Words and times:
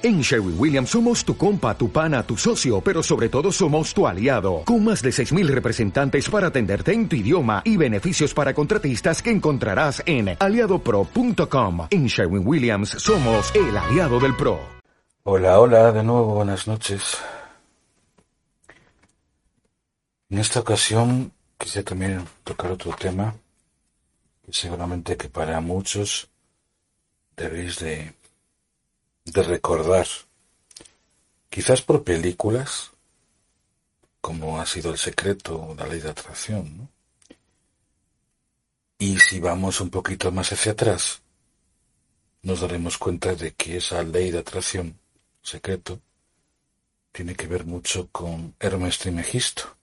En 0.00 0.20
Sherwin 0.20 0.54
Williams 0.56 0.90
somos 0.90 1.24
tu 1.24 1.36
compa, 1.36 1.76
tu 1.76 1.90
pana, 1.90 2.22
tu 2.22 2.36
socio, 2.36 2.80
pero 2.80 3.02
sobre 3.02 3.28
todo 3.28 3.50
somos 3.50 3.92
tu 3.92 4.06
aliado, 4.06 4.62
con 4.64 4.84
más 4.84 5.02
de 5.02 5.10
6.000 5.10 5.48
representantes 5.48 6.30
para 6.30 6.46
atenderte 6.46 6.92
en 6.92 7.08
tu 7.08 7.16
idioma 7.16 7.62
y 7.64 7.76
beneficios 7.76 8.32
para 8.32 8.54
contratistas 8.54 9.20
que 9.20 9.32
encontrarás 9.32 10.00
en 10.06 10.36
aliadopro.com. 10.38 11.88
En 11.90 12.06
Sherwin 12.06 12.46
Williams 12.46 12.90
somos 12.90 13.52
el 13.56 13.76
aliado 13.76 14.20
del 14.20 14.36
PRO. 14.36 14.60
Hola, 15.24 15.58
hola, 15.58 15.90
de 15.90 16.04
nuevo 16.04 16.32
buenas 16.32 16.68
noches. 16.68 17.18
En 20.30 20.38
esta 20.38 20.60
ocasión 20.60 21.32
quisiera 21.58 21.88
también 21.88 22.24
tocar 22.44 22.70
otro 22.70 22.92
tema 22.92 23.34
que 24.46 24.52
seguramente 24.52 25.16
que 25.16 25.28
para 25.28 25.60
muchos 25.60 26.28
debéis 27.36 27.80
de 27.80 28.12
de 29.32 29.42
recordar, 29.42 30.06
quizás 31.48 31.82
por 31.82 32.04
películas, 32.04 32.90
como 34.20 34.60
ha 34.60 34.66
sido 34.66 34.90
El 34.90 34.98
secreto 34.98 35.60
o 35.60 35.74
la 35.74 35.86
ley 35.86 36.00
de 36.00 36.10
atracción. 36.10 36.88
Y 38.98 39.18
si 39.18 39.40
vamos 39.40 39.80
un 39.80 39.90
poquito 39.90 40.32
más 40.32 40.52
hacia 40.52 40.72
atrás, 40.72 41.22
nos 42.42 42.60
daremos 42.60 42.98
cuenta 42.98 43.34
de 43.34 43.54
que 43.54 43.76
esa 43.76 44.02
ley 44.02 44.30
de 44.30 44.38
atracción, 44.38 44.98
secreto, 45.42 46.00
tiene 47.12 47.34
que 47.34 47.46
ver 47.46 47.64
mucho 47.64 48.08
con 48.10 48.54
Hermes 48.58 48.98
Trimegisto, 48.98 49.76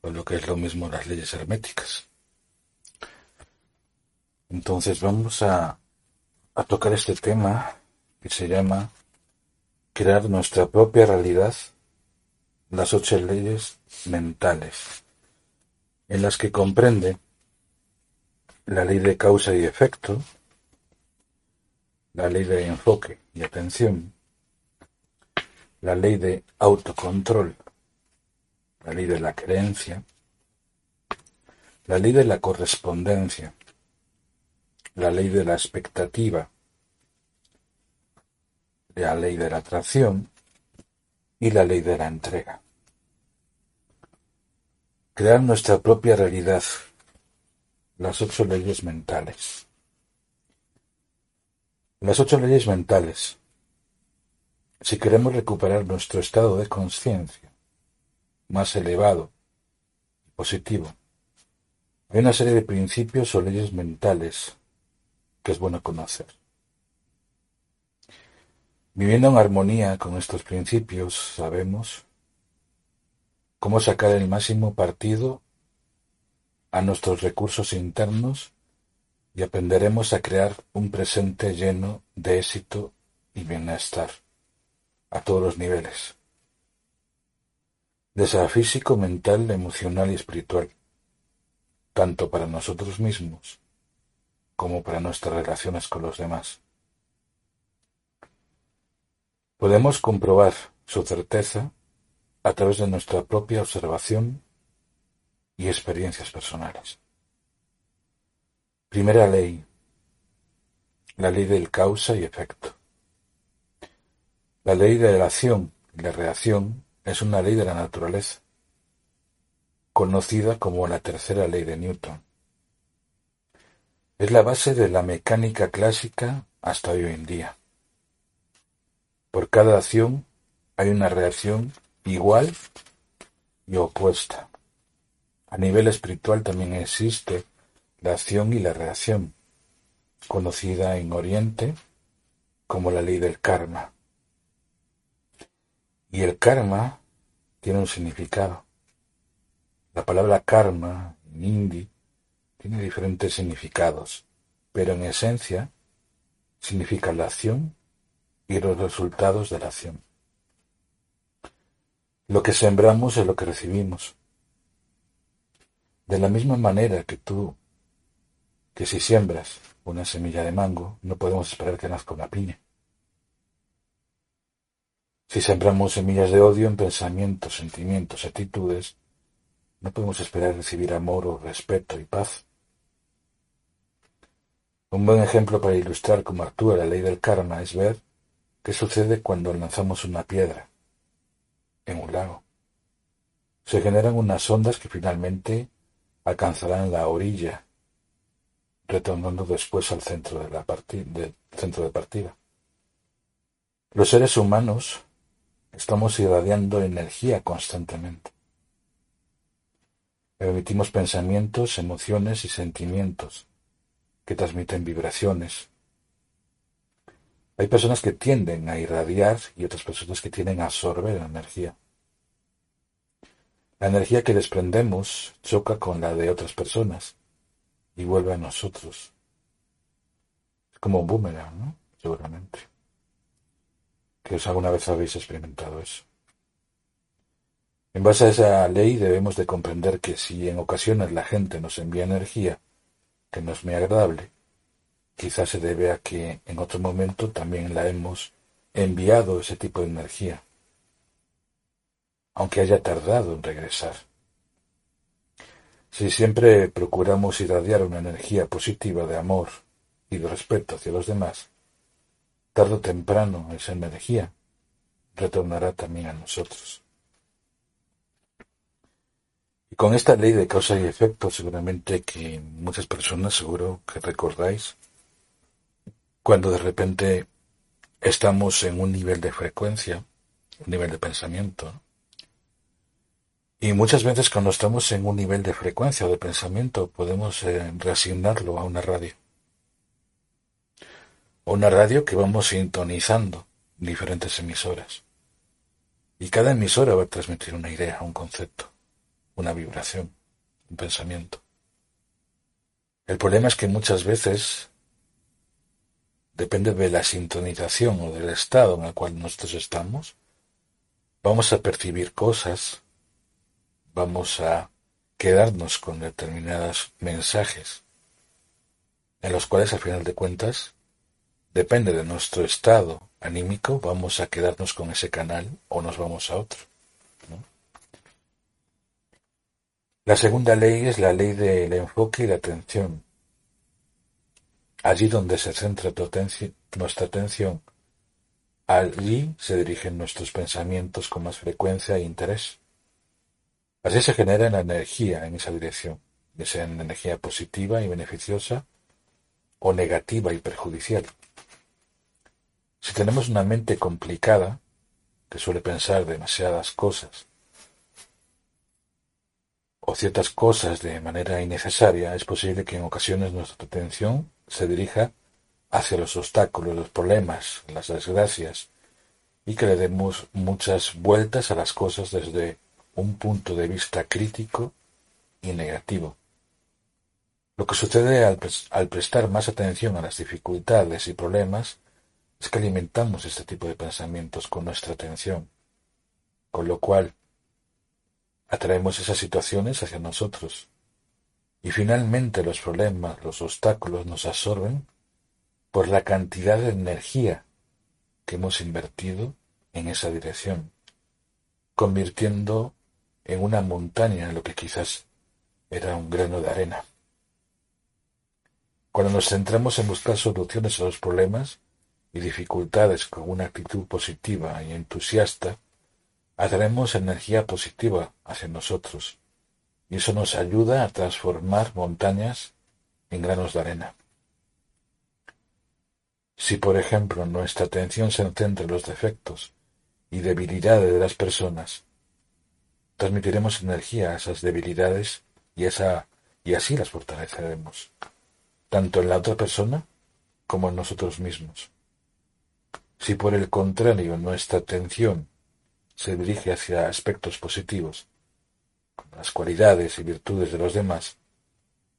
o 0.00 0.10
lo 0.10 0.24
que 0.24 0.36
es 0.36 0.46
lo 0.46 0.56
mismo 0.56 0.88
las 0.88 1.06
leyes 1.06 1.32
herméticas. 1.34 2.08
Entonces 4.48 5.00
vamos 5.00 5.42
a, 5.42 5.78
a 6.54 6.64
tocar 6.64 6.92
este 6.92 7.14
tema 7.14 7.76
se 8.30 8.48
llama 8.48 8.90
Crear 9.92 10.28
nuestra 10.28 10.66
propia 10.66 11.06
realidad, 11.06 11.54
las 12.70 12.92
ocho 12.92 13.18
leyes 13.18 13.78
mentales, 14.06 15.04
en 16.08 16.22
las 16.22 16.36
que 16.36 16.52
comprende 16.52 17.18
la 18.66 18.84
ley 18.84 18.98
de 18.98 19.16
causa 19.16 19.54
y 19.54 19.64
efecto, 19.64 20.22
la 22.12 22.28
ley 22.28 22.44
de 22.44 22.66
enfoque 22.66 23.18
y 23.32 23.42
atención, 23.42 24.12
la 25.80 25.94
ley 25.94 26.16
de 26.16 26.42
autocontrol, 26.58 27.54
la 28.84 28.92
ley 28.92 29.06
de 29.06 29.20
la 29.20 29.34
creencia, 29.34 30.02
la 31.86 31.98
ley 31.98 32.12
de 32.12 32.24
la 32.24 32.40
correspondencia, 32.40 33.54
la 34.94 35.10
ley 35.10 35.28
de 35.28 35.44
la 35.44 35.54
expectativa, 35.54 36.50
la 38.96 39.14
ley 39.14 39.36
de 39.36 39.50
la 39.50 39.58
atracción 39.58 40.30
y 41.38 41.50
la 41.50 41.64
ley 41.64 41.82
de 41.82 41.98
la 41.98 42.06
entrega. 42.06 42.60
Crear 45.12 45.42
nuestra 45.42 45.78
propia 45.78 46.16
realidad, 46.16 46.62
las 47.98 48.22
ocho 48.22 48.44
leyes 48.44 48.82
mentales. 48.82 49.66
Las 52.00 52.20
ocho 52.20 52.40
leyes 52.40 52.66
mentales. 52.66 53.38
Si 54.80 54.98
queremos 54.98 55.34
recuperar 55.34 55.84
nuestro 55.84 56.20
estado 56.20 56.56
de 56.56 56.66
conciencia 56.66 57.50
más 58.48 58.76
elevado 58.76 59.30
y 60.26 60.30
positivo, 60.30 60.94
hay 62.08 62.20
una 62.20 62.32
serie 62.32 62.54
de 62.54 62.62
principios 62.62 63.34
o 63.34 63.42
leyes 63.42 63.72
mentales 63.72 64.56
que 65.42 65.52
es 65.52 65.58
bueno 65.58 65.82
conocer. 65.82 66.26
Viviendo 68.96 69.28
en 69.28 69.36
armonía 69.36 69.98
con 69.98 70.16
estos 70.16 70.42
principios, 70.42 71.14
sabemos 71.14 72.06
cómo 73.58 73.78
sacar 73.78 74.12
el 74.12 74.26
máximo 74.26 74.72
partido 74.72 75.42
a 76.70 76.80
nuestros 76.80 77.20
recursos 77.20 77.74
internos 77.74 78.52
y 79.34 79.42
aprenderemos 79.42 80.14
a 80.14 80.22
crear 80.22 80.56
un 80.72 80.90
presente 80.90 81.54
lleno 81.54 82.04
de 82.14 82.38
éxito 82.38 82.94
y 83.34 83.44
bienestar 83.44 84.08
a 85.10 85.20
todos 85.20 85.42
los 85.42 85.58
niveles, 85.58 86.16
desde 88.14 88.48
físico, 88.48 88.96
mental, 88.96 89.50
emocional 89.50 90.10
y 90.10 90.14
espiritual, 90.14 90.70
tanto 91.92 92.30
para 92.30 92.46
nosotros 92.46 92.98
mismos 92.98 93.58
como 94.56 94.82
para 94.82 95.00
nuestras 95.00 95.34
relaciones 95.34 95.86
con 95.86 96.00
los 96.00 96.16
demás. 96.16 96.62
Podemos 99.56 100.00
comprobar 100.00 100.52
su 100.84 101.02
certeza 101.02 101.72
a 102.42 102.52
través 102.52 102.78
de 102.78 102.86
nuestra 102.86 103.24
propia 103.24 103.62
observación 103.62 104.42
y 105.56 105.68
experiencias 105.68 106.30
personales. 106.30 106.98
Primera 108.90 109.26
ley, 109.26 109.64
la 111.16 111.30
ley 111.30 111.46
del 111.46 111.70
causa 111.70 112.14
y 112.14 112.24
efecto. 112.24 112.74
La 114.64 114.74
ley 114.74 114.98
de 114.98 115.18
la 115.18 115.24
acción 115.24 115.72
y 115.96 116.02
la 116.02 116.12
reacción 116.12 116.84
es 117.04 117.22
una 117.22 117.40
ley 117.40 117.54
de 117.54 117.64
la 117.64 117.74
naturaleza, 117.74 118.40
conocida 119.94 120.58
como 120.58 120.86
la 120.86 120.98
tercera 121.00 121.48
ley 121.48 121.64
de 121.64 121.78
Newton. 121.78 122.22
Es 124.18 124.30
la 124.30 124.42
base 124.42 124.74
de 124.74 124.88
la 124.90 125.02
mecánica 125.02 125.70
clásica 125.70 126.44
hasta 126.60 126.90
hoy 126.90 127.06
en 127.06 127.24
día. 127.24 127.56
Por 129.36 129.50
cada 129.50 129.76
acción 129.76 130.24
hay 130.78 130.88
una 130.88 131.10
reacción 131.10 131.70
igual 132.06 132.56
y 133.66 133.76
opuesta. 133.76 134.48
A 135.48 135.58
nivel 135.58 135.88
espiritual 135.88 136.42
también 136.42 136.72
existe 136.72 137.44
la 138.00 138.12
acción 138.12 138.54
y 138.54 138.60
la 138.60 138.72
reacción, 138.72 139.34
conocida 140.26 140.96
en 140.96 141.12
Oriente 141.12 141.74
como 142.66 142.90
la 142.90 143.02
ley 143.02 143.18
del 143.18 143.38
karma. 143.38 143.92
Y 146.10 146.22
el 146.22 146.38
karma 146.38 146.98
tiene 147.60 147.80
un 147.80 147.86
significado. 147.86 148.64
La 149.92 150.06
palabra 150.06 150.40
karma 150.40 151.14
en 151.34 151.44
hindi 151.44 151.88
tiene 152.56 152.80
diferentes 152.80 153.34
significados, 153.34 154.24
pero 154.72 154.94
en 154.94 155.02
esencia 155.02 155.70
significa 156.58 157.12
la 157.12 157.26
acción 157.26 157.76
y 158.48 158.60
los 158.60 158.76
resultados 158.78 159.50
de 159.50 159.58
la 159.58 159.66
acción. 159.66 160.00
Lo 162.28 162.42
que 162.42 162.52
sembramos 162.52 163.16
es 163.16 163.26
lo 163.26 163.36
que 163.36 163.44
recibimos. 163.44 164.16
De 166.06 166.18
la 166.18 166.28
misma 166.28 166.56
manera 166.56 167.02
que 167.04 167.16
tú, 167.16 167.54
que 168.74 168.86
si 168.86 169.00
siembras 169.00 169.60
una 169.84 170.04
semilla 170.04 170.42
de 170.42 170.52
mango, 170.52 170.98
no 171.02 171.16
podemos 171.16 171.50
esperar 171.50 171.78
que 171.78 171.88
nazca 171.88 172.14
una 172.14 172.28
piña. 172.28 172.58
Si 175.28 175.40
sembramos 175.40 175.92
semillas 175.92 176.30
de 176.30 176.40
odio 176.40 176.68
en 176.68 176.76
pensamientos, 176.76 177.56
sentimientos, 177.56 178.24
actitudes, 178.24 178.96
no 179.80 179.90
podemos 179.90 180.20
esperar 180.20 180.54
recibir 180.54 180.92
amor 180.94 181.26
o 181.26 181.38
respeto 181.38 181.98
y 181.98 182.04
paz. 182.04 182.44
Un 184.90 185.04
buen 185.04 185.22
ejemplo 185.22 185.60
para 185.60 185.76
ilustrar 185.76 186.22
cómo 186.22 186.44
actúa 186.44 186.76
la 186.76 186.86
ley 186.86 187.00
del 187.00 187.20
karma 187.20 187.60
es 187.60 187.74
ver 187.74 188.05
¿Qué 188.66 188.72
sucede 188.72 189.22
cuando 189.22 189.54
lanzamos 189.54 190.04
una 190.04 190.24
piedra 190.24 190.68
en 191.84 192.00
un 192.00 192.10
lago? 192.10 192.42
Se 193.64 193.80
generan 193.80 194.16
unas 194.16 194.50
ondas 194.50 194.80
que 194.80 194.88
finalmente 194.88 195.68
alcanzarán 196.24 196.90
la 196.90 197.06
orilla, 197.06 197.64
retornando 198.88 199.44
después 199.44 199.92
al 199.92 200.02
centro 200.02 200.40
de, 200.40 201.34
centro 201.56 201.84
de 201.84 201.90
partida. 201.90 202.34
Los 203.92 204.08
seres 204.08 204.36
humanos 204.36 205.00
estamos 205.70 206.18
irradiando 206.18 206.82
energía 206.82 207.42
constantemente. 207.42 208.32
Emitimos 210.40 210.90
pensamientos, 210.90 211.78
emociones 211.78 212.44
y 212.44 212.48
sentimientos 212.48 213.46
que 214.24 214.34
transmiten 214.34 214.84
vibraciones, 214.84 215.68
hay 217.58 217.68
personas 217.68 218.00
que 218.00 218.12
tienden 218.12 218.68
a 218.68 218.78
irradiar 218.78 219.38
y 219.56 219.64
otras 219.64 219.82
personas 219.82 220.20
que 220.20 220.30
tienden 220.30 220.60
a 220.60 220.66
absorber 220.66 221.16
energía. 221.16 221.74
La 223.78 223.88
energía 223.88 224.22
que 224.22 224.34
desprendemos 224.34 225.34
choca 225.42 225.78
con 225.78 226.00
la 226.00 226.14
de 226.14 226.30
otras 226.30 226.52
personas 226.52 227.16
y 227.96 228.04
vuelve 228.04 228.34
a 228.34 228.38
nosotros. 228.38 229.12
Es 230.72 230.78
como 230.78 231.00
un 231.00 231.06
boomerang, 231.06 231.58
¿no? 231.58 231.76
Seguramente. 232.00 232.58
Que 234.22 234.36
os 234.36 234.46
alguna 234.46 234.70
vez 234.70 234.86
habéis 234.88 235.16
experimentado 235.16 235.80
eso. 235.80 236.04
En 237.94 238.02
base 238.02 238.26
a 238.26 238.28
esa 238.28 238.68
ley 238.68 238.96
debemos 238.96 239.36
de 239.36 239.46
comprender 239.46 240.00
que 240.00 240.18
si 240.18 240.48
en 240.50 240.58
ocasiones 240.58 241.12
la 241.12 241.24
gente 241.24 241.60
nos 241.60 241.78
envía 241.78 242.04
energía 242.04 242.60
que 243.30 243.40
no 243.40 243.52
es 243.52 243.64
muy 243.64 243.74
agradable, 243.74 244.30
Quizás 245.16 245.48
se 245.48 245.58
debe 245.58 245.90
a 245.90 245.98
que 245.98 246.40
en 246.44 246.58
otro 246.58 246.78
momento 246.78 247.30
también 247.30 247.74
la 247.74 247.88
hemos 247.88 248.32
enviado 248.74 249.40
ese 249.40 249.56
tipo 249.56 249.80
de 249.80 249.86
energía, 249.86 250.42
aunque 252.34 252.60
haya 252.60 252.82
tardado 252.82 253.32
en 253.32 253.42
regresar. 253.42 253.96
Si 255.90 256.10
siempre 256.10 256.68
procuramos 256.68 257.40
irradiar 257.40 257.82
una 257.82 258.00
energía 258.00 258.46
positiva 258.46 259.06
de 259.06 259.16
amor 259.16 259.48
y 260.10 260.18
de 260.18 260.28
respeto 260.28 260.76
hacia 260.76 260.92
los 260.92 261.06
demás, 261.06 261.48
tarde 262.52 262.74
o 262.74 262.80
temprano 262.80 263.48
esa 263.54 263.72
energía 263.72 264.30
retornará 265.14 265.72
también 265.72 266.08
a 266.08 266.12
nosotros. 266.12 266.82
Y 269.70 269.76
con 269.76 269.94
esta 269.94 270.16
ley 270.16 270.32
de 270.32 270.46
causa 270.46 270.78
y 270.78 270.84
efecto, 270.84 271.30
seguramente 271.30 272.02
que 272.02 272.40
muchas 272.40 272.86
personas, 272.86 273.34
seguro 273.34 273.80
que 273.90 274.00
recordáis, 274.00 274.76
cuando 276.26 276.50
de 276.50 276.58
repente 276.58 277.26
estamos 278.00 278.64
en 278.64 278.80
un 278.80 278.90
nivel 278.90 279.20
de 279.20 279.30
frecuencia, 279.30 279.98
un 280.58 280.66
nivel 280.66 280.90
de 280.90 280.98
pensamiento, 280.98 281.80
y 283.60 283.72
muchas 283.74 284.02
veces 284.02 284.28
cuando 284.28 284.50
estamos 284.50 284.90
en 284.90 285.06
un 285.06 285.14
nivel 285.14 285.44
de 285.44 285.54
frecuencia 285.54 286.04
o 286.04 286.10
de 286.10 286.18
pensamiento 286.18 286.88
podemos 286.88 287.44
eh, 287.44 287.72
reasignarlo 287.78 288.58
a 288.58 288.64
una 288.64 288.80
radio. 288.80 289.14
Una 291.44 291.70
radio 291.70 292.04
que 292.04 292.16
vamos 292.16 292.48
sintonizando 292.48 293.46
diferentes 293.78 294.36
emisoras. 294.40 295.04
Y 296.18 296.28
cada 296.28 296.50
emisora 296.50 296.96
va 296.96 297.04
a 297.04 297.06
transmitir 297.06 297.54
una 297.54 297.70
idea, 297.70 298.02
un 298.02 298.12
concepto, 298.12 298.72
una 299.36 299.52
vibración, 299.52 300.10
un 300.70 300.76
pensamiento. 300.76 301.40
El 303.06 303.16
problema 303.16 303.46
es 303.46 303.54
que 303.54 303.68
muchas 303.68 304.02
veces 304.02 304.70
depende 306.36 306.74
de 306.74 306.90
la 306.90 307.02
sintonización 307.02 308.00
o 308.00 308.12
del 308.12 308.28
estado 308.28 308.74
en 308.76 308.84
el 308.84 308.94
cual 308.94 309.18
nosotros 309.18 309.54
estamos, 309.54 310.16
vamos 311.22 311.52
a 311.52 311.58
percibir 311.58 312.12
cosas, 312.12 312.82
vamos 313.94 314.40
a 314.40 314.70
quedarnos 315.16 315.78
con 315.78 316.00
determinados 316.00 316.92
mensajes, 317.00 317.82
en 319.22 319.32
los 319.32 319.46
cuales 319.46 319.72
al 319.72 319.80
final 319.80 320.04
de 320.04 320.14
cuentas, 320.14 320.74
depende 321.54 321.92
de 321.92 322.04
nuestro 322.04 322.44
estado 322.44 323.08
anímico, 323.20 323.80
vamos 323.80 324.20
a 324.20 324.26
quedarnos 324.26 324.74
con 324.74 324.90
ese 324.90 325.08
canal 325.08 325.48
o 325.68 325.80
nos 325.80 325.96
vamos 325.96 326.30
a 326.30 326.36
otro. 326.36 326.58
La 330.04 330.16
segunda 330.16 330.54
ley 330.54 330.86
es 330.86 331.00
la 331.00 331.12
ley 331.12 331.32
del 331.32 331.72
enfoque 331.72 332.22
y 332.22 332.26
la 332.28 332.36
atención. 332.36 333.02
Allí 334.82 335.08
donde 335.08 335.38
se 335.38 335.52
centra 335.52 335.92
nuestra 336.76 337.06
atención, 337.06 337.62
allí 338.66 339.34
se 339.38 339.56
dirigen 339.56 339.98
nuestros 339.98 340.30
pensamientos 340.30 341.08
con 341.08 341.22
más 341.24 341.38
frecuencia 341.38 341.96
e 341.96 342.02
interés. 342.02 342.58
Así 343.82 344.02
se 344.02 344.14
genera 344.14 344.50
la 344.50 344.60
energía 344.60 345.26
en 345.26 345.36
esa 345.36 345.50
dirección, 345.50 346.00
ya 346.34 346.44
sea 346.44 346.64
en 346.64 346.80
energía 346.80 347.18
positiva 347.18 347.82
y 347.82 347.88
beneficiosa 347.88 348.66
o 349.58 349.72
negativa 349.72 350.32
y 350.32 350.38
perjudicial. 350.38 351.04
Si 352.80 352.92
tenemos 352.92 353.28
una 353.28 353.42
mente 353.42 353.78
complicada, 353.78 354.60
que 355.28 355.38
suele 355.38 355.60
pensar 355.60 356.04
demasiadas 356.04 356.70
cosas, 356.72 357.26
o 359.80 359.94
ciertas 359.94 360.30
cosas 360.30 360.80
de 360.80 361.00
manera 361.00 361.40
innecesaria, 361.40 362.14
es 362.14 362.24
posible 362.24 362.64
que 362.64 362.76
en 362.76 362.84
ocasiones 362.84 363.32
nuestra 363.32 363.64
atención 363.66 364.30
se 364.46 364.66
dirija 364.66 365.12
hacia 365.70 365.98
los 365.98 366.16
obstáculos, 366.16 366.74
los 366.74 366.88
problemas, 366.88 367.62
las 367.68 367.88
desgracias, 367.88 368.68
y 369.44 369.54
que 369.54 369.66
le 369.66 369.76
demos 369.76 370.26
muchas 370.32 370.94
vueltas 370.94 371.50
a 371.50 371.54
las 371.54 371.72
cosas 371.72 372.10
desde 372.10 372.58
un 372.94 373.16
punto 373.16 373.54
de 373.54 373.68
vista 373.68 374.04
crítico 374.04 374.72
y 375.42 375.52
negativo. 375.52 376.16
Lo 377.56 377.66
que 377.66 377.74
sucede 377.74 378.24
al, 378.24 378.38
al, 378.70 378.88
prestar 378.88 379.28
más 379.28 379.48
atención 379.48 379.96
a 379.96 380.02
las 380.02 380.18
dificultades 380.18 381.08
y 381.08 381.14
problemas 381.14 381.78
es 382.38 382.48
que 382.50 382.58
alimentamos 382.58 383.24
este 383.24 383.44
tipo 383.44 383.66
de 383.66 383.76
pensamientos 383.76 384.46
con 384.48 384.64
nuestra 384.64 384.92
atención, 384.92 385.48
con 386.50 386.68
lo 386.68 386.78
cual 386.78 387.14
atraemos 388.48 388.98
esas 388.98 389.16
situaciones 389.16 389.82
hacia 389.82 389.98
nosotros 389.98 390.68
y 391.62 391.70
finalmente 391.70 392.42
los 392.42 392.60
problemas, 392.60 393.22
los 393.24 393.42
obstáculos 393.42 394.06
nos 394.06 394.24
absorben 394.26 394.86
por 395.70 395.88
la 395.88 396.02
cantidad 396.02 396.58
de 396.58 396.70
energía 396.70 397.44
que 398.24 398.36
hemos 398.36 398.60
invertido 398.60 399.34
en 399.72 399.88
esa 399.88 400.10
dirección, 400.10 400.70
convirtiendo 401.74 402.72
en 403.24 403.42
una 403.42 403.60
montaña 403.60 404.32
lo 404.32 404.42
que 404.42 404.54
quizás 404.54 405.06
era 405.68 405.96
un 405.96 406.08
grano 406.08 406.40
de 406.40 406.50
arena. 406.50 406.84
Cuando 408.92 409.12
nos 409.12 409.28
centramos 409.28 409.78
en 409.78 409.88
buscar 409.88 410.16
soluciones 410.16 410.80
a 410.80 410.84
los 410.84 410.98
problemas 410.98 411.58
y 412.12 412.20
dificultades 412.20 413.06
con 413.06 413.28
una 413.28 413.46
actitud 413.46 413.86
positiva 413.86 414.62
y 414.62 414.72
entusiasta, 414.72 415.58
atraemos 416.36 416.94
energía 416.94 417.44
positiva 417.44 418.12
hacia 418.24 418.48
nosotros 418.48 419.18
y 419.88 419.96
eso 419.96 420.12
nos 420.12 420.34
ayuda 420.34 420.84
a 420.84 420.88
transformar 420.88 421.72
montañas 421.74 422.52
en 423.10 423.22
granos 423.22 423.52
de 423.52 423.60
arena. 423.60 423.94
Si, 426.36 426.58
por 426.58 426.76
ejemplo, 426.76 427.24
nuestra 427.24 427.66
atención 427.66 428.10
se 428.10 428.30
centra 428.32 428.64
en 428.64 428.70
los 428.70 428.84
defectos 428.84 429.52
y 430.10 430.20
debilidades 430.20 430.92
de 430.92 430.98
las 430.98 431.14
personas, 431.14 431.84
transmitiremos 432.96 433.62
energía 433.62 434.10
a 434.10 434.16
esas 434.16 434.40
debilidades 434.42 435.22
y, 435.54 435.64
y 436.44 436.54
así 436.54 436.76
las 436.76 436.90
fortaleceremos, 436.90 437.90
tanto 438.68 439.00
en 439.00 439.08
la 439.08 439.18
otra 439.18 439.34
persona 439.34 439.86
como 440.46 440.68
en 440.68 440.76
nosotros 440.76 441.20
mismos. 441.20 441.70
Si 442.98 443.14
por 443.14 443.34
el 443.34 443.48
contrario 443.48 444.16
nuestra 444.16 444.58
atención 444.58 445.28
se 445.94 446.16
dirige 446.16 446.52
hacia 446.52 446.88
aspectos 446.88 447.38
positivos, 447.38 448.06
las 449.16 449.30
cualidades 449.30 449.98
y 449.98 450.02
virtudes 450.02 450.52
de 450.52 450.58
los 450.58 450.74
demás, 450.74 451.16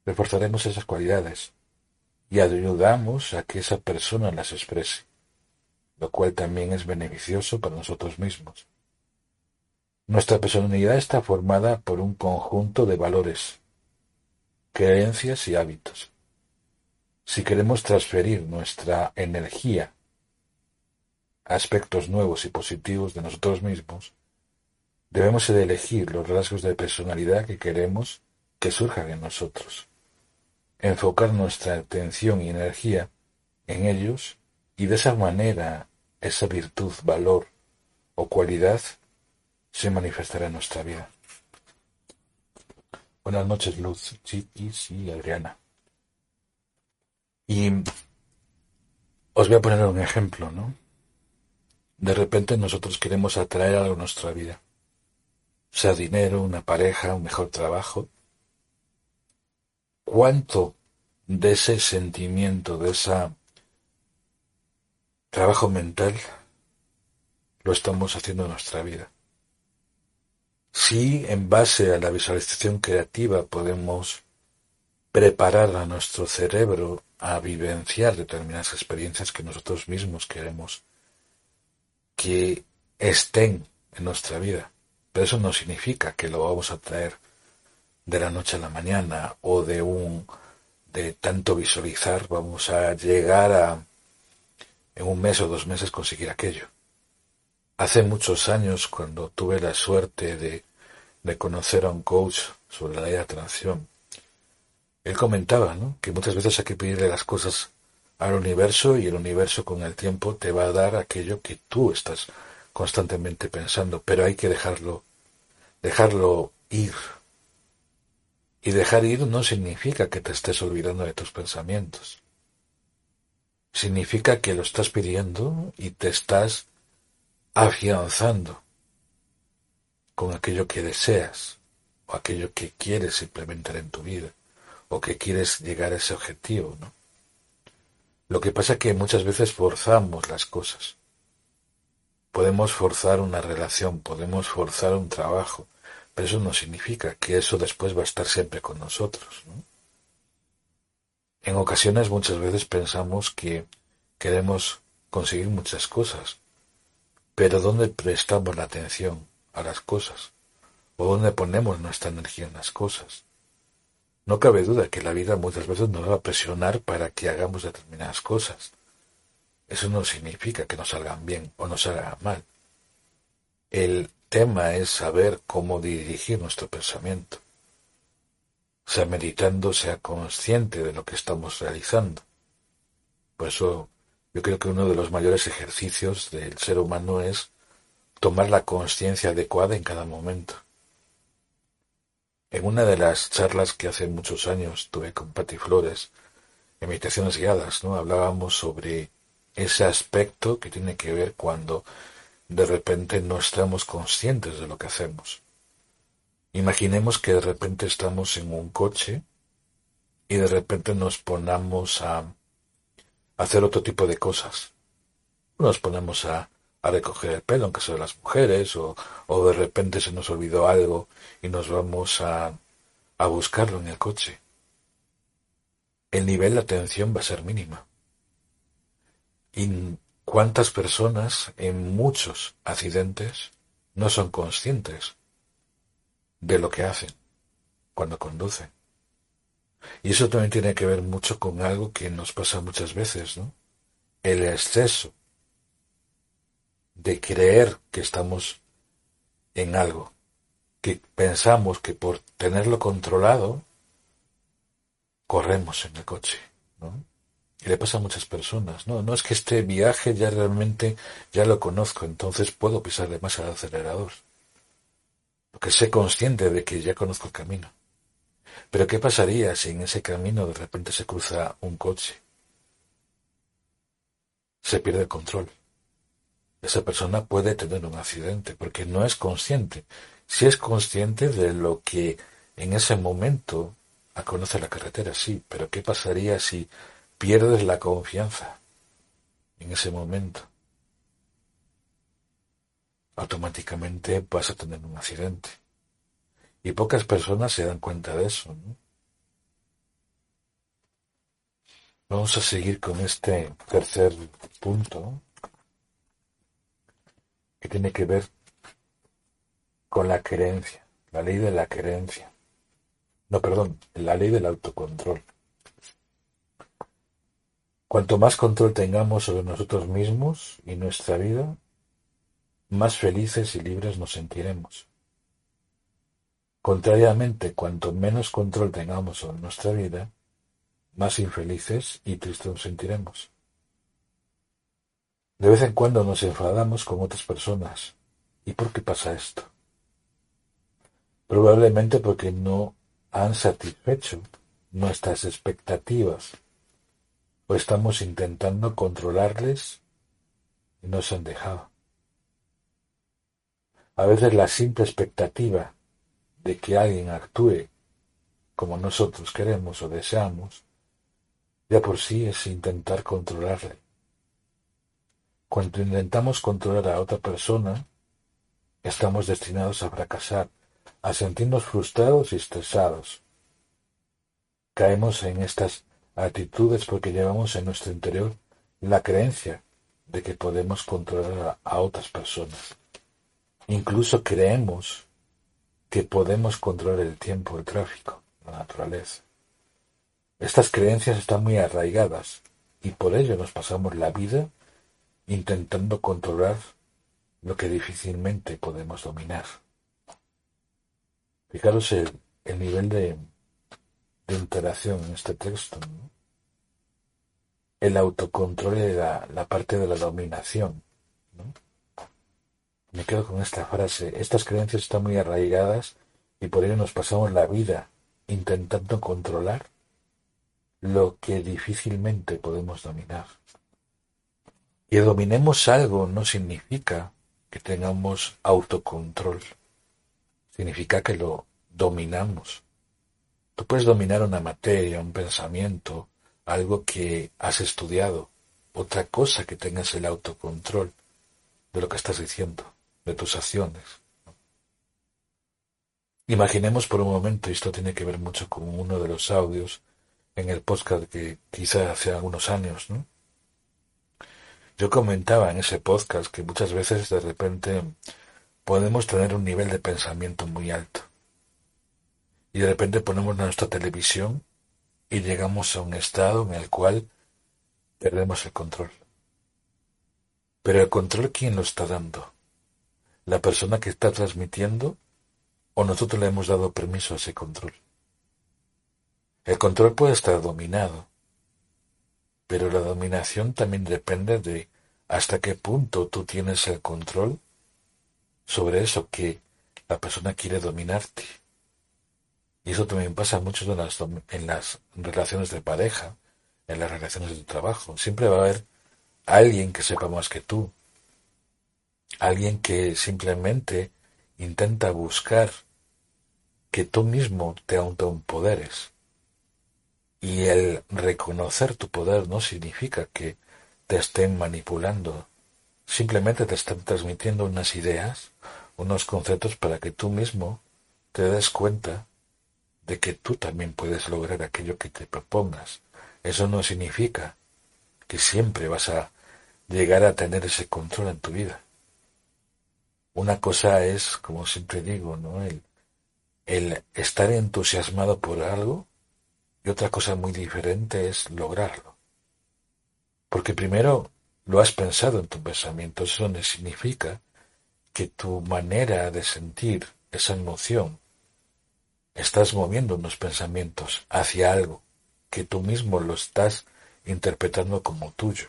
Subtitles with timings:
[0.06, 1.52] reforzaremos esas cualidades
[2.30, 5.04] y ayudamos a que esa persona las exprese,
[5.98, 8.66] lo cual también es beneficioso para nosotros mismos.
[10.06, 13.60] Nuestra personalidad está formada por un conjunto de valores,
[14.72, 16.10] creencias y hábitos.
[17.24, 19.92] Si queremos transferir nuestra energía
[21.44, 24.14] a aspectos nuevos y positivos de nosotros mismos,
[25.10, 28.20] Debemos elegir los rasgos de personalidad que queremos
[28.58, 29.88] que surjan en nosotros,
[30.78, 33.08] enfocar nuestra atención y energía
[33.66, 34.36] en ellos
[34.76, 35.88] y de esa manera
[36.20, 37.46] esa virtud, valor
[38.16, 38.80] o cualidad
[39.72, 41.08] se manifestará en nuestra vida.
[43.24, 45.56] Buenas noches, Luz, Chiquis y Adriana.
[47.46, 47.70] Y
[49.32, 50.74] os voy a poner un ejemplo, ¿no?
[51.96, 54.60] De repente nosotros queremos atraer algo a nuestra vida
[55.70, 58.08] sea dinero, una pareja, un mejor trabajo,
[60.04, 60.74] ¿cuánto
[61.26, 63.30] de ese sentimiento, de ese
[65.30, 66.14] trabajo mental,
[67.62, 69.10] lo estamos haciendo en nuestra vida?
[70.72, 74.22] Si en base a la visualización creativa podemos
[75.12, 80.82] preparar a nuestro cerebro a vivenciar determinadas experiencias que nosotros mismos queremos
[82.14, 82.64] que
[82.98, 84.70] estén en nuestra vida.
[85.18, 87.12] Pero eso no significa que lo vamos a traer
[88.06, 90.24] de la noche a la mañana o de un
[90.92, 93.82] de tanto visualizar vamos a llegar a
[94.94, 96.68] en un mes o dos meses conseguir aquello.
[97.78, 100.62] Hace muchos años, cuando tuve la suerte de,
[101.24, 103.88] de conocer a un coach sobre la ley de atracción,
[105.02, 105.96] él comentaba ¿no?
[106.00, 107.70] que muchas veces hay que pedirle las cosas
[108.20, 111.90] al universo y el universo con el tiempo te va a dar aquello que tú
[111.90, 112.28] estás
[112.72, 115.02] constantemente pensando, pero hay que dejarlo,
[115.82, 116.94] dejarlo ir.
[118.62, 122.18] Y dejar ir no significa que te estés olvidando de tus pensamientos.
[123.72, 126.66] Significa que lo estás pidiendo y te estás
[127.54, 128.62] afianzando
[130.14, 131.58] con aquello que deseas
[132.06, 134.30] o aquello que quieres implementar en tu vida
[134.88, 136.92] o que quieres llegar a ese objetivo, ¿no?
[138.28, 140.96] Lo que pasa es que muchas veces forzamos las cosas.
[142.32, 145.66] Podemos forzar una relación, podemos forzar un trabajo,
[146.14, 149.44] pero eso no significa que eso después va a estar siempre con nosotros.
[151.42, 153.64] En ocasiones muchas veces pensamos que
[154.18, 154.80] queremos
[155.10, 156.38] conseguir muchas cosas,
[157.34, 160.32] pero ¿dónde prestamos la atención a las cosas?
[160.96, 163.24] ¿O dónde ponemos nuestra energía en las cosas?
[164.26, 167.62] No cabe duda que la vida muchas veces nos va a presionar para que hagamos
[167.62, 168.72] determinadas cosas.
[169.68, 172.42] Eso no significa que nos salgan bien o nos salgan mal.
[173.70, 177.38] El tema es saber cómo dirigir nuestro pensamiento.
[178.86, 182.22] Sea meditando, sea consciente de lo que estamos realizando.
[183.36, 183.88] Por eso
[184.32, 187.50] yo creo que uno de los mayores ejercicios del ser humano es
[188.20, 190.54] tomar la conciencia adecuada en cada momento.
[192.50, 196.10] En una de las charlas que hace muchos años tuve con Patti Flores,
[196.80, 197.96] en meditaciones guiadas, ¿no?
[197.96, 199.10] Hablábamos sobre
[199.64, 201.84] ese aspecto que tiene que ver cuando
[202.48, 205.42] de repente no estamos conscientes de lo que hacemos.
[206.52, 209.22] Imaginemos que de repente estamos en un coche
[210.28, 212.24] y de repente nos ponemos a
[213.36, 214.72] hacer otro tipo de cosas.
[215.58, 216.48] Nos ponemos a
[216.82, 218.96] a recoger el pelo, aunque sea las mujeres, o,
[219.26, 221.08] o de repente se nos olvidó algo
[221.42, 222.56] y nos vamos a,
[223.18, 224.40] a buscarlo en el coche.
[226.10, 227.84] El nivel de atención va a ser mínima.
[229.58, 233.50] ¿Y cuántas personas en muchos accidentes
[233.96, 235.16] no son conscientes
[236.38, 237.10] de lo que hacen
[237.92, 238.70] cuando conducen?
[240.04, 243.52] Y eso también tiene que ver mucho con algo que nos pasa muchas veces, ¿no?
[244.22, 245.12] El exceso
[246.94, 248.60] de creer que estamos
[249.54, 250.12] en algo,
[250.80, 253.64] que pensamos que por tenerlo controlado,
[255.26, 256.38] corremos en el coche,
[256.80, 257.07] ¿no?
[257.60, 259.02] Y le pasa a muchas personas, ¿no?
[259.02, 260.96] No es que este viaje ya realmente
[261.32, 264.12] ya lo conozco, entonces puedo pisarle más al acelerador.
[265.50, 267.70] Porque sé consciente de que ya conozco el camino.
[268.70, 272.14] Pero ¿qué pasaría si en ese camino de repente se cruza un coche?
[274.62, 275.48] Se pierde el control
[276.62, 279.84] esa persona puede tener un accidente porque no es consciente.
[280.26, 282.18] Si es consciente de lo que
[282.56, 283.74] en ese momento
[284.24, 286.68] conoce la carretera, sí, pero ¿qué pasaría si
[287.18, 288.60] pierdes la confianza
[289.58, 290.40] en ese momento?
[293.16, 295.50] Automáticamente vas a tener un accidente.
[296.62, 298.54] Y pocas personas se dan cuenta de eso.
[302.08, 304.14] Vamos a seguir con este tercer
[304.60, 305.20] punto
[307.60, 308.24] que tiene que ver
[309.88, 312.30] con la creencia, la ley de la creencia.
[313.28, 315.22] No, perdón, la ley del autocontrol.
[317.88, 321.56] Cuanto más control tengamos sobre nosotros mismos y nuestra vida,
[322.68, 324.86] más felices y libres nos sentiremos.
[326.60, 330.10] Contrariamente, cuanto menos control tengamos sobre nuestra vida,
[330.96, 333.30] más infelices y tristes nos sentiremos.
[335.38, 337.94] De vez en cuando nos enfadamos con otras personas.
[338.44, 339.44] ¿Y por qué pasa esto?
[341.26, 342.74] Probablemente porque no
[343.12, 344.20] han satisfecho
[344.72, 346.32] nuestras expectativas
[347.48, 349.80] o estamos intentando controlarles
[350.82, 351.70] y nos han dejado.
[353.96, 355.74] A veces la simple expectativa
[356.44, 357.68] de que alguien actúe
[358.54, 360.62] como nosotros queremos o deseamos,
[361.68, 363.78] ya por sí es intentar controlarle.
[365.48, 367.86] Cuando intentamos controlar a otra persona,
[368.82, 370.48] estamos destinados a fracasar,
[371.00, 373.22] a sentirnos frustrados y estresados.
[374.74, 375.84] Caemos en estas
[376.24, 378.34] actitudes porque llevamos en nuestro interior
[378.80, 379.62] la creencia
[380.06, 382.76] de que podemos controlar a, otras personas.
[383.66, 385.06] Incluso creemos
[385.88, 389.22] que podemos controlar el tiempo, el tráfico, la naturaleza.
[390.38, 392.42] Estas creencias están muy arraigadas
[392.82, 394.48] y por ello nos pasamos la vida
[395.26, 396.56] intentando controlar
[397.42, 399.44] lo que difícilmente podemos dominar.
[401.48, 402.12] Fijaros el,
[402.58, 403.16] nivel de,
[404.34, 405.78] interacción en este texto.
[407.80, 410.82] El autocontrol y la, la, parte de la dominación.
[412.92, 414.12] Me quedo con esta frase.
[414.20, 415.96] Estas creencias están muy arraigadas
[416.40, 417.88] y por ello nos pasamos la vida
[418.26, 419.66] intentando controlar
[420.80, 423.26] lo que difícilmente podemos dominar.
[424.90, 427.12] Que dominemos algo no significa
[427.50, 429.40] que tengamos autocontrol
[430.58, 432.64] significa que lo dominamos.
[433.58, 436.08] Tú puedes dominar una materia, un pensamiento,
[436.44, 438.30] algo que has estudiado,
[438.72, 440.92] otra cosa que tengas el autocontrol
[441.72, 442.62] de lo que estás diciendo,
[443.04, 443.82] de tus acciones.
[446.28, 449.80] Imaginemos por un momento, y esto tiene que ver mucho con uno de los audios
[450.36, 453.04] en el podcast que quizá hace algunos años, ¿no?
[454.78, 457.82] Yo comentaba en ese podcast que muchas veces de repente
[458.64, 461.07] podemos tener un nivel de pensamiento muy alto.
[462.58, 464.42] Y de repente ponemos nuestra televisión
[465.08, 467.08] y llegamos a un estado en el cual
[468.00, 468.90] perdemos el control.
[470.64, 472.32] Pero el control, ¿quién lo está dando?
[473.26, 474.96] ¿La persona que está transmitiendo
[475.74, 477.74] o nosotros le hemos dado permiso a ese control?
[479.44, 481.06] El control puede estar dominado,
[482.48, 484.68] pero la dominación también depende de
[485.06, 487.38] hasta qué punto tú tienes el control
[488.46, 489.40] sobre eso que
[489.88, 491.22] la persona quiere dominarte.
[492.68, 493.98] Y eso también pasa mucho en las,
[494.28, 496.16] en las relaciones de pareja,
[496.66, 497.96] en las relaciones de trabajo.
[497.96, 498.66] Siempre va a haber
[499.24, 500.70] alguien que sepa más que tú,
[502.18, 503.90] alguien que simplemente
[504.36, 505.50] intenta buscar
[506.70, 508.90] que tú mismo te autoempoderes.
[510.20, 513.38] Y el reconocer tu poder no significa que
[513.86, 515.26] te estén manipulando,
[515.86, 518.32] simplemente te están transmitiendo unas ideas
[518.76, 520.60] unos conceptos para que tú mismo
[521.12, 522.07] te des cuenta
[522.88, 525.82] de que tú también puedes lograr aquello que te propongas.
[526.22, 527.36] Eso no significa
[528.06, 529.12] que siempre vas a
[529.68, 531.60] llegar a tener ese control en tu vida.
[533.12, 535.42] Una cosa es, como siempre digo, ¿no?
[535.42, 535.62] el,
[536.46, 538.86] el estar entusiasmado por algo
[539.62, 541.94] y otra cosa muy diferente es lograrlo.
[543.28, 544.10] Porque primero
[544.46, 547.20] lo has pensado en tu pensamiento, eso no significa
[547.92, 550.98] que tu manera de sentir esa emoción
[552.18, 554.82] estás moviendo unos pensamientos hacia algo
[555.30, 556.66] que tú mismo lo estás
[557.06, 558.48] interpretando como tuyo.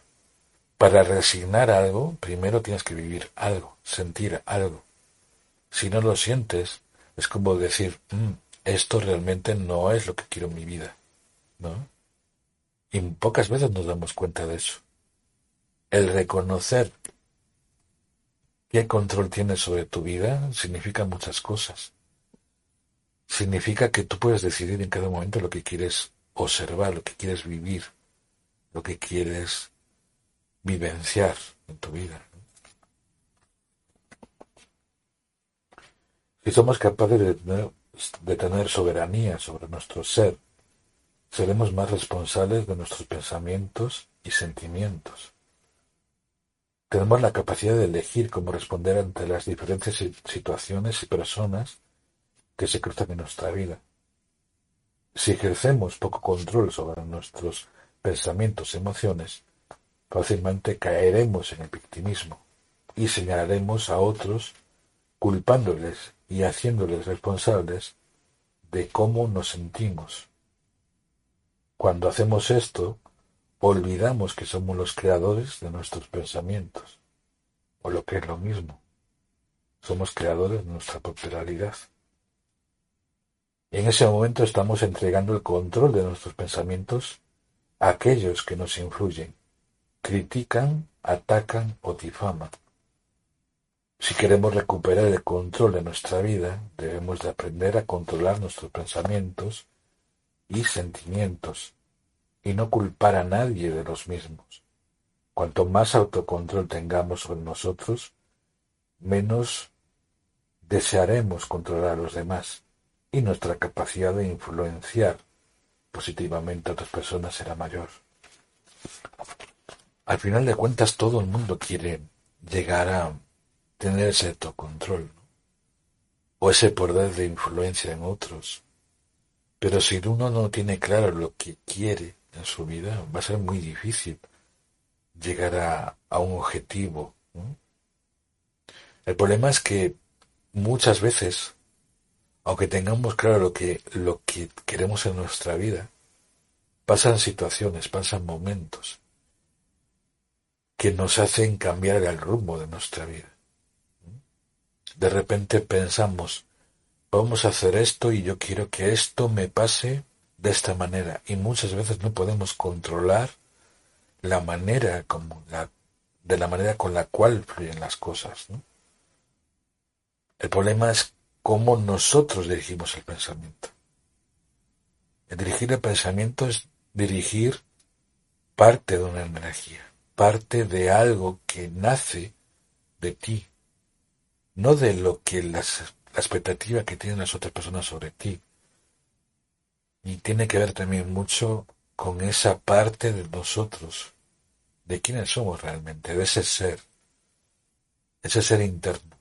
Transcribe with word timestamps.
Para 0.78 1.04
resignar 1.04 1.70
algo, 1.70 2.16
primero 2.20 2.62
tienes 2.62 2.84
que 2.84 2.96
vivir 2.96 3.30
algo, 3.36 3.78
sentir 3.84 4.42
algo. 4.46 4.84
Si 5.72 5.90
no 5.90 6.02
lo 6.02 6.16
sientes, 6.16 6.82
es 7.16 7.28
como 7.28 7.56
decir, 7.56 8.00
mm, 8.12 8.32
esto 8.66 9.00
realmente 9.00 9.56
no 9.56 9.92
es 9.92 10.08
lo 10.08 10.16
que 10.16 10.26
quiero 10.30 10.48
en 10.48 10.56
mi 10.56 10.66
vida, 10.66 10.96
¿no? 11.60 11.88
Y 12.92 13.02
pocas 13.02 13.50
veces 13.50 13.72
nos 13.72 13.86
damos 13.86 14.14
cuenta 14.14 14.46
de 14.48 14.56
eso. 14.56 14.80
El 15.92 16.12
reconocer 16.12 16.92
¿Qué 18.70 18.88
control 18.88 19.32
tienes 19.32 19.62
sobre 19.62 19.86
tu 19.86 20.04
vida? 20.04 20.54
Significa 20.54 21.04
muchas 21.04 21.42
cosas. 21.42 21.92
Significa 23.30 23.92
que 23.92 24.04
tú 24.04 24.18
puedes 24.18 24.42
decidir 24.42 24.82
en 24.82 24.90
cada 24.90 25.08
momento 25.08 25.40
lo 25.40 25.50
que 25.50 25.64
quieres 25.64 26.12
observar, 26.34 26.96
lo 26.96 27.04
que 27.04 27.14
quieres 27.14 27.46
vivir, 27.46 27.84
lo 28.74 28.82
que 28.82 28.98
quieres 28.98 29.72
vivenciar 30.64 31.38
en 31.68 31.78
tu 31.78 31.92
vida. 31.92 32.22
Si 36.44 36.52
somos 36.52 36.80
capaces 36.80 37.20
de 37.20 38.36
tener, 38.36 38.68
soberanía 38.68 39.38
sobre 39.38 39.68
nuestro 39.68 40.04
ser, 40.04 40.36
seremos 41.30 41.72
más 41.72 41.92
responsables 41.92 42.66
de 42.66 42.76
nuestros 42.76 43.04
pensamientos 43.04 44.10
y 44.24 44.32
sentimientos. 44.32 45.34
Tenemos 46.90 47.22
la 47.22 47.32
capacidad 47.32 47.78
de 47.78 47.86
elegir 47.86 48.32
cómo 48.32 48.52
responder 48.52 48.98
ante 48.98 49.28
las 49.28 49.46
diferentes 49.46 50.04
situaciones 50.26 51.04
y 51.04 51.06
personas 51.06 51.78
que 52.60 52.68
se 52.68 52.82
cruzan 52.82 53.10
en 53.12 53.20
nuestra 53.20 53.52
vida. 53.52 53.80
Si 55.16 55.32
ejercemos 55.32 55.98
poco 55.98 56.20
control 56.20 56.74
sobre 56.74 57.06
nuestros 57.06 57.70
pensamientos 58.02 58.74
y 58.74 58.78
emociones, 58.78 59.44
fácilmente 60.10 60.78
caeremos 60.78 61.54
en 61.54 61.62
el 61.62 61.70
victimismo 61.70 62.42
y 62.98 63.08
señalaremos 63.08 63.90
a 63.90 64.00
otros 64.00 64.56
culpándoles 65.20 66.14
y 66.28 66.44
haciéndoles 66.44 67.06
responsables 67.06 67.96
de 68.74 68.90
cómo 68.90 69.30
nos 69.30 69.48
sentimos. 69.48 70.28
Cuando 71.78 72.10
hacemos 72.10 72.52
esto, 72.52 72.98
olvidamos 73.60 74.36
que 74.36 74.46
somos 74.46 74.76
los 74.76 74.94
creadores 74.94 75.62
de 75.62 75.72
nuestros 75.72 76.10
pensamientos, 76.10 77.00
o 77.84 77.90
lo 77.90 78.04
que 78.04 78.18
es 78.18 78.28
lo 78.28 78.38
mismo, 78.38 78.82
somos 79.82 80.12
creadores 80.12 80.66
de 80.66 80.72
nuestra 80.74 81.00
propia 81.00 81.30
realidad. 81.30 81.76
En 83.72 83.88
ese 83.88 84.08
momento 84.08 84.44
estamos 84.44 84.82
entregando 84.82 85.36
el 85.36 85.44
control 85.44 85.94
de 85.94 86.02
nuestros 86.02 86.34
pensamientos 86.34 87.20
a 87.80 87.90
aquellos 87.90 88.42
que 88.44 88.56
nos 88.56 88.76
influyen, 88.80 89.36
critican, 90.02 90.88
atacan 91.04 91.78
o 91.82 91.94
difaman. 91.94 92.50
Si 94.00 94.16
queremos 94.16 94.56
recuperar 94.56 95.06
el 95.06 95.24
control 95.24 95.74
de 95.74 95.84
nuestra 95.84 96.20
vida, 96.22 96.60
debemos 96.78 97.20
de 97.20 97.30
aprender 97.30 97.78
a 97.78 97.86
controlar 97.86 98.40
nuestros 98.40 98.72
pensamientos 98.72 99.68
y 100.48 100.64
sentimientos 100.64 101.74
y 102.42 102.54
no 102.54 102.72
culpar 102.72 103.16
a 103.18 103.24
nadie 103.24 103.70
de 103.70 103.84
los 103.84 104.08
mismos. 104.08 104.64
Cuanto 105.36 105.66
más 105.66 105.94
autocontrol 105.94 106.68
tengamos 106.68 107.22
sobre 107.22 107.42
nosotros, 107.42 108.14
menos 109.00 109.70
desearemos 110.62 111.46
controlar 111.46 111.92
a 111.92 112.02
los 112.02 112.16
demás 112.16 112.64
y 113.12 113.22
nuestra 113.22 113.56
capacidad 113.56 114.14
de 114.14 114.28
influenciar 114.28 115.18
positivamente 115.92 116.70
a 116.70 116.74
otras 116.74 116.90
personas 116.90 117.36
será 117.36 117.56
mayor. 117.56 117.90
Al 120.06 120.20
final 120.20 120.46
de 120.46 120.56
cuentas 120.56 120.96
todo 120.96 121.20
el 121.20 121.28
mundo 121.28 121.58
quiere 121.58 122.02
llegar 122.50 122.90
a 122.90 123.14
tener 123.78 124.10
ese 124.10 124.30
autocontrol 124.30 125.10
o 126.40 126.52
ese 126.52 126.70
poder 126.70 127.14
de 127.14 127.26
influencia 127.26 127.92
en 127.92 128.04
otros. 128.04 128.64
Pero 129.60 129.82
si 129.82 129.98
uno 130.06 130.30
no 130.30 130.50
tiene 130.50 130.80
claro 130.80 131.12
lo 131.12 131.34
que 131.36 131.58
quiere, 131.66 132.16
en 132.34 132.46
su 132.46 132.66
vida, 132.66 133.04
va 133.14 133.20
a 133.20 133.24
ser 133.24 133.40
muy 133.40 133.58
difícil 133.58 134.20
llegar 135.20 135.56
a 135.56 135.98
a 136.10 136.20
un 136.20 136.38
objetivo. 136.38 137.14
El 139.06 139.16
problema 139.16 139.50
es 139.50 139.60
que 139.60 139.96
muchas 140.54 141.02
veces, 141.02 141.56
aunque 142.50 142.68
tengamos 142.68 143.14
claro 143.14 143.38
lo 143.38 143.54
que, 143.54 143.80
lo 143.92 144.24
que 144.26 144.50
queremos 144.66 145.06
en 145.06 145.16
nuestra 145.16 145.56
vida, 145.56 145.88
pasan 146.84 147.20
situaciones, 147.20 147.90
pasan 147.90 148.26
momentos 148.26 148.98
que 150.76 150.92
nos 150.92 151.20
hacen 151.20 151.58
cambiar 151.58 151.98
el 151.98 152.18
rumbo 152.18 152.58
de 152.58 152.66
nuestra 152.66 153.06
vida. 153.06 153.30
De 154.96 155.10
repente 155.10 155.60
pensamos, 155.60 156.46
vamos 157.12 157.46
a 157.46 157.50
hacer 157.50 157.76
esto 157.76 158.12
y 158.12 158.24
yo 158.24 158.40
quiero 158.40 158.68
que 158.68 158.94
esto 158.94 159.30
me 159.30 159.48
pase 159.48 160.04
de 160.38 160.50
esta 160.50 160.74
manera. 160.74 161.22
Y 161.28 161.36
muchas 161.36 161.76
veces 161.76 162.02
no 162.02 162.14
podemos 162.14 162.56
controlar 162.56 163.30
la 164.24 164.40
manera 164.40 165.04
como 165.04 165.44
la, 165.52 165.70
de 166.24 166.38
la 166.40 166.48
manera 166.48 166.76
con 166.78 166.96
la 166.96 167.06
cual 167.06 167.44
fluyen 167.44 167.80
las 167.80 167.96
cosas. 167.96 168.48
El 170.40 170.50
problema 170.50 170.90
es 170.90 171.14
cómo 171.42 171.78
nosotros 171.78 172.48
dirigimos 172.48 172.96
el 172.96 173.04
pensamiento. 173.04 173.70
El 175.30 175.38
dirigir 175.38 175.72
el 175.72 175.80
pensamiento 175.80 176.48
es 176.48 176.68
dirigir 176.94 177.62
parte 178.56 178.98
de 178.98 179.04
una 179.04 179.24
energía, 179.24 179.86
parte 180.16 180.66
de 180.66 180.92
algo 180.92 181.40
que 181.46 181.70
nace 181.70 182.34
de 183.00 183.12
ti, 183.14 183.46
no 184.56 184.76
de 184.76 184.94
lo 184.94 185.22
que 185.24 185.44
las, 185.44 185.94
la 186.14 186.20
expectativa 186.20 186.84
que 186.84 186.98
tienen 186.98 187.20
las 187.20 187.36
otras 187.36 187.54
personas 187.54 187.86
sobre 187.86 188.12
ti. 188.12 188.42
Y 190.04 190.18
tiene 190.18 190.48
que 190.48 190.58
ver 190.58 190.74
también 190.74 191.14
mucho 191.14 191.66
con 191.96 192.22
esa 192.22 192.58
parte 192.58 193.14
de 193.14 193.28
nosotros, 193.30 194.14
de 194.86 195.02
quiénes 195.02 195.30
somos 195.30 195.62
realmente, 195.62 196.16
de 196.16 196.24
ese 196.24 196.44
ser, 196.44 196.80
ese 198.24 198.42
ser 198.42 198.62
interno, 198.62 199.19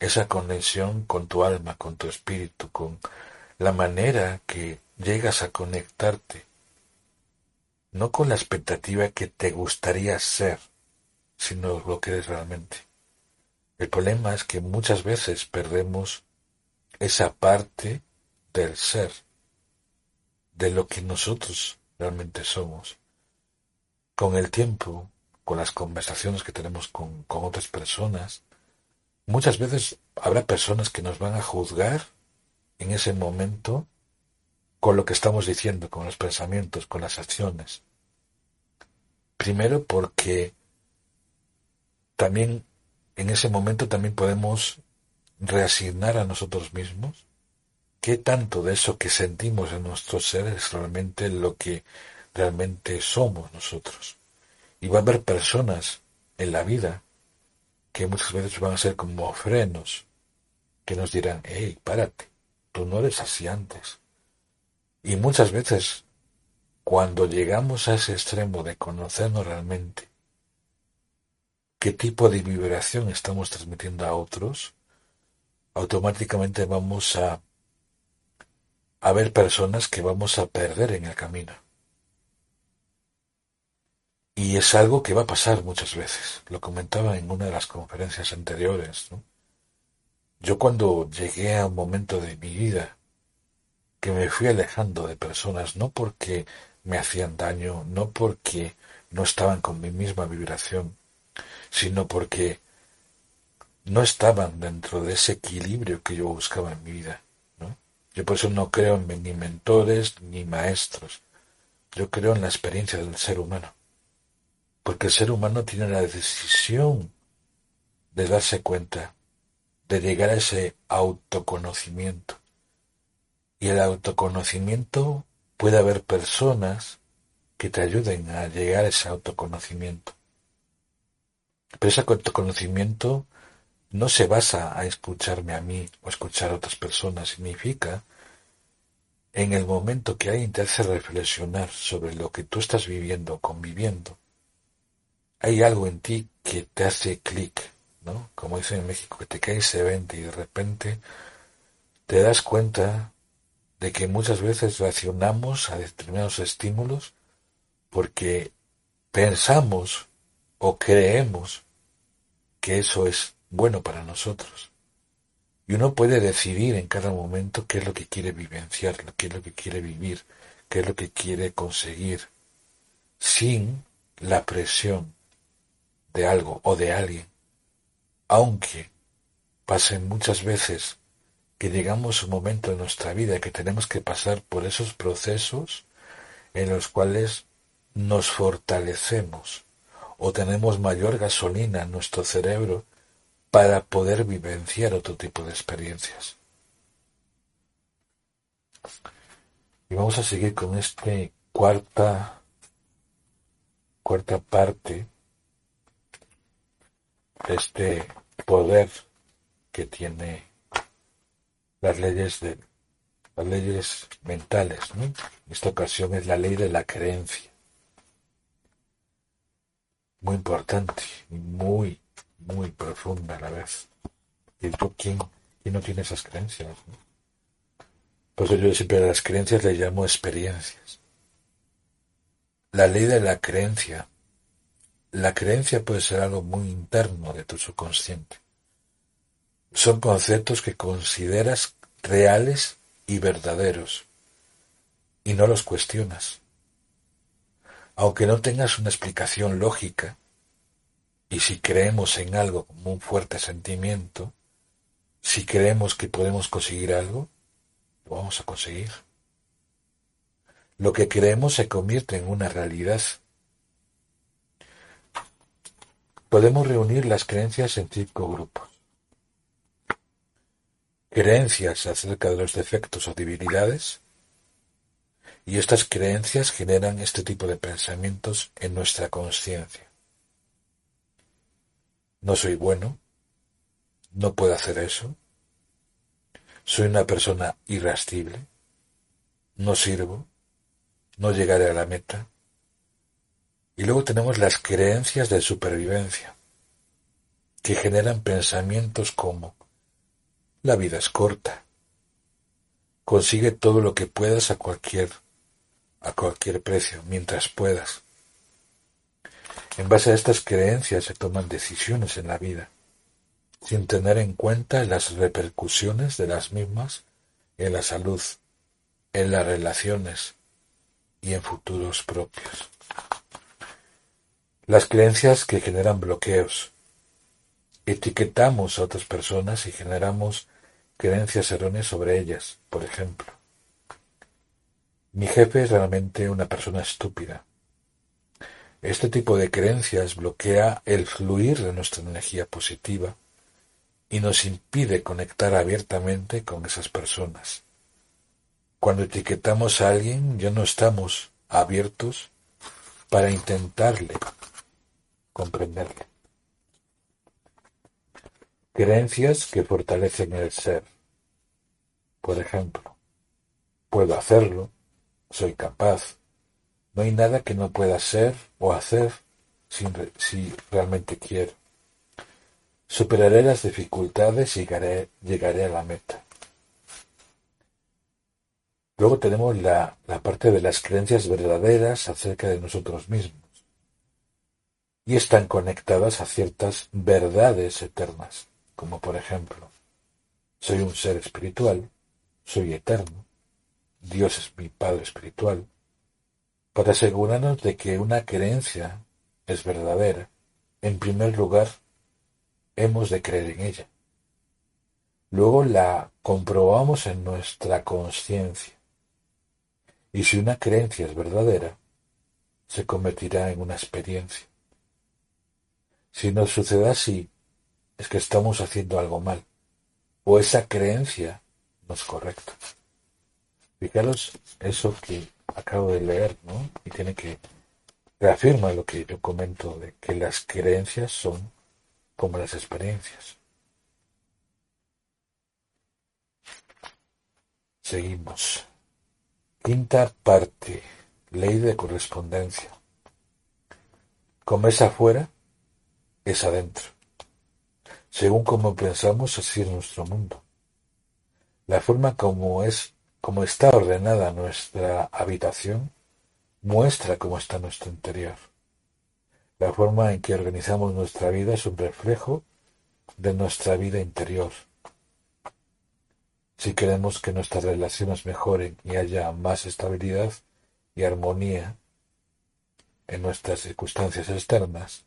esa 0.00 0.26
conexión 0.26 1.04
con 1.04 1.28
tu 1.28 1.44
alma, 1.44 1.76
con 1.76 1.96
tu 1.96 2.08
espíritu, 2.08 2.70
con 2.70 2.98
la 3.58 3.72
manera 3.72 4.40
que 4.46 4.80
llegas 4.96 5.42
a 5.42 5.50
conectarte, 5.50 6.44
no 7.92 8.10
con 8.10 8.28
la 8.28 8.34
expectativa 8.34 9.08
que 9.10 9.28
te 9.28 9.50
gustaría 9.52 10.18
ser, 10.18 10.58
sino 11.36 11.80
lo 11.86 12.00
que 12.00 12.12
eres 12.12 12.26
realmente. 12.26 12.78
El 13.78 13.88
problema 13.88 14.34
es 14.34 14.44
que 14.44 14.60
muchas 14.60 15.04
veces 15.04 15.44
perdemos 15.46 16.22
esa 16.98 17.32
parte 17.32 18.02
del 18.52 18.76
ser, 18.76 19.10
de 20.54 20.70
lo 20.70 20.86
que 20.86 21.00
nosotros 21.00 21.78
realmente 21.98 22.44
somos. 22.44 22.98
Con 24.14 24.36
el 24.36 24.50
tiempo, 24.50 25.10
con 25.44 25.56
las 25.58 25.72
conversaciones 25.72 26.42
que 26.42 26.52
tenemos 26.52 26.88
con, 26.88 27.24
otras 27.28 27.68
personas, 27.68 28.42
muchas 29.26 29.58
veces 29.58 29.98
habrá 30.16 30.44
personas 30.44 30.90
que 30.90 31.02
nos 31.02 31.18
van 31.18 31.34
a 31.34 31.42
juzgar 31.42 32.06
en 32.78 32.92
ese 32.92 33.12
momento 33.12 33.86
con 34.80 34.96
lo 34.96 35.04
que 35.04 35.12
estamos 35.12 35.46
diciendo, 35.46 35.90
con 35.90 36.06
los 36.06 36.16
pensamientos, 36.16 36.86
con 36.86 37.02
las 37.02 37.18
acciones. 37.18 37.82
Primero 39.36 39.84
porque 39.84 40.54
también 42.16 42.64
en 43.16 43.30
ese 43.30 43.48
momento 43.48 43.88
también 43.88 44.14
podemos 44.14 44.78
reasignar 45.38 46.18
a 46.18 46.24
nosotros 46.24 46.72
mismos 46.72 47.24
qué 48.00 48.16
tanto 48.16 48.62
de 48.62 48.74
eso 48.74 48.98
que 48.98 49.10
sentimos 49.10 49.72
en 49.72 49.82
nuestro 49.82 50.20
ser 50.20 50.46
es 50.46 50.72
realmente 50.72 51.28
lo 51.28 51.56
que 51.56 51.84
realmente 52.34 53.00
somos 53.00 53.52
nosotros. 53.52 54.16
Y 54.80 54.88
va 54.88 54.98
a 54.98 55.02
haber 55.02 55.22
personas 55.22 56.00
en 56.38 56.52
la 56.52 56.62
vida 56.62 57.02
que 57.92 58.06
muchas 58.06 58.32
veces 58.32 58.60
van 58.60 58.72
a 58.72 58.78
ser 58.78 58.96
como 58.96 59.32
frenos, 59.32 60.06
que 60.84 60.96
nos 60.96 61.12
dirán, 61.12 61.40
hey, 61.44 61.78
párate, 61.82 62.28
tú 62.72 62.84
no 62.84 62.98
eres 63.00 63.20
así 63.20 63.46
antes. 63.48 64.00
Y 65.02 65.16
muchas 65.16 65.50
veces, 65.50 66.04
cuando 66.84 67.26
llegamos 67.26 67.88
a 67.88 67.94
ese 67.94 68.12
extremo 68.12 68.62
de 68.62 68.76
conocernos 68.76 69.46
realmente, 69.46 70.08
qué 71.78 71.92
tipo 71.92 72.28
de 72.28 72.42
vibración 72.42 73.08
estamos 73.08 73.50
transmitiendo 73.50 74.06
a 74.06 74.14
otros, 74.14 74.74
automáticamente 75.74 76.64
vamos 76.66 77.16
a, 77.16 77.40
a 79.00 79.12
ver 79.12 79.32
personas 79.32 79.88
que 79.88 80.02
vamos 80.02 80.38
a 80.38 80.46
perder 80.46 80.92
en 80.92 81.06
el 81.06 81.14
camino. 81.14 81.52
Y 84.34 84.56
es 84.56 84.74
algo 84.74 85.02
que 85.02 85.14
va 85.14 85.22
a 85.22 85.26
pasar 85.26 85.62
muchas 85.64 85.94
veces. 85.94 86.42
Lo 86.48 86.60
comentaba 86.60 87.18
en 87.18 87.30
una 87.30 87.46
de 87.46 87.52
las 87.52 87.66
conferencias 87.66 88.32
anteriores. 88.32 89.08
Yo 90.40 90.58
cuando 90.58 91.08
llegué 91.10 91.58
a 91.58 91.66
un 91.66 91.74
momento 91.74 92.20
de 92.20 92.36
mi 92.36 92.54
vida 92.54 92.96
que 94.00 94.10
me 94.12 94.30
fui 94.30 94.46
alejando 94.48 95.06
de 95.06 95.16
personas, 95.16 95.76
no 95.76 95.90
porque 95.90 96.46
me 96.84 96.98
hacían 96.98 97.36
daño, 97.36 97.84
no 97.88 98.10
porque 98.10 98.74
no 99.10 99.22
estaban 99.24 99.60
con 99.60 99.80
mi 99.80 99.90
misma 99.90 100.26
vibración, 100.26 100.96
sino 101.70 102.08
porque 102.08 102.60
no 103.84 104.02
estaban 104.02 104.60
dentro 104.60 105.02
de 105.02 105.14
ese 105.14 105.32
equilibrio 105.32 106.02
que 106.02 106.16
yo 106.16 106.28
buscaba 106.28 106.72
en 106.72 106.82
mi 106.84 106.92
vida. 106.92 107.22
¿no? 107.58 107.76
Yo 108.14 108.24
por 108.24 108.36
eso 108.36 108.48
no 108.50 108.70
creo 108.70 108.96
en 108.96 109.22
ni 109.22 109.32
mentores 109.34 110.20
ni 110.22 110.44
maestros. 110.44 111.22
Yo 111.92 112.08
creo 112.10 112.34
en 112.34 112.42
la 112.42 112.48
experiencia 112.48 112.98
del 112.98 113.16
ser 113.16 113.40
humano. 113.40 113.74
Porque 114.82 115.08
el 115.08 115.12
ser 115.12 115.30
humano 115.30 115.64
tiene 115.64 115.88
la 115.88 116.00
decisión 116.00 117.12
de 118.12 118.26
darse 118.26 118.62
cuenta, 118.62 119.14
de 119.88 120.00
llegar 120.00 120.30
a 120.30 120.34
ese 120.34 120.74
autoconocimiento. 120.88 122.38
Y 123.58 123.68
el 123.68 123.80
autoconocimiento 123.80 125.24
puede 125.56 125.78
haber 125.78 126.02
personas 126.02 126.98
que 127.56 127.68
te 127.68 127.82
ayuden 127.82 128.30
a 128.30 128.48
llegar 128.48 128.86
a 128.86 128.88
ese 128.88 129.08
autoconocimiento. 129.08 130.14
Pero 131.78 131.88
ese 131.88 132.00
autoconocimiento 132.00 133.26
no 133.90 134.08
se 134.08 134.26
basa 134.26 134.78
a 134.78 134.86
escucharme 134.86 135.54
a 135.54 135.60
mí 135.60 135.86
o 136.02 136.08
escuchar 136.08 136.50
a 136.50 136.54
otras 136.54 136.76
personas, 136.76 137.28
significa 137.28 138.04
en 139.32 139.52
el 139.52 139.66
momento 139.66 140.16
que 140.16 140.30
alguien 140.30 140.52
te 140.52 140.62
hace 140.62 140.82
reflexionar 140.82 141.68
sobre 141.68 142.14
lo 142.14 142.30
que 142.30 142.44
tú 142.44 142.58
estás 142.58 142.86
viviendo, 142.86 143.38
conviviendo, 143.38 144.18
hay 145.40 145.62
algo 145.62 145.86
en 145.86 146.00
ti 146.00 146.28
que 146.42 146.62
te 146.62 146.84
hace 146.84 147.18
clic, 147.20 147.70
¿no? 148.02 148.30
Como 148.34 148.58
dicen 148.58 148.80
en 148.80 148.86
México, 148.86 149.16
que 149.18 149.26
te 149.26 149.40
cae 149.40 149.56
ese 149.56 149.80
evento 149.80 150.16
y 150.16 150.20
de 150.20 150.30
repente 150.30 150.98
te 152.06 152.20
das 152.20 152.42
cuenta 152.42 153.12
de 153.80 153.92
que 153.92 154.06
muchas 154.06 154.42
veces 154.42 154.78
reaccionamos 154.78 155.70
a 155.70 155.78
determinados 155.78 156.38
estímulos 156.38 157.14
porque 157.88 158.52
pensamos 159.10 160.06
o 160.58 160.78
creemos 160.78 161.62
que 162.60 162.78
eso 162.78 163.06
es 163.06 163.34
bueno 163.48 163.82
para 163.82 164.04
nosotros. 164.04 164.70
Y 165.66 165.74
uno 165.74 165.94
puede 165.94 166.20
decidir 166.20 166.74
en 166.74 166.88
cada 166.88 167.10
momento 167.10 167.64
qué 167.66 167.78
es 167.78 167.86
lo 167.86 167.94
que 167.94 168.06
quiere 168.06 168.32
vivenciar, 168.32 168.96
qué 169.16 169.28
es 169.28 169.34
lo 169.34 169.40
que 169.40 169.52
quiere 169.52 169.80
vivir, 169.80 170.22
qué 170.68 170.80
es 170.80 170.86
lo 170.86 170.94
que 170.94 171.10
quiere 171.10 171.52
conseguir, 171.52 172.28
sin 173.18 173.84
la 174.18 174.44
presión 174.44 175.14
de 176.12 176.26
algo 176.26 176.60
o 176.62 176.76
de 176.76 176.92
alguien. 176.92 177.26
Aunque 178.28 178.90
pasen 179.66 180.08
muchas 180.08 180.44
veces 180.44 180.98
que 181.58 181.70
llegamos 181.70 182.22
a 182.22 182.24
un 182.24 182.30
momento 182.30 182.72
en 182.72 182.78
nuestra 182.78 183.12
vida 183.12 183.40
que 183.40 183.50
tenemos 183.50 183.86
que 183.86 184.00
pasar 184.00 184.42
por 184.42 184.64
esos 184.64 184.94
procesos 184.94 185.84
en 186.54 186.70
los 186.70 186.88
cuales 186.88 187.44
nos 187.94 188.30
fortalecemos 188.30 189.64
o 190.18 190.32
tenemos 190.32 190.78
mayor 190.78 191.18
gasolina 191.18 191.82
en 191.82 191.92
nuestro 191.92 192.24
cerebro 192.24 192.84
para 193.50 193.82
poder 193.82 194.24
vivenciar 194.24 194.94
otro 194.94 195.16
tipo 195.16 195.42
de 195.42 195.50
experiencias. 195.50 196.36
Y 199.88 199.94
vamos 199.94 200.18
a 200.18 200.22
seguir 200.22 200.54
con 200.54 200.78
este 200.78 201.32
cuarta 201.52 202.40
cuarta 204.02 204.38
parte 204.38 205.06
este 207.48 208.06
poder 208.44 208.90
que 209.72 209.86
tiene 209.86 210.44
las 211.80 211.98
leyes 211.98 212.40
de 212.40 212.58
las 213.36 213.46
leyes 213.46 214.08
mentales, 214.22 214.80
En 214.96 215.14
esta 215.50 215.70
ocasión 215.70 216.14
es 216.14 216.26
la 216.26 216.36
ley 216.36 216.56
de 216.56 216.68
la 216.68 216.84
creencia 216.84 217.50
muy 220.20 220.36
importante 220.36 221.02
y 221.30 221.34
muy, 221.34 221.98
muy 222.38 222.70
profunda 222.70 223.36
a 223.36 223.40
la 223.40 223.50
vez. 223.50 223.88
¿Y 224.60 224.70
tú 224.70 224.94
quién, 224.96 225.18
no 225.64 225.80
tiene 225.80 226.02
esas 226.02 226.22
creencias? 226.22 226.76
Pues 228.34 228.50
yo 228.50 228.74
siempre 228.74 228.98
a 228.98 229.06
las 229.06 229.22
creencias 229.22 229.64
le 229.64 229.74
llamo 229.74 230.04
experiencias. 230.04 231.00
La 232.72 232.86
ley 232.86 233.04
de 233.04 233.20
la 233.20 233.38
creencia 233.38 234.06
la 235.12 235.34
creencia 235.34 235.84
puede 235.84 236.00
ser 236.00 236.20
algo 236.20 236.42
muy 236.42 236.68
interno 236.68 237.32
de 237.32 237.44
tu 237.44 237.58
subconsciente. 237.58 238.36
Son 239.72 240.00
conceptos 240.00 240.62
que 240.62 240.76
consideras 240.76 241.74
reales 242.02 242.76
y 243.06 243.18
verdaderos 243.18 244.04
y 245.24 245.34
no 245.34 245.46
los 245.46 245.62
cuestionas. 245.62 246.40
Aunque 247.96 248.26
no 248.26 248.40
tengas 248.40 248.78
una 248.78 248.88
explicación 248.88 249.58
lógica, 249.58 250.16
y 251.28 251.40
si 251.40 251.60
creemos 251.60 252.18
en 252.18 252.34
algo 252.34 252.64
como 252.64 252.92
un 252.92 253.00
fuerte 253.00 253.38
sentimiento, 253.38 254.32
si 255.22 255.44
creemos 255.46 255.94
que 255.94 256.08
podemos 256.08 256.48
conseguir 256.48 256.94
algo, 256.94 257.28
lo 258.06 258.16
vamos 258.16 258.40
a 258.40 258.44
conseguir. 258.44 258.90
Lo 260.78 260.92
que 260.92 261.08
creemos 261.08 261.54
se 261.54 261.68
convierte 261.68 262.16
en 262.16 262.26
una 262.26 262.48
realidad. 262.48 263.00
Podemos 266.30 266.64
reunir 266.64 267.06
las 267.06 267.24
creencias 267.24 267.76
en 267.76 267.88
cinco 267.88 268.28
grupos. 268.28 268.68
Creencias 271.10 271.86
acerca 271.86 272.30
de 272.30 272.36
los 272.36 272.52
defectos 272.52 273.08
o 273.08 273.14
debilidades, 273.14 274.00
y 275.44 275.58
estas 275.58 275.84
creencias 275.84 276.52
generan 276.52 277.00
este 277.00 277.24
tipo 277.24 277.48
de 277.48 277.56
pensamientos 277.56 278.52
en 278.54 278.74
nuestra 278.74 279.08
conciencia. 279.08 279.90
No 282.20 282.36
soy 282.36 282.54
bueno, 282.54 282.96
no 284.12 284.32
puedo 284.32 284.54
hacer 284.54 284.78
eso, 284.78 285.16
soy 286.62 286.86
una 286.86 287.08
persona 287.08 287.56
irascible, 287.66 288.46
no 289.56 289.74
sirvo, 289.74 290.28
no 291.16 291.32
llegaré 291.32 291.70
a 291.70 291.74
la 291.74 291.86
meta. 291.86 292.29
Y 293.80 293.84
luego 293.84 294.04
tenemos 294.04 294.36
las 294.36 294.58
creencias 294.58 295.30
de 295.30 295.40
supervivencia, 295.40 296.34
que 297.62 297.74
generan 297.74 298.20
pensamientos 298.20 299.10
como 299.10 299.54
la 300.62 300.76
vida 300.76 300.98
es 300.98 301.08
corta, 301.08 301.64
consigue 303.06 303.52
todo 303.52 303.80
lo 303.80 303.94
que 303.94 304.06
puedas 304.06 304.50
a 304.50 304.56
cualquier 304.56 305.08
a 306.02 306.12
cualquier 306.12 306.60
precio, 306.60 307.02
mientras 307.08 307.48
puedas. 307.48 308.02
En 309.78 309.88
base 309.88 310.10
a 310.10 310.14
estas 310.14 310.42
creencias 310.42 311.04
se 311.04 311.14
toman 311.14 311.48
decisiones 311.48 312.18
en 312.18 312.26
la 312.26 312.36
vida, 312.36 312.68
sin 313.64 313.86
tener 313.86 314.18
en 314.18 314.34
cuenta 314.34 314.84
las 314.84 315.12
repercusiones 315.12 316.18
de 316.18 316.26
las 316.26 316.52
mismas 316.52 317.04
en 317.56 317.72
la 317.72 317.80
salud, 317.80 318.20
en 319.14 319.30
las 319.30 319.46
relaciones 319.46 320.34
y 321.22 321.32
en 321.32 321.40
futuros 321.40 322.02
propios. 322.02 322.68
Las 324.70 324.86
creencias 324.86 325.46
que 325.46 325.60
generan 325.60 325.98
bloqueos. 325.98 326.70
Etiquetamos 327.86 328.78
a 328.78 328.84
otras 328.84 329.04
personas 329.04 329.66
y 329.66 329.72
generamos 329.72 330.46
creencias 330.96 331.50
erróneas 331.50 331.88
sobre 331.88 332.20
ellas, 332.20 332.58
por 332.70 332.84
ejemplo. 332.84 333.32
Mi 335.10 335.26
jefe 335.26 335.64
es 335.64 335.70
realmente 335.70 336.30
una 336.30 336.46
persona 336.48 336.82
estúpida. 336.82 337.42
Este 338.80 339.08
tipo 339.08 339.36
de 339.36 339.50
creencias 339.50 340.14
bloquea 340.14 340.82
el 340.84 341.04
fluir 341.04 341.58
de 341.58 341.72
nuestra 341.72 342.04
energía 342.04 342.46
positiva 342.46 343.16
y 344.08 344.20
nos 344.20 344.44
impide 344.44 345.02
conectar 345.02 345.52
abiertamente 345.56 346.44
con 346.44 346.64
esas 346.64 346.88
personas. 346.88 347.64
Cuando 348.78 349.02
etiquetamos 349.02 349.80
a 349.80 349.88
alguien 349.88 350.38
ya 350.38 350.50
no 350.52 350.62
estamos 350.62 351.32
abiertos 351.48 352.30
para 353.08 353.32
intentarle 353.32 354.14
comprenderle. 355.40 356.04
Creencias 358.74 359.46
que 359.46 359.64
fortalecen 359.64 360.34
el 360.34 360.50
ser. 360.50 360.82
Por 362.20 362.38
ejemplo, 362.38 362.94
puedo 363.88 364.18
hacerlo, 364.18 364.70
soy 365.30 365.54
capaz. 365.54 366.16
No 366.92 367.02
hay 367.02 367.12
nada 367.12 367.40
que 367.40 367.54
no 367.54 367.70
pueda 367.70 367.98
ser 367.98 368.34
o 368.58 368.74
hacer 368.74 369.12
si 369.68 370.52
realmente 370.70 371.16
quiero. 371.16 371.52
Superaré 372.86 373.42
las 373.42 373.62
dificultades 373.62 374.56
y 374.56 374.60
llegaré, 374.60 375.08
llegaré 375.22 375.64
a 375.64 375.68
la 375.70 375.84
meta. 375.84 376.22
Luego 378.98 379.18
tenemos 379.18 379.56
la 379.56 379.96
parte 380.22 380.50
de 380.50 380.60
las 380.60 380.82
creencias 380.82 381.28
verdaderas 381.28 382.10
acerca 382.10 382.48
de 382.48 382.60
nosotros 382.60 383.08
mismos. 383.08 383.49
Y 385.10 385.16
están 385.16 385.48
conectadas 385.48 386.20
a 386.20 386.24
ciertas 386.24 386.88
verdades 386.92 387.82
eternas, 387.82 388.46
como 388.76 389.00
por 389.00 389.16
ejemplo, 389.16 389.68
soy 390.60 390.82
un 390.82 390.94
ser 390.94 391.16
espiritual, 391.16 391.90
soy 392.44 392.74
eterno, 392.74 393.24
Dios 394.00 394.38
es 394.38 394.56
mi 394.56 394.68
Padre 394.68 395.02
espiritual, 395.02 395.66
para 396.72 396.92
asegurarnos 396.92 397.60
de 397.60 397.76
que 397.76 397.98
una 397.98 398.24
creencia 398.24 399.00
es 399.48 399.64
verdadera, 399.64 400.30
en 400.80 401.00
primer 401.00 401.36
lugar, 401.36 401.66
hemos 402.76 403.10
de 403.10 403.20
creer 403.20 403.50
en 403.50 403.60
ella. 403.62 403.88
Luego 405.30 405.64
la 405.64 406.08
comprobamos 406.22 407.08
en 407.08 407.24
nuestra 407.24 407.82
conciencia. 407.82 408.74
Y 410.12 410.22
si 410.22 410.38
una 410.38 410.56
creencia 410.56 411.04
es 411.06 411.16
verdadera, 411.16 411.76
se 412.68 412.86
convertirá 412.86 413.50
en 413.50 413.60
una 413.60 413.74
experiencia. 413.74 414.49
Si 416.12 416.32
nos 416.32 416.50
sucede 416.50 416.88
así, 416.88 417.28
es 417.96 418.08
que 418.08 418.18
estamos 418.18 418.60
haciendo 418.60 418.98
algo 418.98 419.20
mal, 419.20 419.44
o 420.24 420.38
esa 420.38 420.66
creencia 420.66 421.42
no 421.88 421.94
es 421.94 422.04
correcta. 422.04 422.52
Fijaros 423.78 424.32
eso 424.58 424.94
que 425.00 425.26
acabo 425.46 425.92
de 425.92 426.00
leer, 426.00 426.36
¿no? 426.44 426.70
Y 426.84 426.90
tiene 426.90 427.14
que 427.14 427.38
reafirma 428.18 428.72
lo 428.72 428.84
que 428.84 429.04
yo 429.06 429.20
comento 429.20 429.78
de 429.78 429.94
que 430.00 430.14
las 430.14 430.44
creencias 430.46 431.10
son 431.10 431.50
como 432.16 432.38
las 432.38 432.54
experiencias. 432.54 433.38
Seguimos. 437.82 438.64
Quinta 439.62 440.12
parte. 440.22 440.82
Ley 441.30 441.58
de 441.58 441.76
correspondencia. 441.76 442.70
Como 444.44 444.68
es 444.68 444.82
afuera, 444.82 445.30
es 446.24 446.44
adentro. 446.44 446.84
Según 448.10 448.44
como 448.44 448.74
pensamos, 448.74 449.38
así 449.38 449.62
es 449.62 449.68
nuestro 449.68 450.04
mundo. 450.04 450.42
La 451.66 451.80
forma 451.80 452.16
como 452.16 452.64
es 452.64 452.94
como 453.20 453.44
está 453.44 453.70
ordenada 453.70 454.32
nuestra 454.32 455.04
habitación, 455.12 455.90
muestra 456.62 457.16
cómo 457.16 457.38
está 457.38 457.58
nuestro 457.58 457.90
interior. 457.90 458.36
La 459.58 459.72
forma 459.72 460.12
en 460.12 460.22
que 460.22 460.34
organizamos 460.34 460.94
nuestra 460.94 461.30
vida 461.30 461.54
es 461.54 461.66
un 461.66 461.76
reflejo 461.76 462.42
de 463.16 463.34
nuestra 463.34 463.76
vida 463.76 464.00
interior. 464.00 464.50
Si 466.56 466.74
queremos 466.74 467.20
que 467.20 467.32
nuestras 467.32 467.64
relaciones 467.64 468.26
mejoren 468.26 468.76
y 468.84 468.96
haya 468.96 469.30
más 469.32 469.66
estabilidad 469.66 470.32
y 470.94 471.04
armonía 471.04 471.76
en 473.06 473.22
nuestras 473.22 473.60
circunstancias 473.60 474.28
externas, 474.28 475.04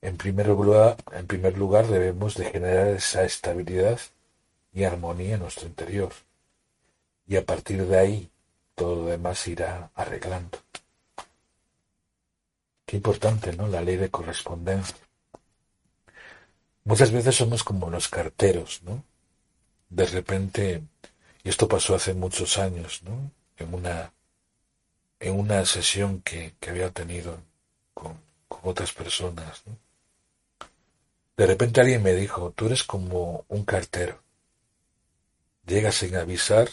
en 0.00 0.16
primer 0.16 0.46
lugar, 0.46 0.96
en 1.12 1.26
primer 1.26 1.58
lugar 1.58 1.86
debemos 1.86 2.34
de 2.34 2.44
generar 2.50 2.88
esa 2.88 3.24
estabilidad 3.24 3.98
y 4.72 4.84
armonía 4.84 5.34
en 5.34 5.40
nuestro 5.40 5.66
interior 5.66 6.12
y 7.26 7.36
a 7.36 7.44
partir 7.44 7.86
de 7.86 7.98
ahí 7.98 8.30
todo 8.74 9.02
lo 9.02 9.06
demás 9.06 9.46
irá 9.48 9.90
arreglando. 9.94 10.58
Qué 12.86 12.96
importante, 12.96 13.54
¿no? 13.54 13.66
La 13.68 13.82
ley 13.82 13.96
de 13.96 14.10
correspondencia. 14.10 14.96
Muchas 16.84 17.10
veces 17.10 17.36
somos 17.36 17.62
como 17.64 17.90
los 17.90 18.08
carteros, 18.08 18.82
¿no? 18.82 19.04
De 19.90 20.06
repente, 20.06 20.82
y 21.42 21.48
esto 21.50 21.68
pasó 21.68 21.94
hace 21.94 22.14
muchos 22.14 22.56
años, 22.56 23.02
¿no? 23.02 23.30
En 23.58 23.74
una, 23.74 24.12
en 25.20 25.38
una 25.38 25.66
sesión 25.66 26.22
que, 26.22 26.54
que 26.60 26.70
había 26.70 26.90
tenido 26.90 27.38
con, 27.92 28.18
con 28.48 28.60
otras 28.62 28.92
personas, 28.92 29.62
¿no? 29.66 29.76
De 31.38 31.46
repente 31.46 31.80
alguien 31.80 32.02
me 32.02 32.14
dijo, 32.14 32.50
tú 32.50 32.66
eres 32.66 32.82
como 32.82 33.44
un 33.46 33.64
cartero. 33.64 34.20
Llegas 35.64 35.94
sin 35.94 36.16
avisar 36.16 36.68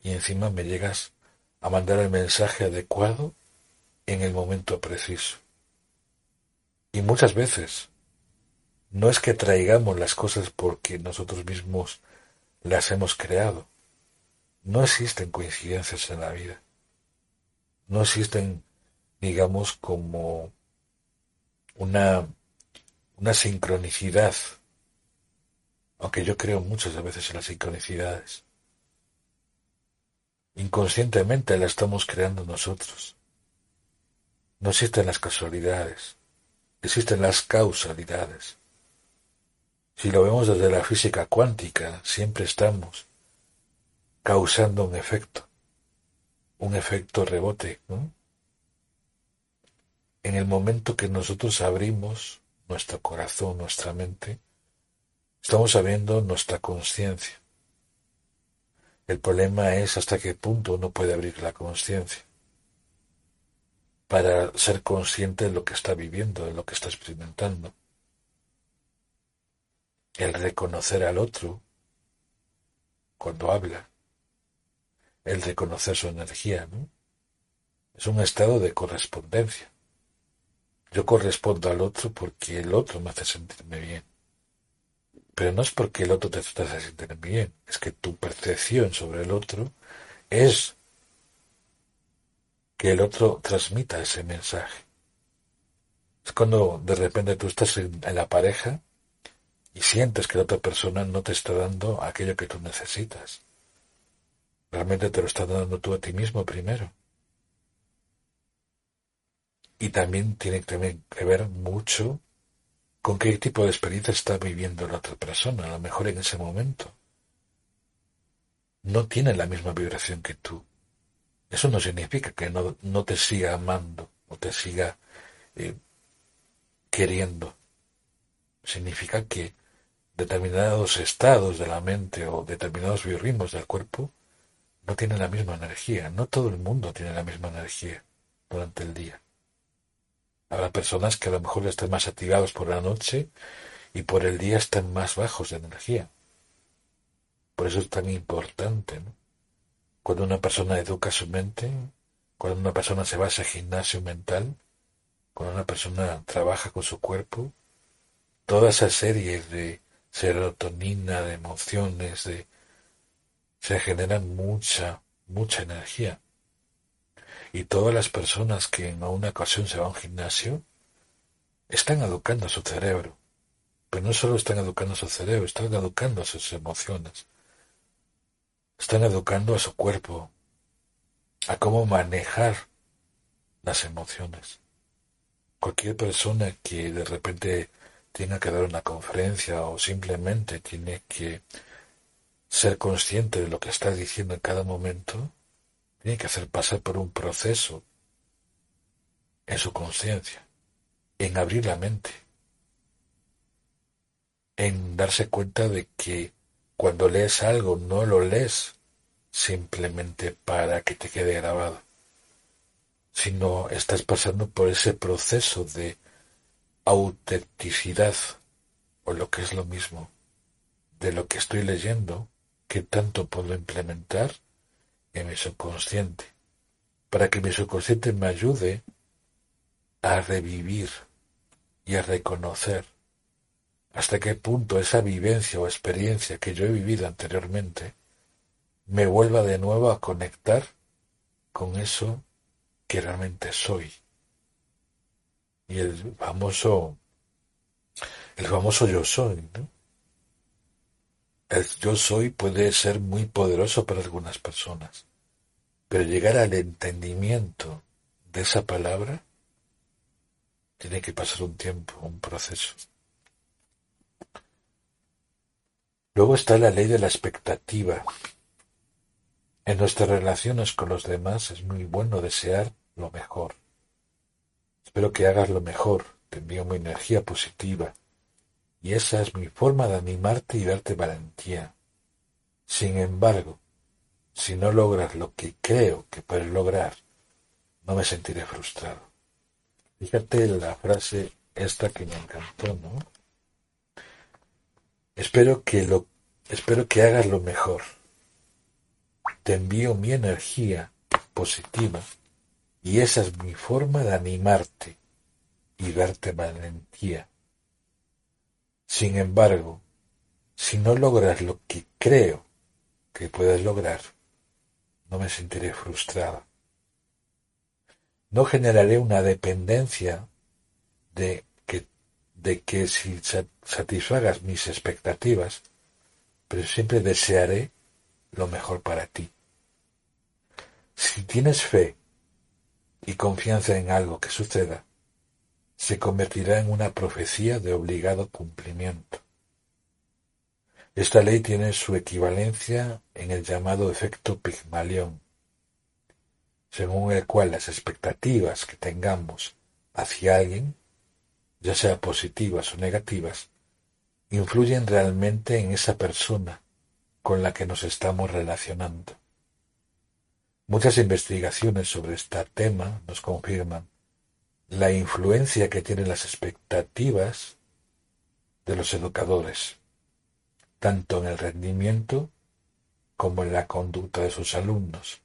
y 0.00 0.12
encima 0.12 0.48
me 0.48 0.62
llegas 0.62 1.12
a 1.60 1.70
mandar 1.70 1.98
el 1.98 2.08
mensaje 2.08 2.66
adecuado 2.66 3.34
en 4.06 4.22
el 4.22 4.32
momento 4.32 4.80
preciso. 4.80 5.38
Y 6.92 7.02
muchas 7.02 7.34
veces 7.34 7.88
no 8.90 9.10
es 9.10 9.18
que 9.18 9.34
traigamos 9.34 9.98
las 9.98 10.14
cosas 10.14 10.50
porque 10.50 11.00
nosotros 11.00 11.44
mismos 11.44 12.00
las 12.62 12.92
hemos 12.92 13.16
creado. 13.16 13.66
No 14.62 14.84
existen 14.84 15.32
coincidencias 15.32 16.10
en 16.10 16.20
la 16.20 16.30
vida. 16.30 16.62
No 17.88 18.02
existen, 18.02 18.62
digamos, 19.20 19.72
como 19.72 20.52
una, 21.74 22.28
una 23.20 23.34
sincronicidad, 23.34 24.34
aunque 25.98 26.24
yo 26.24 26.38
creo 26.38 26.60
muchas 26.60 27.00
veces 27.02 27.28
en 27.28 27.36
las 27.36 27.44
sincronicidades. 27.44 28.44
Inconscientemente 30.54 31.58
la 31.58 31.66
estamos 31.66 32.06
creando 32.06 32.46
nosotros. 32.46 33.14
No 34.58 34.70
existen 34.70 35.06
las 35.06 35.18
casualidades, 35.18 36.16
existen 36.80 37.20
las 37.20 37.42
causalidades. 37.42 38.56
Si 39.96 40.10
lo 40.10 40.22
vemos 40.22 40.48
desde 40.48 40.70
la 40.70 40.82
física 40.82 41.26
cuántica, 41.26 42.00
siempre 42.02 42.44
estamos 42.44 43.06
causando 44.22 44.84
un 44.84 44.96
efecto, 44.96 45.46
un 46.58 46.74
efecto 46.74 47.26
rebote. 47.26 47.80
En 50.22 50.34
el 50.34 50.46
momento 50.46 50.96
que 50.96 51.08
nosotros 51.08 51.60
abrimos 51.60 52.39
nuestro 52.70 53.02
corazón, 53.02 53.58
nuestra 53.58 53.92
mente, 53.92 54.38
estamos 55.42 55.74
abriendo 55.74 56.20
nuestra 56.22 56.60
conciencia. 56.60 57.34
El 59.08 59.18
problema 59.18 59.74
es 59.74 59.96
hasta 59.96 60.18
qué 60.18 60.34
punto 60.34 60.74
uno 60.74 60.90
puede 60.90 61.12
abrir 61.12 61.42
la 61.42 61.52
conciencia 61.52 62.22
para 64.06 64.56
ser 64.56 64.82
consciente 64.82 65.46
de 65.46 65.50
lo 65.50 65.64
que 65.64 65.74
está 65.74 65.94
viviendo, 65.94 66.46
de 66.46 66.54
lo 66.54 66.64
que 66.64 66.74
está 66.74 66.88
experimentando. 66.88 67.74
El 70.16 70.32
reconocer 70.32 71.04
al 71.04 71.18
otro 71.18 71.60
cuando 73.18 73.50
habla, 73.50 73.88
el 75.24 75.42
reconocer 75.42 75.96
su 75.96 76.08
energía, 76.08 76.66
¿no? 76.70 76.88
Es 77.94 78.06
un 78.06 78.20
estado 78.20 78.58
de 78.60 78.72
correspondencia. 78.72 79.70
Yo 80.90 81.06
correspondo 81.06 81.70
al 81.70 81.80
otro 81.80 82.10
porque 82.10 82.58
el 82.60 82.74
otro 82.74 83.00
me 83.00 83.10
hace 83.10 83.24
sentirme 83.24 83.80
bien. 83.80 84.02
Pero 85.34 85.52
no 85.52 85.62
es 85.62 85.70
porque 85.70 86.02
el 86.02 86.10
otro 86.10 86.30
te 86.30 86.40
hace 86.40 86.80
sentir 86.80 87.14
bien, 87.16 87.52
es 87.66 87.78
que 87.78 87.92
tu 87.92 88.16
percepción 88.16 88.92
sobre 88.92 89.22
el 89.22 89.30
otro 89.30 89.72
es 90.28 90.76
que 92.76 92.92
el 92.92 93.00
otro 93.00 93.40
transmita 93.42 94.00
ese 94.00 94.24
mensaje. 94.24 94.84
Es 96.24 96.32
cuando 96.32 96.80
de 96.84 96.94
repente 96.94 97.36
tú 97.36 97.46
estás 97.46 97.76
en, 97.76 98.00
la 98.14 98.28
pareja 98.28 98.80
y 99.74 99.82
sientes 99.82 100.26
que 100.26 100.38
la 100.38 100.44
otra 100.44 100.58
persona 100.58 101.04
no 101.04 101.22
te 101.22 101.32
está 101.32 101.52
dando 101.52 102.02
aquello 102.02 102.36
que 102.36 102.46
tú 102.46 102.58
necesitas. 102.60 103.42
Realmente 104.70 105.10
te 105.10 105.20
lo 105.20 105.26
estás 105.26 105.48
dando 105.48 105.78
tú 105.78 105.94
a 105.94 105.98
ti 105.98 106.12
mismo 106.12 106.44
primero. 106.44 106.90
Y 109.80 109.88
también 109.88 110.36
tiene 110.36 110.62
que 110.62 111.24
ver 111.24 111.48
mucho 111.48 112.20
con 113.02 113.18
qué 113.18 113.38
tipo 113.38 113.64
de 113.64 113.70
experiencia 113.70 114.12
está 114.12 114.38
viviendo 114.38 114.86
la 114.86 114.98
otra 114.98 115.16
persona, 115.16 115.64
a 115.64 115.68
lo 115.70 115.78
mejor 115.80 116.08
en 116.08 116.18
ese 116.18 116.36
momento. 116.36 116.94
No 118.82 119.06
tiene 119.08 119.34
la 119.34 119.46
misma 119.46 119.72
vibración 119.72 120.22
que 120.22 120.34
tú. 120.34 120.62
Eso 121.48 121.68
no 121.68 121.80
significa 121.80 122.30
que 122.32 122.50
no, 122.50 122.76
no 122.82 123.04
te 123.04 123.16
siga 123.16 123.54
amando 123.54 124.10
o 124.28 124.36
te 124.36 124.52
siga 124.52 124.96
eh, 125.56 125.74
queriendo. 126.90 127.56
Significa 128.62 129.24
que 129.24 129.54
determinados 130.14 130.98
estados 130.98 131.58
de 131.58 131.66
la 131.66 131.80
mente 131.80 132.26
o 132.26 132.44
determinados 132.44 133.04
biorritmos 133.04 133.52
del 133.52 133.66
cuerpo 133.66 134.12
no 134.86 134.94
tienen 134.94 135.18
la 135.18 135.28
misma 135.28 135.54
energía. 135.54 136.10
No 136.10 136.26
todo 136.26 136.50
el 136.50 136.58
mundo 136.58 136.92
tiene 136.92 137.14
la 137.14 137.24
misma 137.24 137.48
energía 137.48 138.04
durante 138.48 138.82
el 138.82 138.94
día. 138.94 139.20
Habrá 140.50 140.70
personas 140.70 141.16
que 141.16 141.28
a 141.30 141.32
lo 141.32 141.40
mejor 141.40 141.66
están 141.66 141.90
más 141.90 142.08
activados 142.08 142.52
por 142.52 142.68
la 142.68 142.80
noche 142.80 143.30
y 143.94 144.02
por 144.02 144.26
el 144.26 144.36
día 144.36 144.58
están 144.58 144.92
más 144.92 145.16
bajos 145.16 145.50
de 145.50 145.56
energía. 145.56 146.10
Por 147.56 147.68
eso 147.68 147.78
es 147.78 147.88
tan 147.88 148.10
importante, 148.10 149.00
¿no? 149.00 149.14
Cuando 150.02 150.24
una 150.24 150.40
persona 150.40 150.78
educa 150.78 151.10
su 151.10 151.26
mente, 151.26 151.70
cuando 152.36 152.60
una 152.60 152.72
persona 152.72 153.04
se 153.04 153.16
va 153.16 153.26
a 153.26 153.28
ese 153.28 153.44
gimnasio 153.44 154.00
mental, 154.00 154.56
cuando 155.34 155.54
una 155.54 155.64
persona 155.64 156.22
trabaja 156.26 156.70
con 156.70 156.82
su 156.82 157.00
cuerpo, 157.00 157.52
toda 158.46 158.70
esa 158.70 158.90
serie 158.90 159.42
de 159.42 159.80
serotonina, 160.10 161.20
de 161.22 161.34
emociones, 161.34 162.24
de 162.24 162.46
se 163.60 163.78
generan 163.78 164.34
mucha, 164.34 165.02
mucha 165.28 165.62
energía. 165.62 166.18
Y 167.52 167.64
todas 167.64 167.94
las 167.94 168.08
personas 168.08 168.68
que 168.68 168.90
en 168.90 169.02
una 169.02 169.30
ocasión 169.30 169.66
se 169.66 169.78
van 169.78 169.86
a 169.86 169.88
un 169.88 169.94
gimnasio 169.94 170.62
están 171.68 172.02
educando 172.02 172.46
a 172.46 172.48
su 172.48 172.62
cerebro. 172.62 173.16
Pero 173.90 174.06
no 174.06 174.12
solo 174.12 174.36
están 174.36 174.58
educando 174.58 174.94
a 174.94 174.96
su 174.96 175.08
cerebro, 175.08 175.46
están 175.46 175.72
educando 175.74 176.22
a 176.22 176.24
sus 176.24 176.52
emociones, 176.52 177.26
están 178.78 179.02
educando 179.02 179.54
a 179.54 179.58
su 179.58 179.74
cuerpo, 179.74 180.30
a 181.48 181.56
cómo 181.56 181.86
manejar 181.86 182.56
las 183.62 183.84
emociones. 183.84 184.60
Cualquier 185.58 185.96
persona 185.96 186.54
que 186.62 186.92
de 186.92 187.04
repente 187.04 187.70
tenga 188.12 188.38
que 188.38 188.50
dar 188.50 188.64
una 188.64 188.82
conferencia 188.82 189.62
o 189.62 189.78
simplemente 189.78 190.60
tiene 190.60 191.02
que 191.08 191.42
ser 192.48 192.78
consciente 192.78 193.40
de 193.40 193.48
lo 193.48 193.60
que 193.60 193.70
está 193.70 193.90
diciendo 193.90 194.34
en 194.34 194.40
cada 194.40 194.64
momento, 194.64 195.30
tiene 196.02 196.18
que 196.18 196.26
hacer 196.26 196.48
pasar 196.48 196.80
por 196.80 196.96
un 196.96 197.10
proceso 197.10 197.82
en 199.46 199.58
su 199.58 199.72
conciencia, 199.72 200.46
en 201.18 201.36
abrir 201.36 201.66
la 201.66 201.76
mente, 201.76 202.10
en 204.56 204.96
darse 204.96 205.28
cuenta 205.28 205.68
de 205.68 205.88
que 205.96 206.32
cuando 206.76 207.08
lees 207.08 207.42
algo 207.42 207.76
no 207.76 208.06
lo 208.06 208.20
lees 208.20 208.74
simplemente 209.30 210.36
para 210.44 210.82
que 210.82 210.94
te 210.94 211.08
quede 211.08 211.34
grabado, 211.34 211.82
sino 213.12 213.68
estás 213.68 214.02
pasando 214.02 214.48
por 214.48 214.68
ese 214.68 214.94
proceso 214.94 215.64
de 215.64 215.96
autenticidad, 216.84 218.14
o 219.04 219.12
lo 219.12 219.28
que 219.28 219.42
es 219.42 219.52
lo 219.52 219.64
mismo, 219.64 220.10
de 220.98 221.12
lo 221.12 221.26
que 221.26 221.38
estoy 221.38 221.62
leyendo, 221.62 222.28
que 222.68 222.82
tanto 222.82 223.26
puedo 223.26 223.54
implementar 223.54 224.32
en 225.12 225.28
mi 225.28 225.36
subconsciente, 225.36 226.24
para 227.08 227.28
que 227.28 227.40
mi 227.40 227.52
subconsciente 227.52 228.12
me 228.12 228.26
ayude 228.26 228.82
a 230.02 230.20
revivir 230.20 230.90
y 231.84 231.96
a 231.96 232.02
reconocer 232.02 232.84
hasta 233.92 234.20
qué 234.20 234.34
punto 234.34 234.78
esa 234.78 235.00
vivencia 235.00 235.58
o 235.58 235.66
experiencia 235.66 236.38
que 236.38 236.54
yo 236.54 236.64
he 236.64 236.72
vivido 236.72 237.06
anteriormente 237.06 237.94
me 238.86 239.06
vuelva 239.06 239.42
de 239.42 239.58
nuevo 239.58 239.90
a 239.90 240.00
conectar 240.00 240.64
con 241.52 241.76
eso 241.76 242.22
que 242.86 243.00
realmente 243.00 243.52
soy. 243.52 243.92
Y 245.68 245.78
el 245.78 246.14
famoso, 246.18 246.96
el 248.36 248.46
famoso 248.46 248.88
yo 248.88 249.04
soy, 249.04 249.48
¿no? 249.54 249.68
El 251.50 251.66
yo 251.80 251.96
soy 251.96 252.30
puede 252.30 252.70
ser 252.70 253.00
muy 253.00 253.26
poderoso 253.26 253.84
para 253.84 254.00
algunas 254.00 254.38
personas, 254.38 255.04
pero 255.88 256.04
llegar 256.04 256.36
al 256.36 256.54
entendimiento 256.54 257.82
de 258.32 258.42
esa 258.42 258.62
palabra 258.62 259.24
tiene 260.78 261.00
que 261.00 261.12
pasar 261.12 261.42
un 261.42 261.56
tiempo, 261.56 261.98
un 262.02 262.20
proceso. 262.20 262.76
Luego 266.14 266.36
está 266.36 266.56
la 266.56 266.70
ley 266.70 266.86
de 266.86 267.00
la 267.00 267.08
expectativa. 267.08 268.04
En 269.64 269.78
nuestras 269.78 270.08
relaciones 270.08 270.72
con 270.72 270.88
los 270.88 271.02
demás 271.02 271.50
es 271.50 271.64
muy 271.64 271.84
bueno 271.84 272.20
desear 272.20 272.72
lo 272.94 273.10
mejor. 273.10 273.56
Espero 274.84 275.12
que 275.12 275.26
hagas 275.26 275.50
lo 275.50 275.60
mejor, 275.60 276.04
te 276.28 276.38
envío 276.38 276.64
mi 276.64 276.76
energía 276.76 277.22
positiva. 277.22 277.92
Y 278.82 278.94
esa 278.94 279.22
es 279.22 279.34
mi 279.34 279.46
forma 279.46 279.86
de 279.86 279.96
animarte 279.96 280.58
y 280.58 280.64
darte 280.64 280.94
valentía. 280.94 281.74
Sin 282.66 282.96
embargo, 282.98 283.58
si 284.32 284.56
no 284.56 284.72
logras 284.72 285.14
lo 285.14 285.34
que 285.34 285.54
creo 285.60 286.06
que 286.08 286.22
puedes 286.22 286.46
lograr, 286.46 286.94
no 287.86 287.94
me 287.94 288.04
sentiré 288.04 288.44
frustrado. 288.46 289.00
Fíjate 289.98 290.46
la 290.46 290.74
frase 290.76 291.32
esta 291.54 291.90
que 291.90 292.06
me 292.06 292.16
encantó, 292.16 292.74
¿no? 292.74 292.98
Espero 295.14 295.62
que 295.62 295.86
lo, 295.86 296.06
espero 296.48 296.88
que 296.88 297.02
hagas 297.02 297.26
lo 297.26 297.40
mejor. 297.40 297.82
Te 299.42 299.54
envío 299.54 299.94
mi 299.94 300.12
energía 300.12 300.90
positiva 301.34 302.00
y 302.82 303.00
esa 303.00 303.20
es 303.20 303.36
mi 303.42 303.54
forma 303.54 304.02
de 304.02 304.14
animarte 304.14 304.96
y 305.76 305.92
darte 305.92 306.32
valentía. 306.32 307.29
Sin 308.90 309.16
embargo, 309.18 309.80
si 310.56 310.76
no 310.76 310.96
logras 310.96 311.40
lo 311.42 311.60
que 311.68 311.86
creo 311.96 312.44
que 313.12 313.28
puedes 313.28 313.62
lograr, 313.62 314.00
no 315.08 315.20
me 315.20 315.28
sentiré 315.28 315.72
frustrada. 315.72 316.44
No 318.30 318.44
generaré 318.44 318.98
una 318.98 319.22
dependencia 319.22 320.26
de 321.14 321.44
que 321.66 321.86
de 322.34 322.62
que 322.62 322.88
si 322.88 323.20
satisfagas 323.64 324.42
mis 324.42 324.66
expectativas, 324.66 325.62
pero 326.48 326.66
siempre 326.66 326.98
desearé 326.98 327.70
lo 328.32 328.48
mejor 328.48 328.82
para 328.82 329.06
ti. 329.06 329.30
Si 330.96 331.22
tienes 331.22 331.62
fe 331.62 331.94
y 333.06 333.14
confianza 333.14 333.78
en 333.78 333.92
algo 333.92 334.18
que 334.18 334.30
suceda, 334.30 334.84
se 335.80 335.98
convertirá 335.98 336.60
en 336.60 336.70
una 336.70 336.92
profecía 336.92 337.58
de 337.58 337.72
obligado 337.72 338.28
cumplimiento. 338.28 339.22
Esta 340.94 341.22
ley 341.22 341.40
tiene 341.40 341.72
su 341.72 341.96
equivalencia 341.96 343.00
en 343.14 343.30
el 343.30 343.42
llamado 343.42 343.90
efecto 343.90 344.38
Pigmalión, 344.38 345.22
según 346.70 347.12
el 347.12 347.26
cual 347.26 347.52
las 347.52 347.68
expectativas 347.68 348.66
que 348.66 348.76
tengamos 348.76 349.56
hacia 349.94 350.36
alguien, 350.36 350.74
ya 351.60 351.74
sea 351.74 351.98
positivas 351.98 352.74
o 352.74 352.76
negativas, 352.76 353.48
influyen 354.28 354.86
realmente 354.86 355.60
en 355.60 355.72
esa 355.72 355.96
persona 355.96 356.60
con 357.22 357.42
la 357.42 357.54
que 357.54 357.64
nos 357.64 357.84
estamos 357.84 358.30
relacionando. 358.30 359.16
Muchas 360.66 360.98
investigaciones 360.98 361.88
sobre 361.88 362.16
este 362.16 362.44
tema 362.52 363.00
nos 363.06 363.22
confirman 363.22 363.89
la 364.70 364.92
influencia 364.92 365.68
que 365.68 365.82
tienen 365.82 366.08
las 366.08 366.24
expectativas 366.24 367.56
de 368.64 368.76
los 368.76 368.94
educadores, 368.94 369.78
tanto 370.78 371.18
en 371.18 371.26
el 371.26 371.38
rendimiento 371.38 372.30
como 373.16 373.42
en 373.42 373.52
la 373.52 373.66
conducta 373.66 374.20
de 374.22 374.30
sus 374.30 374.54
alumnos. 374.54 375.22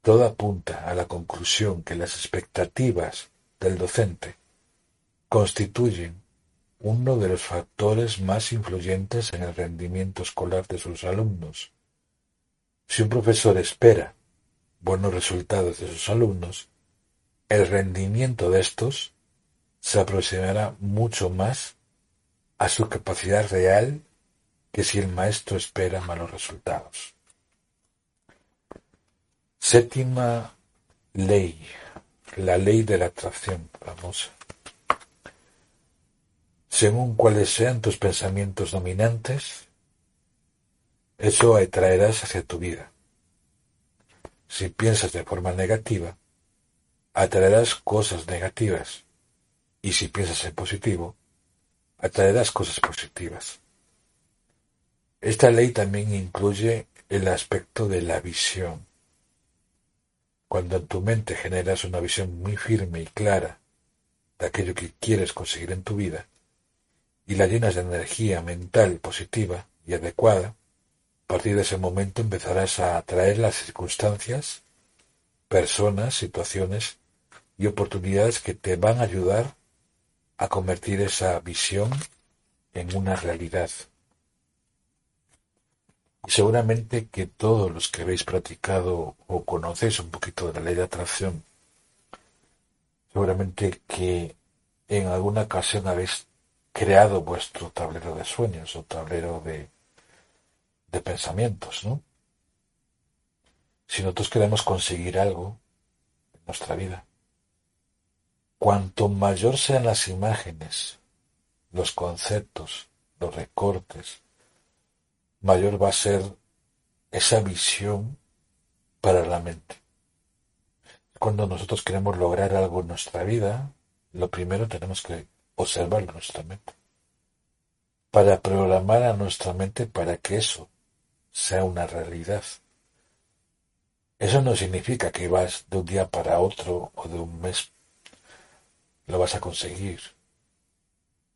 Todo 0.00 0.24
apunta 0.24 0.88
a 0.88 0.94
la 0.94 1.06
conclusión 1.06 1.82
que 1.82 1.94
las 1.94 2.14
expectativas 2.14 3.28
del 3.60 3.76
docente 3.76 4.36
constituyen 5.28 6.22
uno 6.78 7.18
de 7.18 7.28
los 7.28 7.42
factores 7.42 8.22
más 8.22 8.54
influyentes 8.54 9.34
en 9.34 9.42
el 9.42 9.54
rendimiento 9.54 10.22
escolar 10.22 10.66
de 10.66 10.78
sus 10.78 11.04
alumnos. 11.04 11.72
Si 12.86 13.02
un 13.02 13.10
profesor 13.10 13.58
espera 13.58 14.14
buenos 14.80 15.12
resultados 15.12 15.78
de 15.78 15.88
sus 15.88 16.08
alumnos, 16.08 16.69
el 17.50 17.66
rendimiento 17.66 18.48
de 18.48 18.60
estos 18.60 19.12
se 19.80 20.00
aproximará 20.00 20.76
mucho 20.78 21.28
más 21.28 21.74
a 22.58 22.68
su 22.68 22.88
capacidad 22.88 23.50
real 23.50 24.00
que 24.72 24.84
si 24.84 25.00
el 25.00 25.08
maestro 25.08 25.56
espera 25.56 26.00
malos 26.00 26.30
resultados. 26.30 27.14
Séptima 29.58 30.54
ley, 31.14 31.60
la 32.36 32.56
ley 32.56 32.82
de 32.82 32.98
la 32.98 33.06
atracción 33.06 33.68
famosa. 33.80 34.30
Según 36.68 37.16
cuáles 37.16 37.50
sean 37.50 37.80
tus 37.80 37.96
pensamientos 37.96 38.70
dominantes, 38.70 39.66
eso 41.18 41.56
atraerás 41.56 42.22
hacia 42.22 42.44
tu 42.44 42.58
vida. 42.58 42.92
Si 44.46 44.68
piensas 44.68 45.12
de 45.12 45.24
forma 45.24 45.52
negativa, 45.52 46.16
atraerás 47.14 47.74
cosas 47.74 48.26
negativas. 48.26 49.04
Y 49.82 49.92
si 49.92 50.08
piensas 50.08 50.44
en 50.44 50.54
positivo, 50.54 51.16
atraerás 51.98 52.50
cosas 52.50 52.80
positivas. 52.80 53.60
Esta 55.20 55.50
ley 55.50 55.72
también 55.72 56.14
incluye 56.14 56.86
el 57.08 57.28
aspecto 57.28 57.88
de 57.88 58.02
la 58.02 58.20
visión. 58.20 58.86
Cuando 60.48 60.76
en 60.76 60.86
tu 60.86 61.00
mente 61.00 61.34
generas 61.34 61.84
una 61.84 62.00
visión 62.00 62.40
muy 62.40 62.56
firme 62.56 63.02
y 63.02 63.06
clara 63.06 63.58
de 64.38 64.46
aquello 64.46 64.74
que 64.74 64.92
quieres 64.98 65.32
conseguir 65.32 65.72
en 65.72 65.82
tu 65.82 65.96
vida, 65.96 66.26
y 67.26 67.34
la 67.34 67.46
llenas 67.46 67.74
de 67.74 67.82
energía 67.82 68.42
mental 68.42 68.98
positiva 68.98 69.66
y 69.86 69.94
adecuada, 69.94 70.48
a 70.48 71.26
partir 71.26 71.54
de 71.54 71.62
ese 71.62 71.76
momento 71.76 72.22
empezarás 72.22 72.80
a 72.80 72.96
atraer 72.96 73.38
las 73.38 73.56
circunstancias, 73.56 74.62
personas, 75.48 76.14
situaciones 76.14 76.99
y 77.60 77.66
oportunidades 77.66 78.40
que 78.40 78.54
te 78.54 78.76
van 78.76 79.00
a 79.00 79.02
ayudar 79.02 79.54
a 80.38 80.48
convertir 80.48 81.02
esa 81.02 81.38
visión 81.40 81.90
en 82.72 82.96
una 82.96 83.16
realidad. 83.16 83.68
Y 86.26 86.30
seguramente 86.30 87.08
que 87.08 87.26
todos 87.26 87.70
los 87.70 87.88
que 87.88 88.00
habéis 88.00 88.24
practicado 88.24 89.14
o 89.26 89.44
conocéis 89.44 90.00
un 90.00 90.10
poquito 90.10 90.46
de 90.46 90.54
la 90.54 90.64
ley 90.64 90.74
de 90.74 90.84
atracción, 90.84 91.44
seguramente 93.12 93.82
que 93.86 94.34
en 94.88 95.08
alguna 95.08 95.42
ocasión 95.42 95.86
habéis 95.86 96.26
creado 96.72 97.20
vuestro 97.20 97.68
tablero 97.68 98.14
de 98.14 98.24
sueños 98.24 98.74
o 98.74 98.84
tablero 98.84 99.42
de, 99.44 99.68
de 100.90 101.00
pensamientos, 101.02 101.84
¿no? 101.84 102.00
Si 103.86 104.00
nosotros 104.00 104.30
queremos 104.30 104.62
conseguir 104.62 105.18
algo 105.18 105.58
en 106.32 106.40
nuestra 106.46 106.74
vida, 106.74 107.04
cuanto 108.60 109.08
mayor 109.08 109.56
sean 109.56 109.86
las 109.86 110.06
imágenes, 110.08 110.98
los 111.72 111.92
conceptos, 111.92 112.90
los 113.18 113.34
recortes, 113.34 114.20
mayor 115.40 115.82
va 115.82 115.88
a 115.88 115.92
ser 115.92 116.22
esa 117.10 117.40
visión 117.40 118.18
para 119.00 119.24
la 119.24 119.40
mente. 119.40 119.76
Cuando 121.18 121.46
nosotros 121.46 121.82
queremos 121.82 122.18
lograr 122.18 122.54
algo 122.54 122.82
en 122.82 122.88
nuestra 122.88 123.24
vida, 123.24 123.72
lo 124.12 124.28
primero 124.28 124.68
tenemos 124.68 125.00
que 125.00 125.26
observarlo 125.54 126.08
en 126.08 126.14
nuestra 126.16 126.42
mente. 126.42 126.74
Para 128.10 128.42
programar 128.42 129.04
a 129.04 129.14
nuestra 129.14 129.54
mente 129.54 129.86
para 129.86 130.18
que 130.18 130.36
eso 130.36 130.68
sea 131.32 131.64
una 131.64 131.86
realidad. 131.86 132.44
Eso 134.18 134.42
no 134.42 134.54
significa 134.54 135.10
que 135.10 135.28
vas 135.28 135.64
de 135.70 135.78
un 135.78 135.86
día 135.86 136.10
para 136.10 136.40
otro 136.40 136.92
o 136.94 137.08
de 137.08 137.18
un 137.18 137.40
mes 137.40 137.72
lo 139.10 139.18
vas 139.18 139.34
a 139.34 139.40
conseguir. 139.40 140.00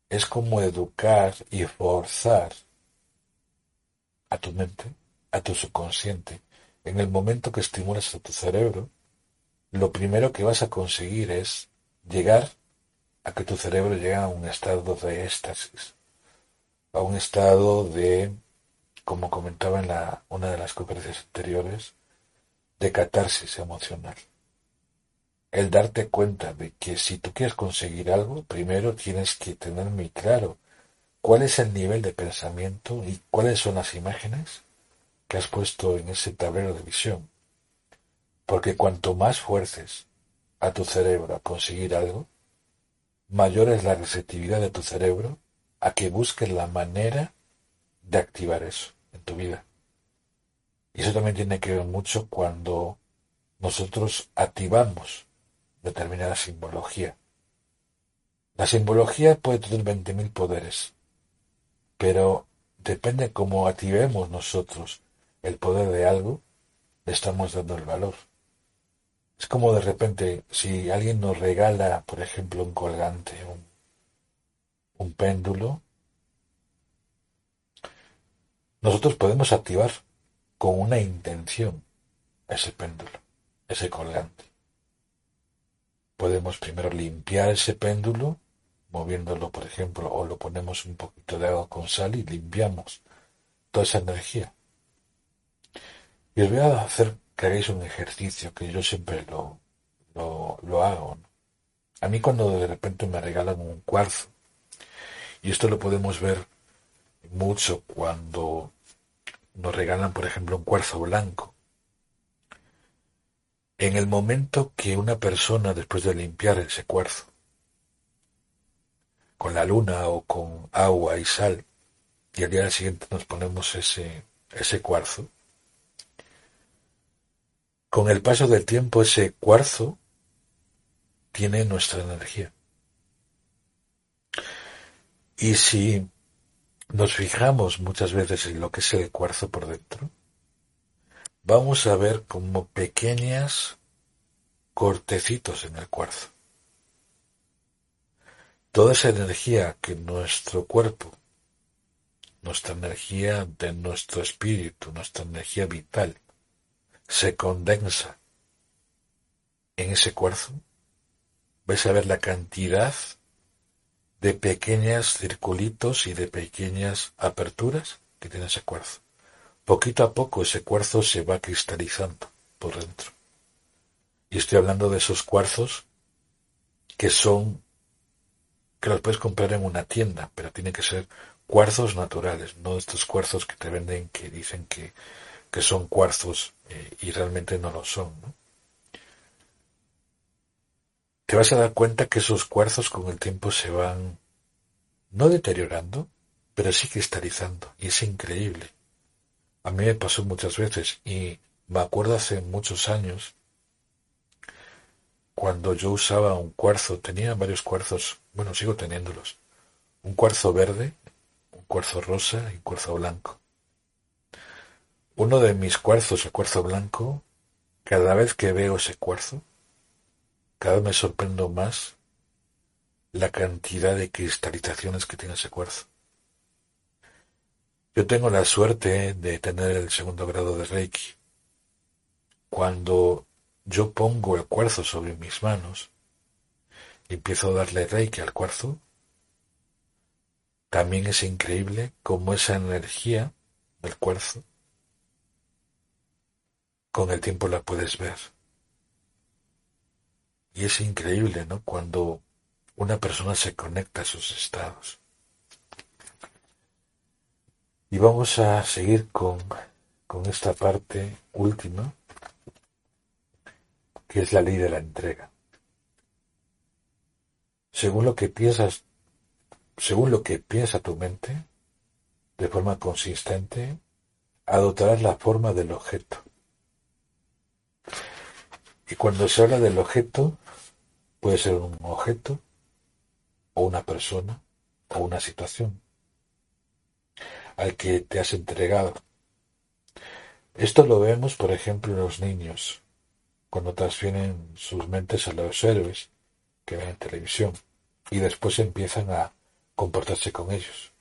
Es 0.09 0.25
como 0.25 0.61
educar 0.61 1.33
y 1.51 1.65
forzar 1.65 2.53
a 4.29 4.37
tu 4.37 4.51
mente, 4.51 4.85
a 5.31 5.41
tu 5.41 5.53
subconsciente. 5.53 6.41
En 6.83 6.99
el 6.99 7.09
momento 7.09 7.51
que 7.51 7.61
estimulas 7.61 8.13
a 8.15 8.19
tu 8.19 8.31
cerebro, 8.31 8.89
lo 9.71 9.91
primero 9.91 10.31
que 10.31 10.43
vas 10.43 10.61
a 10.61 10.69
conseguir 10.69 11.31
es 11.31 11.69
llegar 12.07 12.51
a 13.23 13.33
que 13.33 13.43
tu 13.43 13.57
cerebro 13.57 13.95
llegue 13.95 14.15
a 14.15 14.27
un 14.27 14.45
estado 14.45 14.95
de 14.95 15.25
éxtasis, 15.25 15.95
a 16.93 17.01
un 17.01 17.15
estado 17.15 17.89
de, 17.89 18.31
como 19.03 19.29
comentaba 19.29 19.79
en 19.79 19.87
la, 19.87 20.23
una 20.29 20.51
de 20.51 20.57
las 20.57 20.73
conferencias 20.73 21.25
anteriores, 21.25 21.95
de 22.79 22.91
catarsis 22.91 23.57
emocional. 23.57 24.15
El 25.55 25.71
darte 25.71 26.09
cuenta 26.09 26.53
de 26.53 26.71
que 26.71 26.97
si 26.97 27.17
tú 27.17 27.31
quieres 27.31 27.55
conseguir 27.55 28.11
algo, 28.11 28.43
primero 28.43 28.93
tienes 28.93 29.37
que 29.37 29.55
tener 29.55 29.85
muy 29.85 30.09
claro 30.09 30.57
cuál 31.21 31.43
es 31.43 31.59
el 31.59 31.73
nivel 31.73 32.01
de 32.01 32.11
pensamiento 32.11 33.01
y 33.05 33.21
cuáles 33.31 33.59
son 33.59 33.75
las 33.75 33.93
imágenes 33.93 34.63
que 35.29 35.37
has 35.37 35.47
puesto 35.47 35.97
en 35.97 36.09
ese 36.09 36.33
tablero 36.33 36.73
de 36.73 36.81
visión. 36.81 37.29
Porque 38.45 38.75
cuanto 38.75 39.15
más 39.15 39.39
fuerces 39.39 40.07
a 40.59 40.73
tu 40.73 40.83
cerebro 40.83 41.33
a 41.33 41.39
conseguir 41.39 41.95
algo, 41.95 42.27
mayor 43.29 43.69
es 43.69 43.85
la 43.85 43.95
receptividad 43.95 44.59
de 44.59 44.71
tu 44.71 44.81
cerebro 44.81 45.37
a 45.79 45.93
que 45.93 46.09
busques 46.09 46.51
la 46.51 46.67
manera 46.67 47.31
de 48.01 48.17
activar 48.17 48.61
eso 48.61 48.91
en 49.13 49.21
tu 49.21 49.37
vida. 49.37 49.63
Y 50.93 51.03
eso 51.03 51.13
también 51.13 51.37
tiene 51.37 51.61
que 51.61 51.77
ver 51.77 51.85
mucho 51.85 52.27
cuando 52.29 52.97
nosotros 53.59 54.27
activamos 54.35 55.24
determinada 55.85 56.35
simbología. 56.35 57.15
La 58.57 58.65
simbología 58.65 59.35
puede 59.35 59.59
tener 59.59 59.83
20.000 59.85 60.31
poderes, 60.33 60.93
pero 61.97 62.47
depende 62.77 63.31
cómo 63.31 63.67
activemos 63.67 64.29
nosotros 64.29 65.01
el 65.43 65.57
poder 65.57 65.89
de 65.89 66.07
algo, 66.07 66.41
le 67.05 67.13
estamos 67.13 67.53
dando 67.53 67.77
el 67.77 67.83
valor. 67.83 68.15
Es 69.37 69.47
como 69.47 69.73
de 69.73 69.81
repente, 69.81 70.43
si 70.49 70.89
alguien 70.89 71.21
nos 71.21 71.37
regala, 71.37 72.01
por 72.01 72.19
ejemplo, 72.19 72.63
un 72.63 72.73
colgante, 72.73 73.33
un, 73.45 73.63
un 74.97 75.13
péndulo, 75.13 75.81
nosotros 78.81 79.15
podemos 79.15 79.51
activar 79.51 79.91
con 80.57 80.79
una 80.79 80.97
intención 80.99 81.83
ese 82.47 82.71
péndulo, 82.71 83.19
ese 83.67 83.89
colgante. 83.89 84.54
Podemos 86.17 86.57
primero 86.57 86.89
limpiar 86.89 87.49
ese 87.49 87.73
péndulo, 87.75 88.39
moviéndolo, 88.91 89.49
por 89.51 89.65
ejemplo, 89.65 90.11
o 90.11 90.25
lo 90.25 90.37
ponemos 90.37 90.85
un 90.85 90.95
poquito 90.95 91.37
de 91.39 91.47
agua 91.47 91.67
con 91.67 91.87
sal 91.87 92.15
y 92.15 92.23
limpiamos 92.23 93.01
toda 93.71 93.83
esa 93.83 93.99
energía. 93.99 94.53
Y 96.35 96.41
os 96.41 96.49
voy 96.49 96.59
a 96.59 96.81
hacer 96.81 97.15
que 97.35 97.45
hagáis 97.47 97.69
un 97.69 97.81
ejercicio 97.83 98.53
que 98.53 98.71
yo 98.71 98.83
siempre 98.83 99.25
lo, 99.29 99.59
lo, 100.15 100.83
hago. 100.83 101.17
A 102.01 102.07
mí 102.07 102.19
cuando 102.19 102.59
de 102.59 102.67
repente 102.67 103.07
me 103.07 103.21
regalan 103.21 103.59
un 103.59 103.81
cuarzo, 103.81 104.27
Y 105.41 105.51
esto 105.51 105.67
lo 105.69 105.79
podemos 105.79 106.19
ver 106.19 106.45
mucho 107.31 107.81
cuando 107.87 108.71
nos 109.55 109.75
regalan, 109.75 110.13
por 110.13 110.25
ejemplo, 110.25 110.57
un 110.57 110.63
cuarzo 110.63 110.99
blanco. 110.99 111.54
En 113.77 113.97
el 113.97 114.07
momento 114.07 114.73
que 114.75 114.95
una 114.95 115.19
persona, 115.19 115.73
después 115.73 116.03
de 116.03 116.15
limpiar 116.15 116.59
ese 116.59 116.85
cuarzo, 116.85 117.25
con 119.37 119.53
la 119.53 119.65
luna 119.65 120.07
o 120.07 120.21
con 120.21 120.69
agua 120.71 121.17
y 121.17 121.25
sal, 121.25 121.65
y 122.33 122.43
al 122.43 122.51
día 122.51 122.69
siguiente 122.69 123.07
nos 123.11 123.25
ponemos 123.25 123.75
ese, 123.75 124.23
ese 124.51 124.81
cuarzo, 124.81 125.29
con 127.89 128.09
el 128.09 128.21
paso 128.21 128.47
del 128.47 128.65
tiempo 128.65 129.01
ese 129.01 129.33
cuarzo 129.33 129.97
tiene 131.31 131.65
nuestra 131.65 132.03
energía. 132.03 132.51
Y 135.37 135.55
si 135.55 136.09
nos 136.89 137.13
fijamos 137.13 137.79
muchas 137.79 138.13
veces 138.13 138.45
en 138.47 138.59
lo 138.59 138.71
que 138.71 138.79
es 138.79 138.93
el 138.93 139.11
cuarzo 139.11 139.49
por 139.49 139.65
dentro, 139.67 140.09
vamos 141.45 141.85
a 141.85 141.95
ver 141.95 142.23
como 142.23 142.67
pequeñas 142.67 143.77
cortecitos 144.73 145.63
en 145.63 145.77
el 145.77 145.87
cuarzo. 145.87 146.29
Toda 148.71 148.93
esa 148.93 149.09
energía 149.09 149.77
que 149.79 149.95
nuestro 149.95 150.65
cuerpo, 150.65 151.15
nuestra 152.41 152.73
energía 152.73 153.47
de 153.59 153.73
nuestro 153.73 154.21
espíritu, 154.21 154.91
nuestra 154.91 155.23
energía 155.23 155.67
vital, 155.67 156.19
se 157.07 157.35
condensa 157.35 158.17
en 159.77 159.91
ese 159.91 160.13
cuarzo, 160.13 160.51
vais 161.65 161.85
a 161.85 161.91
ver 161.91 162.07
la 162.07 162.17
cantidad 162.17 162.93
de 164.19 164.33
pequeñas 164.33 165.13
circulitos 165.19 166.07
y 166.07 166.13
de 166.13 166.27
pequeñas 166.27 167.13
aperturas 167.17 167.99
que 168.19 168.29
tiene 168.29 168.47
ese 168.47 168.61
cuarzo. 168.61 169.04
Poquito 169.65 170.03
a 170.03 170.13
poco 170.13 170.43
ese 170.43 170.61
cuarzo 170.61 171.01
se 171.01 171.23
va 171.23 171.39
cristalizando 171.39 172.29
por 172.59 172.79
dentro. 172.79 173.11
Y 174.29 174.37
estoy 174.37 174.59
hablando 174.59 174.89
de 174.89 174.99
esos 174.99 175.23
cuarzos 175.23 175.85
que 176.97 177.09
son, 177.09 177.61
que 178.79 178.89
los 178.89 179.01
puedes 179.01 179.19
comprar 179.19 179.53
en 179.53 179.65
una 179.65 179.83
tienda, 179.83 180.29
pero 180.35 180.51
tienen 180.51 180.71
que 180.71 180.83
ser 180.83 181.07
cuarzos 181.47 181.95
naturales, 181.95 182.57
no 182.57 182.77
estos 182.77 183.05
cuarzos 183.05 183.47
que 183.47 183.55
te 183.55 183.71
venden 183.71 184.09
que 184.09 184.29
dicen 184.29 184.67
que, 184.67 184.93
que 185.49 185.61
son 185.63 185.87
cuarzos 185.87 186.53
eh, 186.69 186.97
y 187.01 187.09
realmente 187.11 187.57
no 187.57 187.71
lo 187.71 187.83
son. 187.83 188.13
Te 191.25 191.35
vas 191.35 191.51
a 191.53 191.57
dar 191.57 191.73
cuenta 191.73 192.05
que 192.05 192.19
esos 192.19 192.45
cuarzos 192.45 192.91
con 192.91 193.07
el 193.07 193.17
tiempo 193.17 193.51
se 193.51 193.71
van 193.71 194.19
no 195.11 195.27
deteriorando, 195.29 196.07
pero 196.53 196.71
sí 196.71 196.87
cristalizando, 196.87 197.73
y 197.79 197.87
es 197.87 198.03
increíble. 198.03 198.74
A 199.65 199.71
mí 199.71 199.83
me 199.83 199.95
pasó 199.95 200.23
muchas 200.23 200.57
veces 200.57 200.99
y 201.03 201.39
me 201.69 201.79
acuerdo 201.79 202.15
hace 202.15 202.39
muchos 202.39 202.87
años 202.87 203.33
cuando 205.33 205.73
yo 205.73 205.89
usaba 205.89 206.35
un 206.35 206.51
cuarzo, 206.51 206.99
tenía 206.99 207.33
varios 207.33 207.63
cuarzos, 207.63 208.19
bueno, 208.33 208.53
sigo 208.53 208.75
teniéndolos, 208.75 209.37
un 210.03 210.13
cuarzo 210.13 210.53
verde, 210.53 210.93
un 211.51 211.63
cuarzo 211.63 211.99
rosa 211.99 212.47
y 212.53 212.57
un 212.57 212.61
cuarzo 212.61 212.93
blanco. 212.93 213.39
Uno 215.15 215.39
de 215.39 215.55
mis 215.55 215.79
cuarzos, 215.79 216.23
el 216.25 216.31
cuarzo 216.31 216.61
blanco, 216.61 217.23
cada 217.83 218.13
vez 218.13 218.35
que 218.35 218.53
veo 218.53 218.75
ese 218.75 218.93
cuarzo, 218.93 219.41
cada 220.59 220.75
vez 220.75 220.83
me 220.83 220.93
sorprendo 220.93 221.49
más 221.49 221.95
la 223.13 223.31
cantidad 223.31 223.95
de 223.95 224.11
cristalizaciones 224.11 225.07
que 225.07 225.17
tiene 225.17 225.33
ese 225.33 225.49
cuarzo. 225.49 225.87
Yo 227.95 228.05
tengo 228.05 228.29
la 228.29 228.43
suerte 228.43 229.13
de 229.13 229.39
tener 229.39 229.71
el 229.77 229.89
segundo 229.89 230.27
grado 230.27 230.57
de 230.57 230.65
Reiki. 230.65 231.13
Cuando 232.49 233.25
yo 233.63 233.93
pongo 233.93 234.35
el 234.35 234.45
cuarzo 234.47 234.83
sobre 234.83 235.15
mis 235.15 235.41
manos 235.41 235.91
y 237.07 237.13
empiezo 237.13 237.51
a 237.51 237.53
darle 237.53 237.87
Reiki 237.87 238.19
al 238.19 238.33
cuarzo, 238.33 238.77
también 240.69 241.07
es 241.07 241.23
increíble 241.23 241.93
cómo 242.03 242.33
esa 242.33 242.57
energía 242.57 243.31
del 243.81 243.95
cuarzo 243.95 244.43
con 246.91 247.11
el 247.11 247.21
tiempo 247.21 247.47
la 247.47 247.61
puedes 247.61 247.97
ver. 247.97 248.17
Y 250.53 250.65
es 250.65 250.81
increíble, 250.81 251.45
¿no? 251.45 251.61
Cuando 251.63 252.21
una 252.75 252.97
persona 252.97 253.35
se 253.35 253.55
conecta 253.55 254.01
a 254.01 254.03
esos 254.03 254.31
estados. 254.31 254.99
Y 257.95 257.97
vamos 257.97 258.39
a 258.39 258.61
seguir 258.65 259.07
con, 259.13 259.39
con 260.05 260.25
esta 260.25 260.51
parte 260.51 261.15
última, 261.31 261.93
que 264.05 264.19
es 264.19 264.33
la 264.33 264.41
ley 264.41 264.57
de 264.57 264.67
la 264.67 264.79
entrega. 264.79 265.31
Según 267.71 268.03
lo 268.03 268.13
que 268.13 268.27
piensas, 268.27 268.83
según 269.77 270.11
lo 270.11 270.23
que 270.23 270.39
piensa 270.39 270.81
tu 270.81 270.97
mente, 270.97 271.45
de 272.37 272.49
forma 272.49 272.77
consistente, 272.79 273.77
adoptarás 274.45 275.01
la 275.01 275.15
forma 275.15 275.53
del 275.53 275.71
objeto. 275.71 276.17
Y 278.89 278.95
cuando 278.95 279.29
se 279.29 279.41
habla 279.41 279.57
del 279.57 279.77
objeto, 279.77 280.37
puede 281.21 281.37
ser 281.37 281.53
un 281.53 281.77
objeto, 281.81 282.39
o 283.53 283.63
una 283.63 283.83
persona, 283.83 284.41
o 284.89 284.99
una 284.99 285.21
situación 285.21 285.84
al 287.57 287.75
que 287.75 288.01
te 288.01 288.19
has 288.19 288.33
entregado. 288.33 288.93
Esto 290.53 290.85
lo 290.85 290.99
vemos, 290.99 291.35
por 291.35 291.51
ejemplo, 291.51 291.93
en 291.93 291.99
los 291.99 292.19
niños, 292.19 292.81
cuando 293.49 293.73
transfieren 293.73 294.51
sus 294.55 294.87
mentes 294.87 295.27
a 295.27 295.33
los 295.33 295.63
héroes 295.63 296.09
que 296.65 296.77
ven 296.77 296.89
en 296.89 296.95
televisión 296.95 297.53
y 298.09 298.19
después 298.19 298.59
empiezan 298.59 299.09
a 299.11 299.33
comportarse 299.75 300.31
con 300.31 300.51
ellos. 300.51 300.93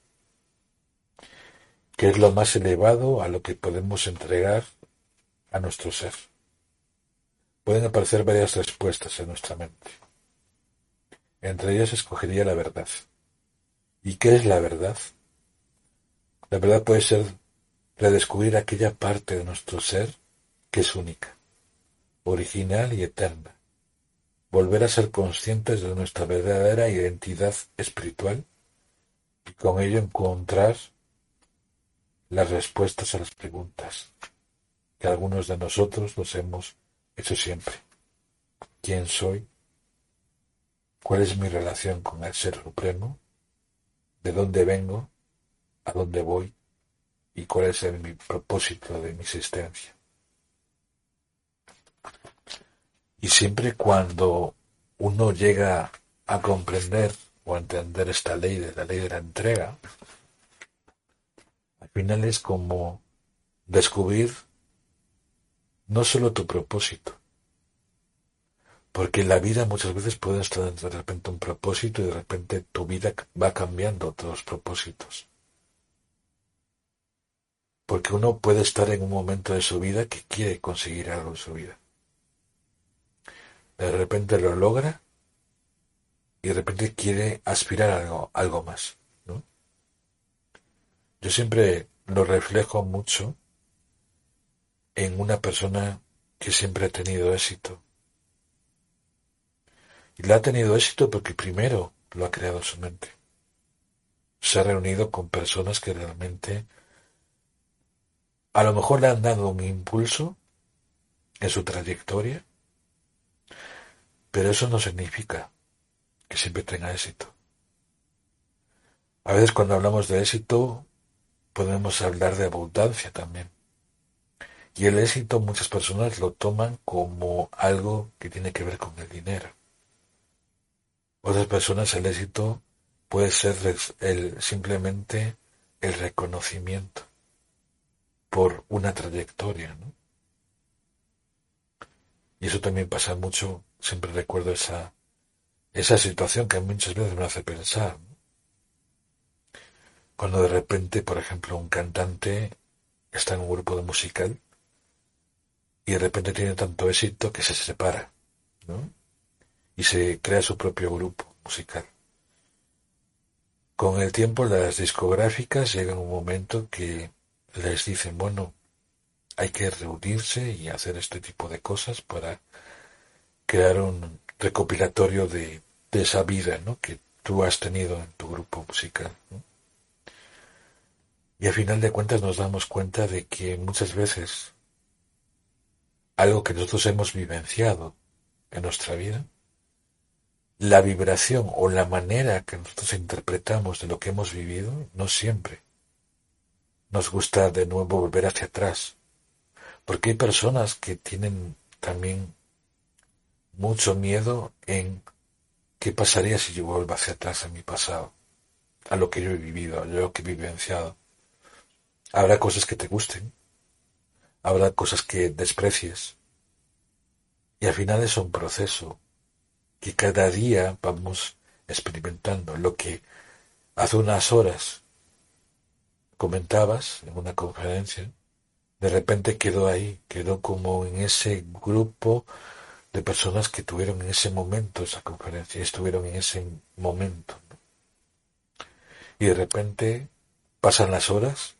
¿Qué 1.96 2.08
es 2.08 2.18
lo 2.18 2.32
más 2.32 2.56
elevado 2.56 3.22
a 3.22 3.28
lo 3.28 3.42
que 3.42 3.54
podemos 3.54 4.06
entregar 4.08 4.64
a 5.52 5.60
nuestro 5.60 5.92
ser? 5.92 6.12
Pueden 7.62 7.84
aparecer 7.84 8.24
varias 8.24 8.56
respuestas 8.56 9.18
en 9.20 9.28
nuestra 9.28 9.56
mente. 9.56 9.90
Entre 11.40 11.74
ellas 11.74 11.92
escogería 11.92 12.44
la 12.44 12.54
verdad. 12.54 12.88
¿Y 14.02 14.16
qué 14.16 14.34
es 14.34 14.44
la 14.44 14.60
verdad? 14.60 14.96
La 16.54 16.60
verdad 16.60 16.84
puede 16.84 17.00
ser 17.00 17.26
redescubrir 17.96 18.56
aquella 18.56 18.94
parte 18.94 19.36
de 19.36 19.42
nuestro 19.42 19.80
ser 19.80 20.14
que 20.70 20.82
es 20.82 20.94
única, 20.94 21.36
original 22.22 22.92
y 22.92 23.02
eterna. 23.02 23.56
Volver 24.52 24.84
a 24.84 24.88
ser 24.88 25.10
conscientes 25.10 25.80
de 25.80 25.92
nuestra 25.96 26.26
verdadera 26.26 26.88
identidad 26.88 27.56
espiritual 27.76 28.44
y 29.44 29.52
con 29.54 29.82
ello 29.82 29.98
encontrar 29.98 30.76
las 32.28 32.50
respuestas 32.50 33.16
a 33.16 33.18
las 33.18 33.34
preguntas 33.34 34.12
que 35.00 35.08
algunos 35.08 35.48
de 35.48 35.58
nosotros 35.58 36.16
nos 36.16 36.36
hemos 36.36 36.76
hecho 37.16 37.34
siempre. 37.34 37.74
¿Quién 38.80 39.08
soy? 39.08 39.44
¿Cuál 41.02 41.22
es 41.22 41.36
mi 41.36 41.48
relación 41.48 42.00
con 42.00 42.22
el 42.22 42.32
Ser 42.32 42.62
Supremo? 42.62 43.18
¿De 44.22 44.30
dónde 44.30 44.64
vengo? 44.64 45.10
A 45.84 45.92
dónde 45.92 46.22
voy 46.22 46.52
y 47.34 47.46
cuál 47.46 47.66
es 47.66 47.82
el, 47.82 47.98
mi 47.98 48.14
propósito 48.14 49.00
de 49.00 49.12
mi 49.12 49.20
existencia. 49.20 49.94
Y 53.20 53.28
siempre 53.28 53.74
cuando 53.74 54.54
uno 54.98 55.32
llega 55.32 55.90
a 56.26 56.40
comprender 56.40 57.14
o 57.44 57.54
a 57.54 57.58
entender 57.58 58.08
esta 58.08 58.36
ley 58.36 58.58
de 58.58 58.72
la 58.72 58.84
ley 58.84 59.00
de 59.00 59.08
la 59.08 59.18
entrega, 59.18 59.76
al 61.80 61.88
final 61.88 62.24
es 62.24 62.38
como 62.38 63.00
descubrir 63.66 64.34
no 65.86 66.04
solo 66.04 66.32
tu 66.32 66.46
propósito, 66.46 67.16
porque 68.92 69.22
en 69.22 69.28
la 69.28 69.38
vida 69.38 69.64
muchas 69.64 69.92
veces 69.94 70.16
puede 70.16 70.40
estar 70.40 70.72
de 70.72 70.88
repente 70.88 71.30
un 71.30 71.38
propósito 71.38 72.02
y 72.02 72.06
de 72.06 72.12
repente 72.12 72.64
tu 72.72 72.86
vida 72.86 73.12
va 73.40 73.52
cambiando 73.52 74.14
los 74.22 74.42
propósitos. 74.42 75.26
Porque 77.86 78.14
uno 78.14 78.38
puede 78.38 78.62
estar 78.62 78.88
en 78.90 79.02
un 79.02 79.10
momento 79.10 79.54
de 79.54 79.62
su 79.62 79.78
vida 79.80 80.06
que 80.06 80.22
quiere 80.22 80.60
conseguir 80.60 81.10
algo 81.10 81.30
en 81.30 81.36
su 81.36 81.52
vida. 81.52 81.78
De 83.78 83.90
repente 83.90 84.38
lo 84.38 84.54
logra 84.54 85.02
y 86.42 86.48
de 86.48 86.54
repente 86.54 86.94
quiere 86.94 87.42
aspirar 87.44 87.90
a 87.90 87.98
algo, 87.98 88.30
algo 88.32 88.62
más. 88.62 88.96
Yo 91.20 91.30
siempre 91.30 91.88
lo 92.04 92.22
reflejo 92.22 92.82
mucho 92.82 93.34
en 94.94 95.18
una 95.18 95.40
persona 95.40 95.98
que 96.38 96.52
siempre 96.52 96.84
ha 96.84 96.90
tenido 96.90 97.32
éxito. 97.32 97.80
Y 100.18 100.24
la 100.24 100.36
ha 100.36 100.42
tenido 100.42 100.76
éxito 100.76 101.08
porque 101.08 101.32
primero 101.32 101.94
lo 102.12 102.26
ha 102.26 102.30
creado 102.30 102.62
su 102.62 102.78
mente. 102.78 103.08
se 104.38 104.60
ha 104.60 104.62
reunido 104.62 105.10
con 105.10 105.30
personas 105.30 105.80
que 105.80 105.94
realmente 105.94 106.66
a 108.54 108.62
lo 108.62 108.72
mejor 108.72 109.00
le 109.00 109.08
han 109.08 109.20
dado 109.20 109.48
un 109.48 109.62
impulso 109.62 110.36
en 111.40 111.50
su 111.50 111.64
trayectoria, 111.64 112.44
pero 114.30 114.50
eso 114.50 114.68
no 114.68 114.78
significa 114.78 115.50
que 116.28 116.36
siempre 116.36 116.62
tenga 116.62 116.92
éxito. 116.92 117.32
A 119.24 119.32
veces 119.32 119.50
cuando 119.50 119.74
hablamos 119.74 120.06
de 120.06 120.20
éxito 120.20 120.86
podemos 121.52 122.00
hablar 122.02 122.36
de 122.36 122.44
abundancia 122.44 123.10
también. 123.10 123.50
Y 124.76 124.86
el 124.86 124.98
éxito 124.98 125.40
muchas 125.40 125.68
personas 125.68 126.20
lo 126.20 126.32
toman 126.32 126.78
como 126.84 127.48
algo 127.52 128.10
que 128.20 128.30
tiene 128.30 128.52
que 128.52 128.64
ver 128.64 128.78
con 128.78 128.96
el 128.98 129.08
dinero. 129.08 129.50
Otras 131.22 131.46
personas 131.46 131.92
el 131.94 132.06
éxito 132.06 132.62
puede 133.08 133.32
ser 133.32 133.56
simplemente 134.40 135.36
el 135.80 135.94
reconocimiento 135.94 137.13
por 138.34 138.64
una 138.68 138.92
trayectoria. 138.92 139.76
¿no? 139.76 139.92
Y 142.40 142.48
eso 142.48 142.60
también 142.60 142.88
pasa 142.88 143.14
mucho, 143.14 143.62
siempre 143.78 144.10
recuerdo 144.10 144.50
esa, 144.50 144.92
esa 145.72 145.96
situación 145.96 146.48
que 146.48 146.58
muchas 146.58 146.94
veces 146.94 147.14
me 147.14 147.26
hace 147.26 147.44
pensar. 147.44 147.96
Cuando 150.16 150.42
de 150.42 150.48
repente, 150.48 151.04
por 151.04 151.16
ejemplo, 151.16 151.56
un 151.56 151.68
cantante 151.68 152.50
está 153.12 153.34
en 153.34 153.42
un 153.42 153.50
grupo 153.50 153.76
de 153.76 153.82
musical 153.82 154.36
y 155.86 155.92
de 155.92 155.98
repente 156.00 156.32
tiene 156.32 156.56
tanto 156.56 156.90
éxito 156.90 157.32
que 157.32 157.42
se 157.42 157.54
separa, 157.54 158.10
¿no? 158.66 158.90
Y 159.76 159.84
se 159.84 160.18
crea 160.18 160.42
su 160.42 160.56
propio 160.56 160.92
grupo 160.92 161.36
musical. 161.44 161.86
Con 163.76 164.02
el 164.02 164.10
tiempo 164.10 164.44
las 164.44 164.78
discográficas 164.78 165.72
llegan 165.72 165.98
un 165.98 166.10
momento 166.10 166.66
que 166.68 167.12
les 167.54 167.84
dicen, 167.84 168.18
bueno, 168.18 168.52
hay 169.36 169.50
que 169.50 169.70
reunirse 169.70 170.52
y 170.52 170.68
hacer 170.68 170.96
este 170.96 171.20
tipo 171.20 171.48
de 171.48 171.60
cosas 171.60 172.00
para 172.00 172.40
crear 173.46 173.80
un 173.80 174.20
recopilatorio 174.38 175.26
de, 175.26 175.60
esa 175.92 176.24
vida 176.24 176.58
¿no? 176.64 176.78
que 176.80 176.98
tú 177.22 177.44
has 177.44 177.60
tenido 177.60 177.96
en 177.96 178.08
tu 178.16 178.28
grupo 178.28 178.64
musical. 178.66 179.12
Y 181.38 181.46
a 181.46 181.52
final 181.52 181.80
de 181.80 181.92
cuentas 181.92 182.20
nos 182.20 182.38
damos 182.38 182.66
cuenta 182.66 183.06
de 183.06 183.26
que 183.26 183.56
muchas 183.56 183.94
veces 183.94 184.52
algo 186.16 186.42
que 186.42 186.54
nosotros 186.54 186.86
hemos 186.86 187.12
vivenciado 187.12 187.94
en 188.50 188.62
nuestra 188.62 188.96
vida, 188.96 189.24
la 190.58 190.80
vibración 190.80 191.48
o 191.54 191.68
la 191.68 191.84
manera 191.84 192.42
que 192.42 192.56
nosotros 192.56 192.92
interpretamos 192.94 193.80
de 193.80 193.86
lo 193.86 194.00
que 194.00 194.10
hemos 194.10 194.32
vivido, 194.32 194.72
no 194.94 195.06
siempre 195.06 195.63
nos 196.94 197.10
gusta 197.10 197.50
de 197.50 197.66
nuevo 197.66 198.02
volver 198.02 198.24
hacia 198.24 198.46
atrás. 198.46 198.94
Porque 199.84 200.10
hay 200.10 200.16
personas 200.16 200.76
que 200.76 200.94
tienen 200.94 201.56
también 201.80 202.32
mucho 203.54 203.96
miedo 203.96 204.52
en 204.64 205.02
qué 205.80 205.90
pasaría 205.90 206.38
si 206.38 206.54
yo 206.54 206.66
vuelvo 206.66 206.94
hacia 206.94 207.14
atrás 207.14 207.44
en 207.44 207.52
mi 207.52 207.64
pasado, 207.64 208.12
a 208.88 208.94
lo 208.94 209.10
que 209.10 209.20
yo 209.22 209.30
he 209.32 209.36
vivido, 209.36 209.82
a 209.82 209.84
lo 209.86 210.12
que 210.12 210.22
he 210.22 210.24
vivenciado. 210.24 210.96
Habrá 212.12 212.38
cosas 212.38 212.64
que 212.64 212.76
te 212.76 212.86
gusten, 212.86 213.32
habrá 214.44 214.70
cosas 214.70 215.02
que 215.02 215.30
desprecies. 215.30 216.16
Y 217.58 217.66
al 217.66 217.74
final 217.74 218.04
es 218.04 218.16
un 218.16 218.30
proceso 218.30 219.00
que 219.80 219.96
cada 219.96 220.30
día 220.30 220.78
vamos 220.80 221.36
experimentando. 221.66 222.56
Lo 222.56 222.76
que 222.76 223.02
hace 223.74 223.96
unas 223.96 224.30
horas 224.30 224.83
comentabas 226.16 227.02
en 227.04 227.16
una 227.16 227.34
conferencia, 227.34 228.10
de 228.80 228.88
repente 228.88 229.38
quedó 229.38 229.68
ahí, 229.68 230.00
quedó 230.08 230.40
como 230.40 230.84
en 230.84 230.96
ese 230.96 231.44
grupo 231.62 232.24
de 232.92 233.02
personas 233.02 233.48
que 233.48 233.62
tuvieron 233.62 234.00
en 234.02 234.10
ese 234.10 234.30
momento 234.30 234.84
esa 234.84 235.02
conferencia, 235.02 235.62
estuvieron 235.62 236.06
en 236.06 236.16
ese 236.16 236.46
momento. 236.76 237.36
Y 239.18 239.26
de 239.26 239.34
repente 239.34 240.08
pasan 240.60 240.90
las 240.90 241.10
horas 241.10 241.54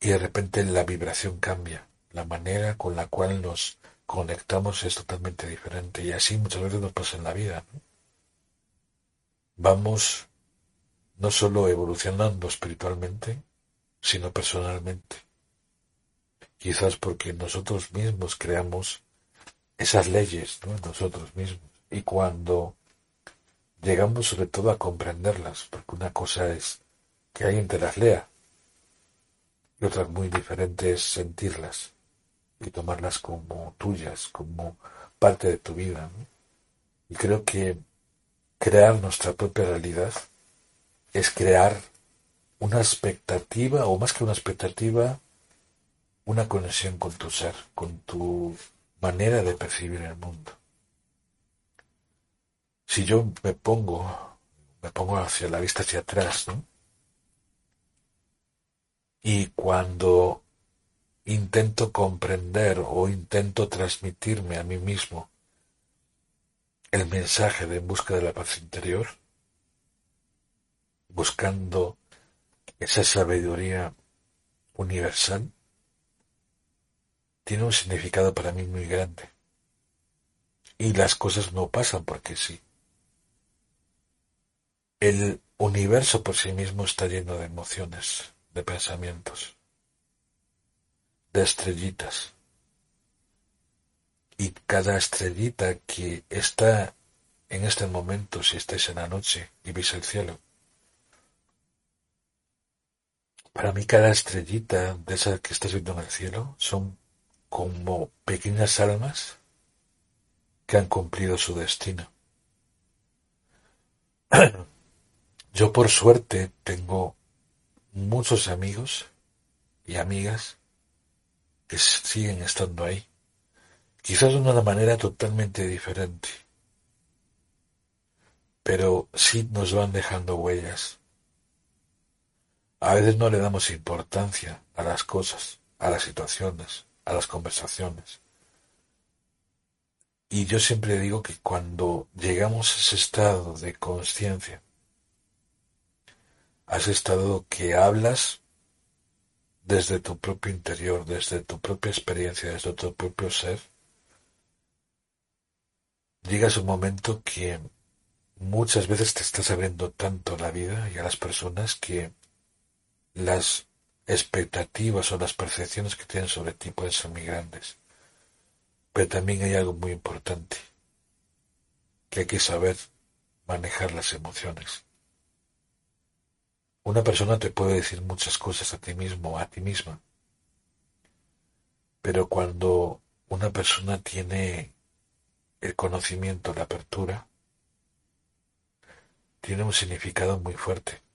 y 0.00 0.08
de 0.10 0.18
repente 0.18 0.64
la 0.64 0.84
vibración 0.84 1.38
cambia, 1.38 1.86
la 2.12 2.24
manera 2.24 2.76
con 2.76 2.96
la 2.96 3.06
cual 3.06 3.42
nos 3.42 3.78
conectamos 4.06 4.84
es 4.84 4.94
totalmente 4.94 5.46
diferente 5.48 6.02
y 6.02 6.12
así 6.12 6.36
muchas 6.36 6.62
veces 6.62 6.80
nos 6.80 6.92
pasa 6.92 7.16
en 7.16 7.24
la 7.24 7.32
vida. 7.32 7.64
Vamos 9.56 10.27
no 11.18 11.30
solo 11.30 11.68
evolucionando 11.68 12.48
espiritualmente, 12.48 13.40
sino 14.00 14.32
personalmente. 14.32 15.16
Quizás 16.58 16.96
porque 16.96 17.32
nosotros 17.32 17.92
mismos 17.92 18.36
creamos 18.36 19.02
esas 19.76 20.08
leyes 20.08 20.60
¿no? 20.66 20.76
nosotros 20.84 21.34
mismos. 21.36 21.60
Y 21.90 22.02
cuando 22.02 22.74
llegamos 23.82 24.28
sobre 24.28 24.46
todo 24.46 24.70
a 24.70 24.78
comprenderlas, 24.78 25.66
porque 25.70 25.94
una 25.94 26.12
cosa 26.12 26.52
es 26.52 26.80
que 27.32 27.44
alguien 27.44 27.68
te 27.68 27.78
las 27.78 27.96
lea 27.96 28.28
y 29.80 29.84
otra 29.84 30.04
muy 30.04 30.28
diferente 30.28 30.92
es 30.92 31.02
sentirlas 31.02 31.92
y 32.60 32.70
tomarlas 32.70 33.18
como 33.20 33.74
tuyas, 33.78 34.28
como 34.28 34.76
parte 35.18 35.48
de 35.48 35.58
tu 35.58 35.74
vida. 35.74 36.10
Y 37.08 37.14
creo 37.14 37.44
que 37.44 37.78
crear 38.58 38.96
nuestra 38.96 39.32
propia 39.32 39.66
realidad 39.66 40.12
es 41.12 41.30
crear 41.30 41.80
una 42.58 42.78
expectativa, 42.78 43.86
o 43.86 43.98
más 43.98 44.12
que 44.12 44.24
una 44.24 44.32
expectativa, 44.32 45.20
una 46.24 46.48
conexión 46.48 46.98
con 46.98 47.12
tu 47.12 47.30
ser, 47.30 47.54
con 47.74 48.00
tu 48.00 48.56
manera 49.00 49.42
de 49.42 49.54
percibir 49.54 50.00
el 50.02 50.16
mundo. 50.16 50.52
Si 52.86 53.04
yo 53.04 53.32
me 53.42 53.54
pongo, 53.54 54.38
me 54.82 54.90
pongo 54.90 55.18
hacia 55.18 55.48
la 55.48 55.60
vista 55.60 55.82
hacia 55.82 56.00
atrás, 56.00 56.48
¿no? 56.48 56.64
Y 59.22 59.48
cuando 59.48 60.42
intento 61.24 61.92
comprender 61.92 62.82
o 62.84 63.08
intento 63.08 63.68
transmitirme 63.68 64.56
a 64.56 64.64
mí 64.64 64.78
mismo 64.78 65.30
el 66.90 67.06
mensaje 67.06 67.66
de 67.66 67.76
en 67.76 67.86
busca 67.86 68.14
de 68.14 68.22
la 68.22 68.32
paz 68.32 68.58
interior, 68.58 69.06
buscando 71.08 71.96
esa 72.78 73.02
sabiduría 73.04 73.94
universal, 74.74 75.50
tiene 77.44 77.64
un 77.64 77.72
significado 77.72 78.34
para 78.34 78.52
mí 78.52 78.62
muy 78.64 78.86
grande. 78.86 79.30
Y 80.76 80.92
las 80.92 81.14
cosas 81.14 81.52
no 81.52 81.68
pasan 81.68 82.04
porque 82.04 82.36
sí. 82.36 82.60
El 85.00 85.40
universo 85.56 86.22
por 86.22 86.36
sí 86.36 86.52
mismo 86.52 86.84
está 86.84 87.06
lleno 87.06 87.36
de 87.36 87.46
emociones, 87.46 88.32
de 88.54 88.62
pensamientos, 88.62 89.56
de 91.32 91.42
estrellitas. 91.42 92.34
Y 94.36 94.50
cada 94.66 94.96
estrellita 94.96 95.74
que 95.80 96.24
está 96.30 96.94
en 97.48 97.64
este 97.64 97.86
momento, 97.86 98.42
si 98.42 98.56
estáis 98.56 98.88
en 98.88 98.96
la 98.96 99.08
noche 99.08 99.50
y 99.64 99.72
veis 99.72 99.94
el 99.94 100.04
cielo, 100.04 100.38
Para 103.58 103.72
mí 103.72 103.84
cada 103.86 104.10
estrellita 104.10 104.94
de 104.94 105.14
esas 105.16 105.40
que 105.40 105.52
estás 105.52 105.72
viendo 105.72 105.90
en 105.94 105.98
el 105.98 106.06
cielo 106.06 106.54
son 106.58 106.96
como 107.48 108.08
pequeñas 108.24 108.78
almas 108.78 109.38
que 110.64 110.76
han 110.76 110.86
cumplido 110.86 111.36
su 111.36 111.56
destino. 111.56 112.08
Yo 115.52 115.72
por 115.72 115.88
suerte 115.88 116.52
tengo 116.62 117.16
muchos 117.94 118.46
amigos 118.46 119.06
y 119.84 119.96
amigas 119.96 120.56
que 121.66 121.78
siguen 121.78 122.40
estando 122.42 122.84
ahí, 122.84 123.04
quizás 124.02 124.34
de 124.34 124.38
una 124.38 124.62
manera 124.62 124.96
totalmente 124.96 125.66
diferente, 125.66 126.28
pero 128.62 129.08
sí 129.14 129.48
nos 129.50 129.72
van 129.74 129.90
dejando 129.90 130.36
huellas 130.36 130.97
a 132.80 132.94
veces 132.94 133.16
no 133.16 133.28
le 133.30 133.38
damos 133.38 133.70
importancia 133.70 134.62
a 134.76 134.82
las 134.82 135.04
cosas, 135.04 135.58
a 135.78 135.90
las 135.90 136.02
situaciones, 136.02 136.86
a 137.04 137.12
las 137.12 137.26
conversaciones. 137.26 138.20
Y 140.30 140.44
yo 140.46 140.60
siempre 140.60 141.00
digo 141.00 141.22
que 141.22 141.36
cuando 141.42 142.08
llegamos 142.14 142.76
a 142.76 142.80
ese 142.80 142.96
estado 142.96 143.54
de 143.54 143.74
conciencia, 143.74 144.62
a 146.66 146.76
ese 146.76 146.92
estado 146.92 147.46
que 147.48 147.74
hablas 147.74 148.40
desde 149.64 150.00
tu 150.00 150.18
propio 150.18 150.52
interior, 150.52 151.04
desde 151.04 151.40
tu 151.40 151.58
propia 151.60 151.90
experiencia, 151.90 152.52
desde 152.52 152.72
tu 152.74 152.94
propio 152.94 153.30
ser, 153.30 153.58
llegas 156.28 156.58
un 156.58 156.66
momento 156.66 157.22
que 157.22 157.58
muchas 158.36 158.86
veces 158.86 159.14
te 159.14 159.22
estás 159.22 159.50
abriendo 159.50 159.90
tanto 159.90 160.34
a 160.34 160.38
la 160.38 160.50
vida 160.50 160.90
y 160.94 160.98
a 160.98 161.02
las 161.02 161.16
personas 161.16 161.74
que 161.74 162.12
las 163.18 163.66
expectativas 164.06 165.10
o 165.10 165.18
las 165.18 165.34
percepciones 165.34 165.96
que 165.96 166.04
tienen 166.04 166.28
sobre 166.28 166.52
ti 166.52 166.70
pueden 166.70 166.92
ser 166.92 167.10
muy 167.10 167.24
grandes. 167.24 167.76
Pero 168.92 169.08
también 169.08 169.42
hay 169.42 169.54
algo 169.54 169.72
muy 169.72 169.90
importante, 169.90 170.56
que 172.08 172.20
hay 172.20 172.26
que 172.26 172.38
saber 172.38 172.76
manejar 173.46 173.92
las 173.92 174.12
emociones. 174.12 174.84
Una 176.84 177.02
persona 177.02 177.38
te 177.40 177.50
puede 177.50 177.74
decir 177.74 178.00
muchas 178.02 178.38
cosas 178.38 178.72
a 178.72 178.78
ti 178.78 178.94
mismo 178.94 179.36
a 179.36 179.46
ti 179.46 179.60
misma, 179.60 180.00
pero 182.00 182.28
cuando 182.28 183.02
una 183.28 183.50
persona 183.50 183.98
tiene 183.98 184.72
el 185.60 185.74
conocimiento, 185.74 186.54
la 186.54 186.62
apertura, 186.62 187.26
tiene 189.40 189.64
un 189.64 189.72
significado 189.72 190.38
muy 190.38 190.54
fuerte. 190.54 191.07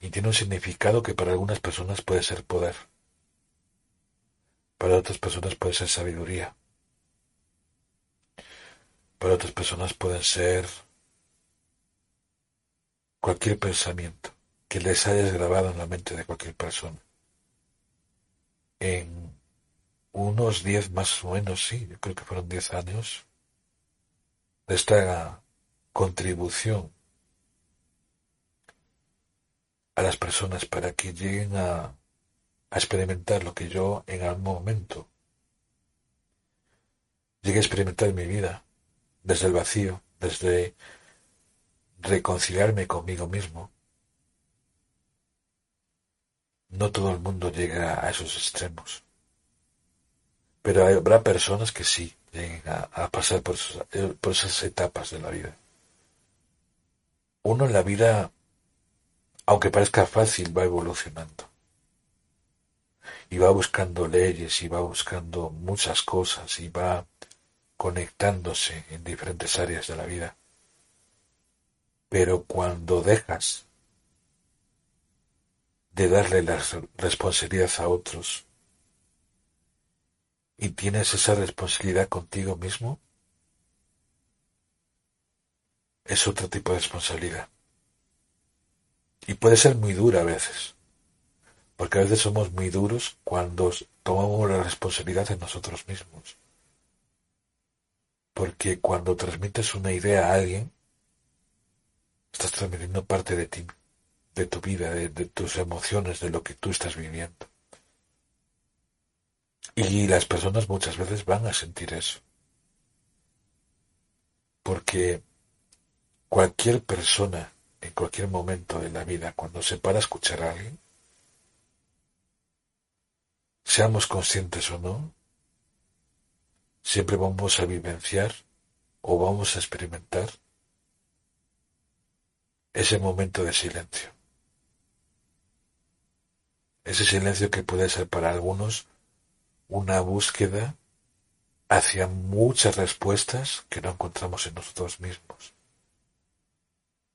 Y 0.00 0.10
tiene 0.10 0.28
un 0.28 0.34
significado 0.34 1.02
que 1.02 1.14
para 1.14 1.32
algunas 1.32 1.60
personas 1.60 2.02
puede 2.02 2.22
ser 2.22 2.44
poder. 2.44 2.76
Para 4.78 4.96
otras 4.96 5.18
personas 5.18 5.54
puede 5.54 5.74
ser 5.74 5.88
sabiduría. 5.88 6.54
Para 9.18 9.34
otras 9.34 9.52
personas 9.52 9.94
pueden 9.94 10.22
ser 10.22 10.66
cualquier 13.20 13.58
pensamiento 13.58 14.30
que 14.68 14.80
les 14.80 15.06
hayas 15.06 15.32
grabado 15.32 15.70
en 15.70 15.78
la 15.78 15.86
mente 15.86 16.14
de 16.14 16.24
cualquier 16.24 16.54
persona. 16.54 17.00
En 18.78 19.34
unos 20.12 20.62
diez 20.62 20.90
más 20.90 21.24
o 21.24 21.32
menos, 21.32 21.66
sí, 21.66 21.86
yo 21.90 21.98
creo 21.98 22.14
que 22.14 22.24
fueron 22.24 22.48
diez 22.48 22.72
años, 22.72 23.26
de 24.66 24.74
esta 24.74 25.42
contribución 25.92 26.92
a 29.96 30.02
las 30.02 30.16
personas 30.16 30.64
para 30.66 30.92
que 30.92 31.12
lleguen 31.12 31.56
a, 31.56 31.86
a 32.70 32.76
experimentar 32.76 33.42
lo 33.42 33.54
que 33.54 33.68
yo 33.68 34.04
en 34.06 34.22
algún 34.22 34.44
momento 34.44 35.08
llegué 37.42 37.58
a 37.58 37.62
experimentar 37.62 38.08
en 38.08 38.14
mi 38.14 38.26
vida, 38.26 38.64
desde 39.22 39.46
el 39.46 39.52
vacío, 39.52 40.02
desde 40.20 40.74
reconciliarme 42.00 42.86
conmigo 42.86 43.26
mismo. 43.26 43.70
No 46.70 46.90
todo 46.90 47.12
el 47.12 47.20
mundo 47.20 47.50
llega 47.50 48.04
a 48.04 48.10
esos 48.10 48.36
extremos, 48.36 49.04
pero 50.60 50.86
habrá 50.86 51.22
personas 51.22 51.72
que 51.72 51.84
sí 51.84 52.14
lleguen 52.32 52.62
a, 52.66 53.08
pasar 53.08 53.42
por, 53.42 53.56
por 54.20 54.32
esas 54.32 54.62
etapas 54.64 55.10
de 55.10 55.20
la 55.20 55.30
vida. 55.30 55.56
Uno 57.42 57.66
en 57.66 57.72
la 57.72 57.82
vida, 57.82 58.32
aunque 59.46 59.70
parezca 59.70 60.06
fácil, 60.06 60.56
va 60.56 60.64
evolucionando 60.64 61.48
y 63.30 63.38
va 63.38 63.50
buscando 63.50 64.06
leyes 64.08 64.62
y 64.62 64.68
va 64.68 64.80
buscando 64.80 65.50
muchas 65.50 66.02
cosas 66.02 66.58
y 66.60 66.68
va 66.68 67.06
conectándose 67.76 68.84
en 68.90 69.04
diferentes 69.04 69.58
áreas 69.58 69.86
de 69.86 69.96
la 69.96 70.06
vida. 70.06 70.36
Pero 72.08 72.44
cuando 72.44 73.02
dejas 73.02 73.66
de 75.92 76.08
darle 76.08 76.42
la 76.42 76.62
responsabilidad 76.96 77.70
a 77.78 77.88
otros 77.88 78.44
y 80.56 80.70
tienes 80.70 81.14
esa 81.14 81.34
responsabilidad 81.34 82.08
contigo 82.08 82.56
mismo, 82.56 83.00
es 86.04 86.26
otro 86.28 86.48
tipo 86.48 86.72
de 86.72 86.78
responsabilidad. 86.78 87.48
Y 89.26 89.34
puede 89.34 89.56
ser 89.56 89.76
muy 89.76 89.92
dura 89.92 90.20
a 90.20 90.24
veces 90.24 90.76
porque 91.76 91.98
a 91.98 92.02
veces 92.02 92.20
somos 92.20 92.50
muy 92.52 92.70
duros 92.70 93.18
cuando 93.22 93.70
tomamos 94.02 94.50
la 94.50 94.62
responsabilidad 94.62 95.28
de 95.28 95.36
nosotros 95.36 95.86
mismos. 95.86 96.36
Porque 98.32 98.80
cuando 98.80 99.14
transmites 99.14 99.74
una 99.74 99.92
idea 99.92 100.28
a 100.28 100.34
alguien, 100.34 100.72
estás 102.32 102.50
transmitiendo 102.52 103.04
parte 103.04 103.36
de 103.36 103.46
ti, 103.46 103.66
de 104.34 104.46
tu 104.46 104.60
vida, 104.60 104.90
de, 104.90 105.08
tus 105.26 105.56
emociones, 105.56 106.20
de 106.20 106.30
lo 106.30 106.42
que 106.42 106.54
tú 106.54 106.70
estás 106.70 106.96
viviendo. 106.96 107.46
Y 109.74 110.06
las 110.06 110.24
personas 110.24 110.68
muchas 110.68 110.96
veces 110.96 111.24
van 111.26 111.46
a 111.46 111.52
sentir 111.52 111.92
eso. 111.92 112.20
Porque 114.62 115.22
cualquier 116.28 116.82
persona, 116.82 117.52
en 117.80 117.90
cualquier 117.92 118.28
momento 118.28 118.78
de 118.78 118.90
la 118.90 119.04
vida, 119.04 119.32
cuando 119.32 119.62
se 119.62 119.78
para 119.78 119.98
a 119.98 120.00
escuchar 120.00 120.42
a 120.42 120.50
alguien, 120.50 120.78
seamos 123.64 124.06
conscientes 124.06 124.70
o 124.70 124.78
no, 124.78 125.12
siempre 126.82 127.16
vamos 127.16 127.58
a 127.60 127.66
vivenciar 127.66 128.34
o 129.02 129.18
vamos 129.18 129.56
a 129.56 129.58
experimentar 129.58 130.30
ese 132.72 132.98
momento 132.98 133.42
de 133.42 133.52
silencio. 133.52 134.10
Ese 136.84 137.04
silencio 137.04 137.50
que 137.50 137.64
puede 137.64 137.88
ser 137.88 138.08
para 138.08 138.30
algunos 138.30 138.86
una 139.68 140.00
búsqueda 140.00 140.76
hacia 141.68 142.06
muchas 142.06 142.76
respuestas 142.76 143.66
que 143.68 143.80
no 143.80 143.90
encontramos 143.90 144.46
en 144.46 144.54
nosotros 144.54 145.00
mismos. 145.00 145.55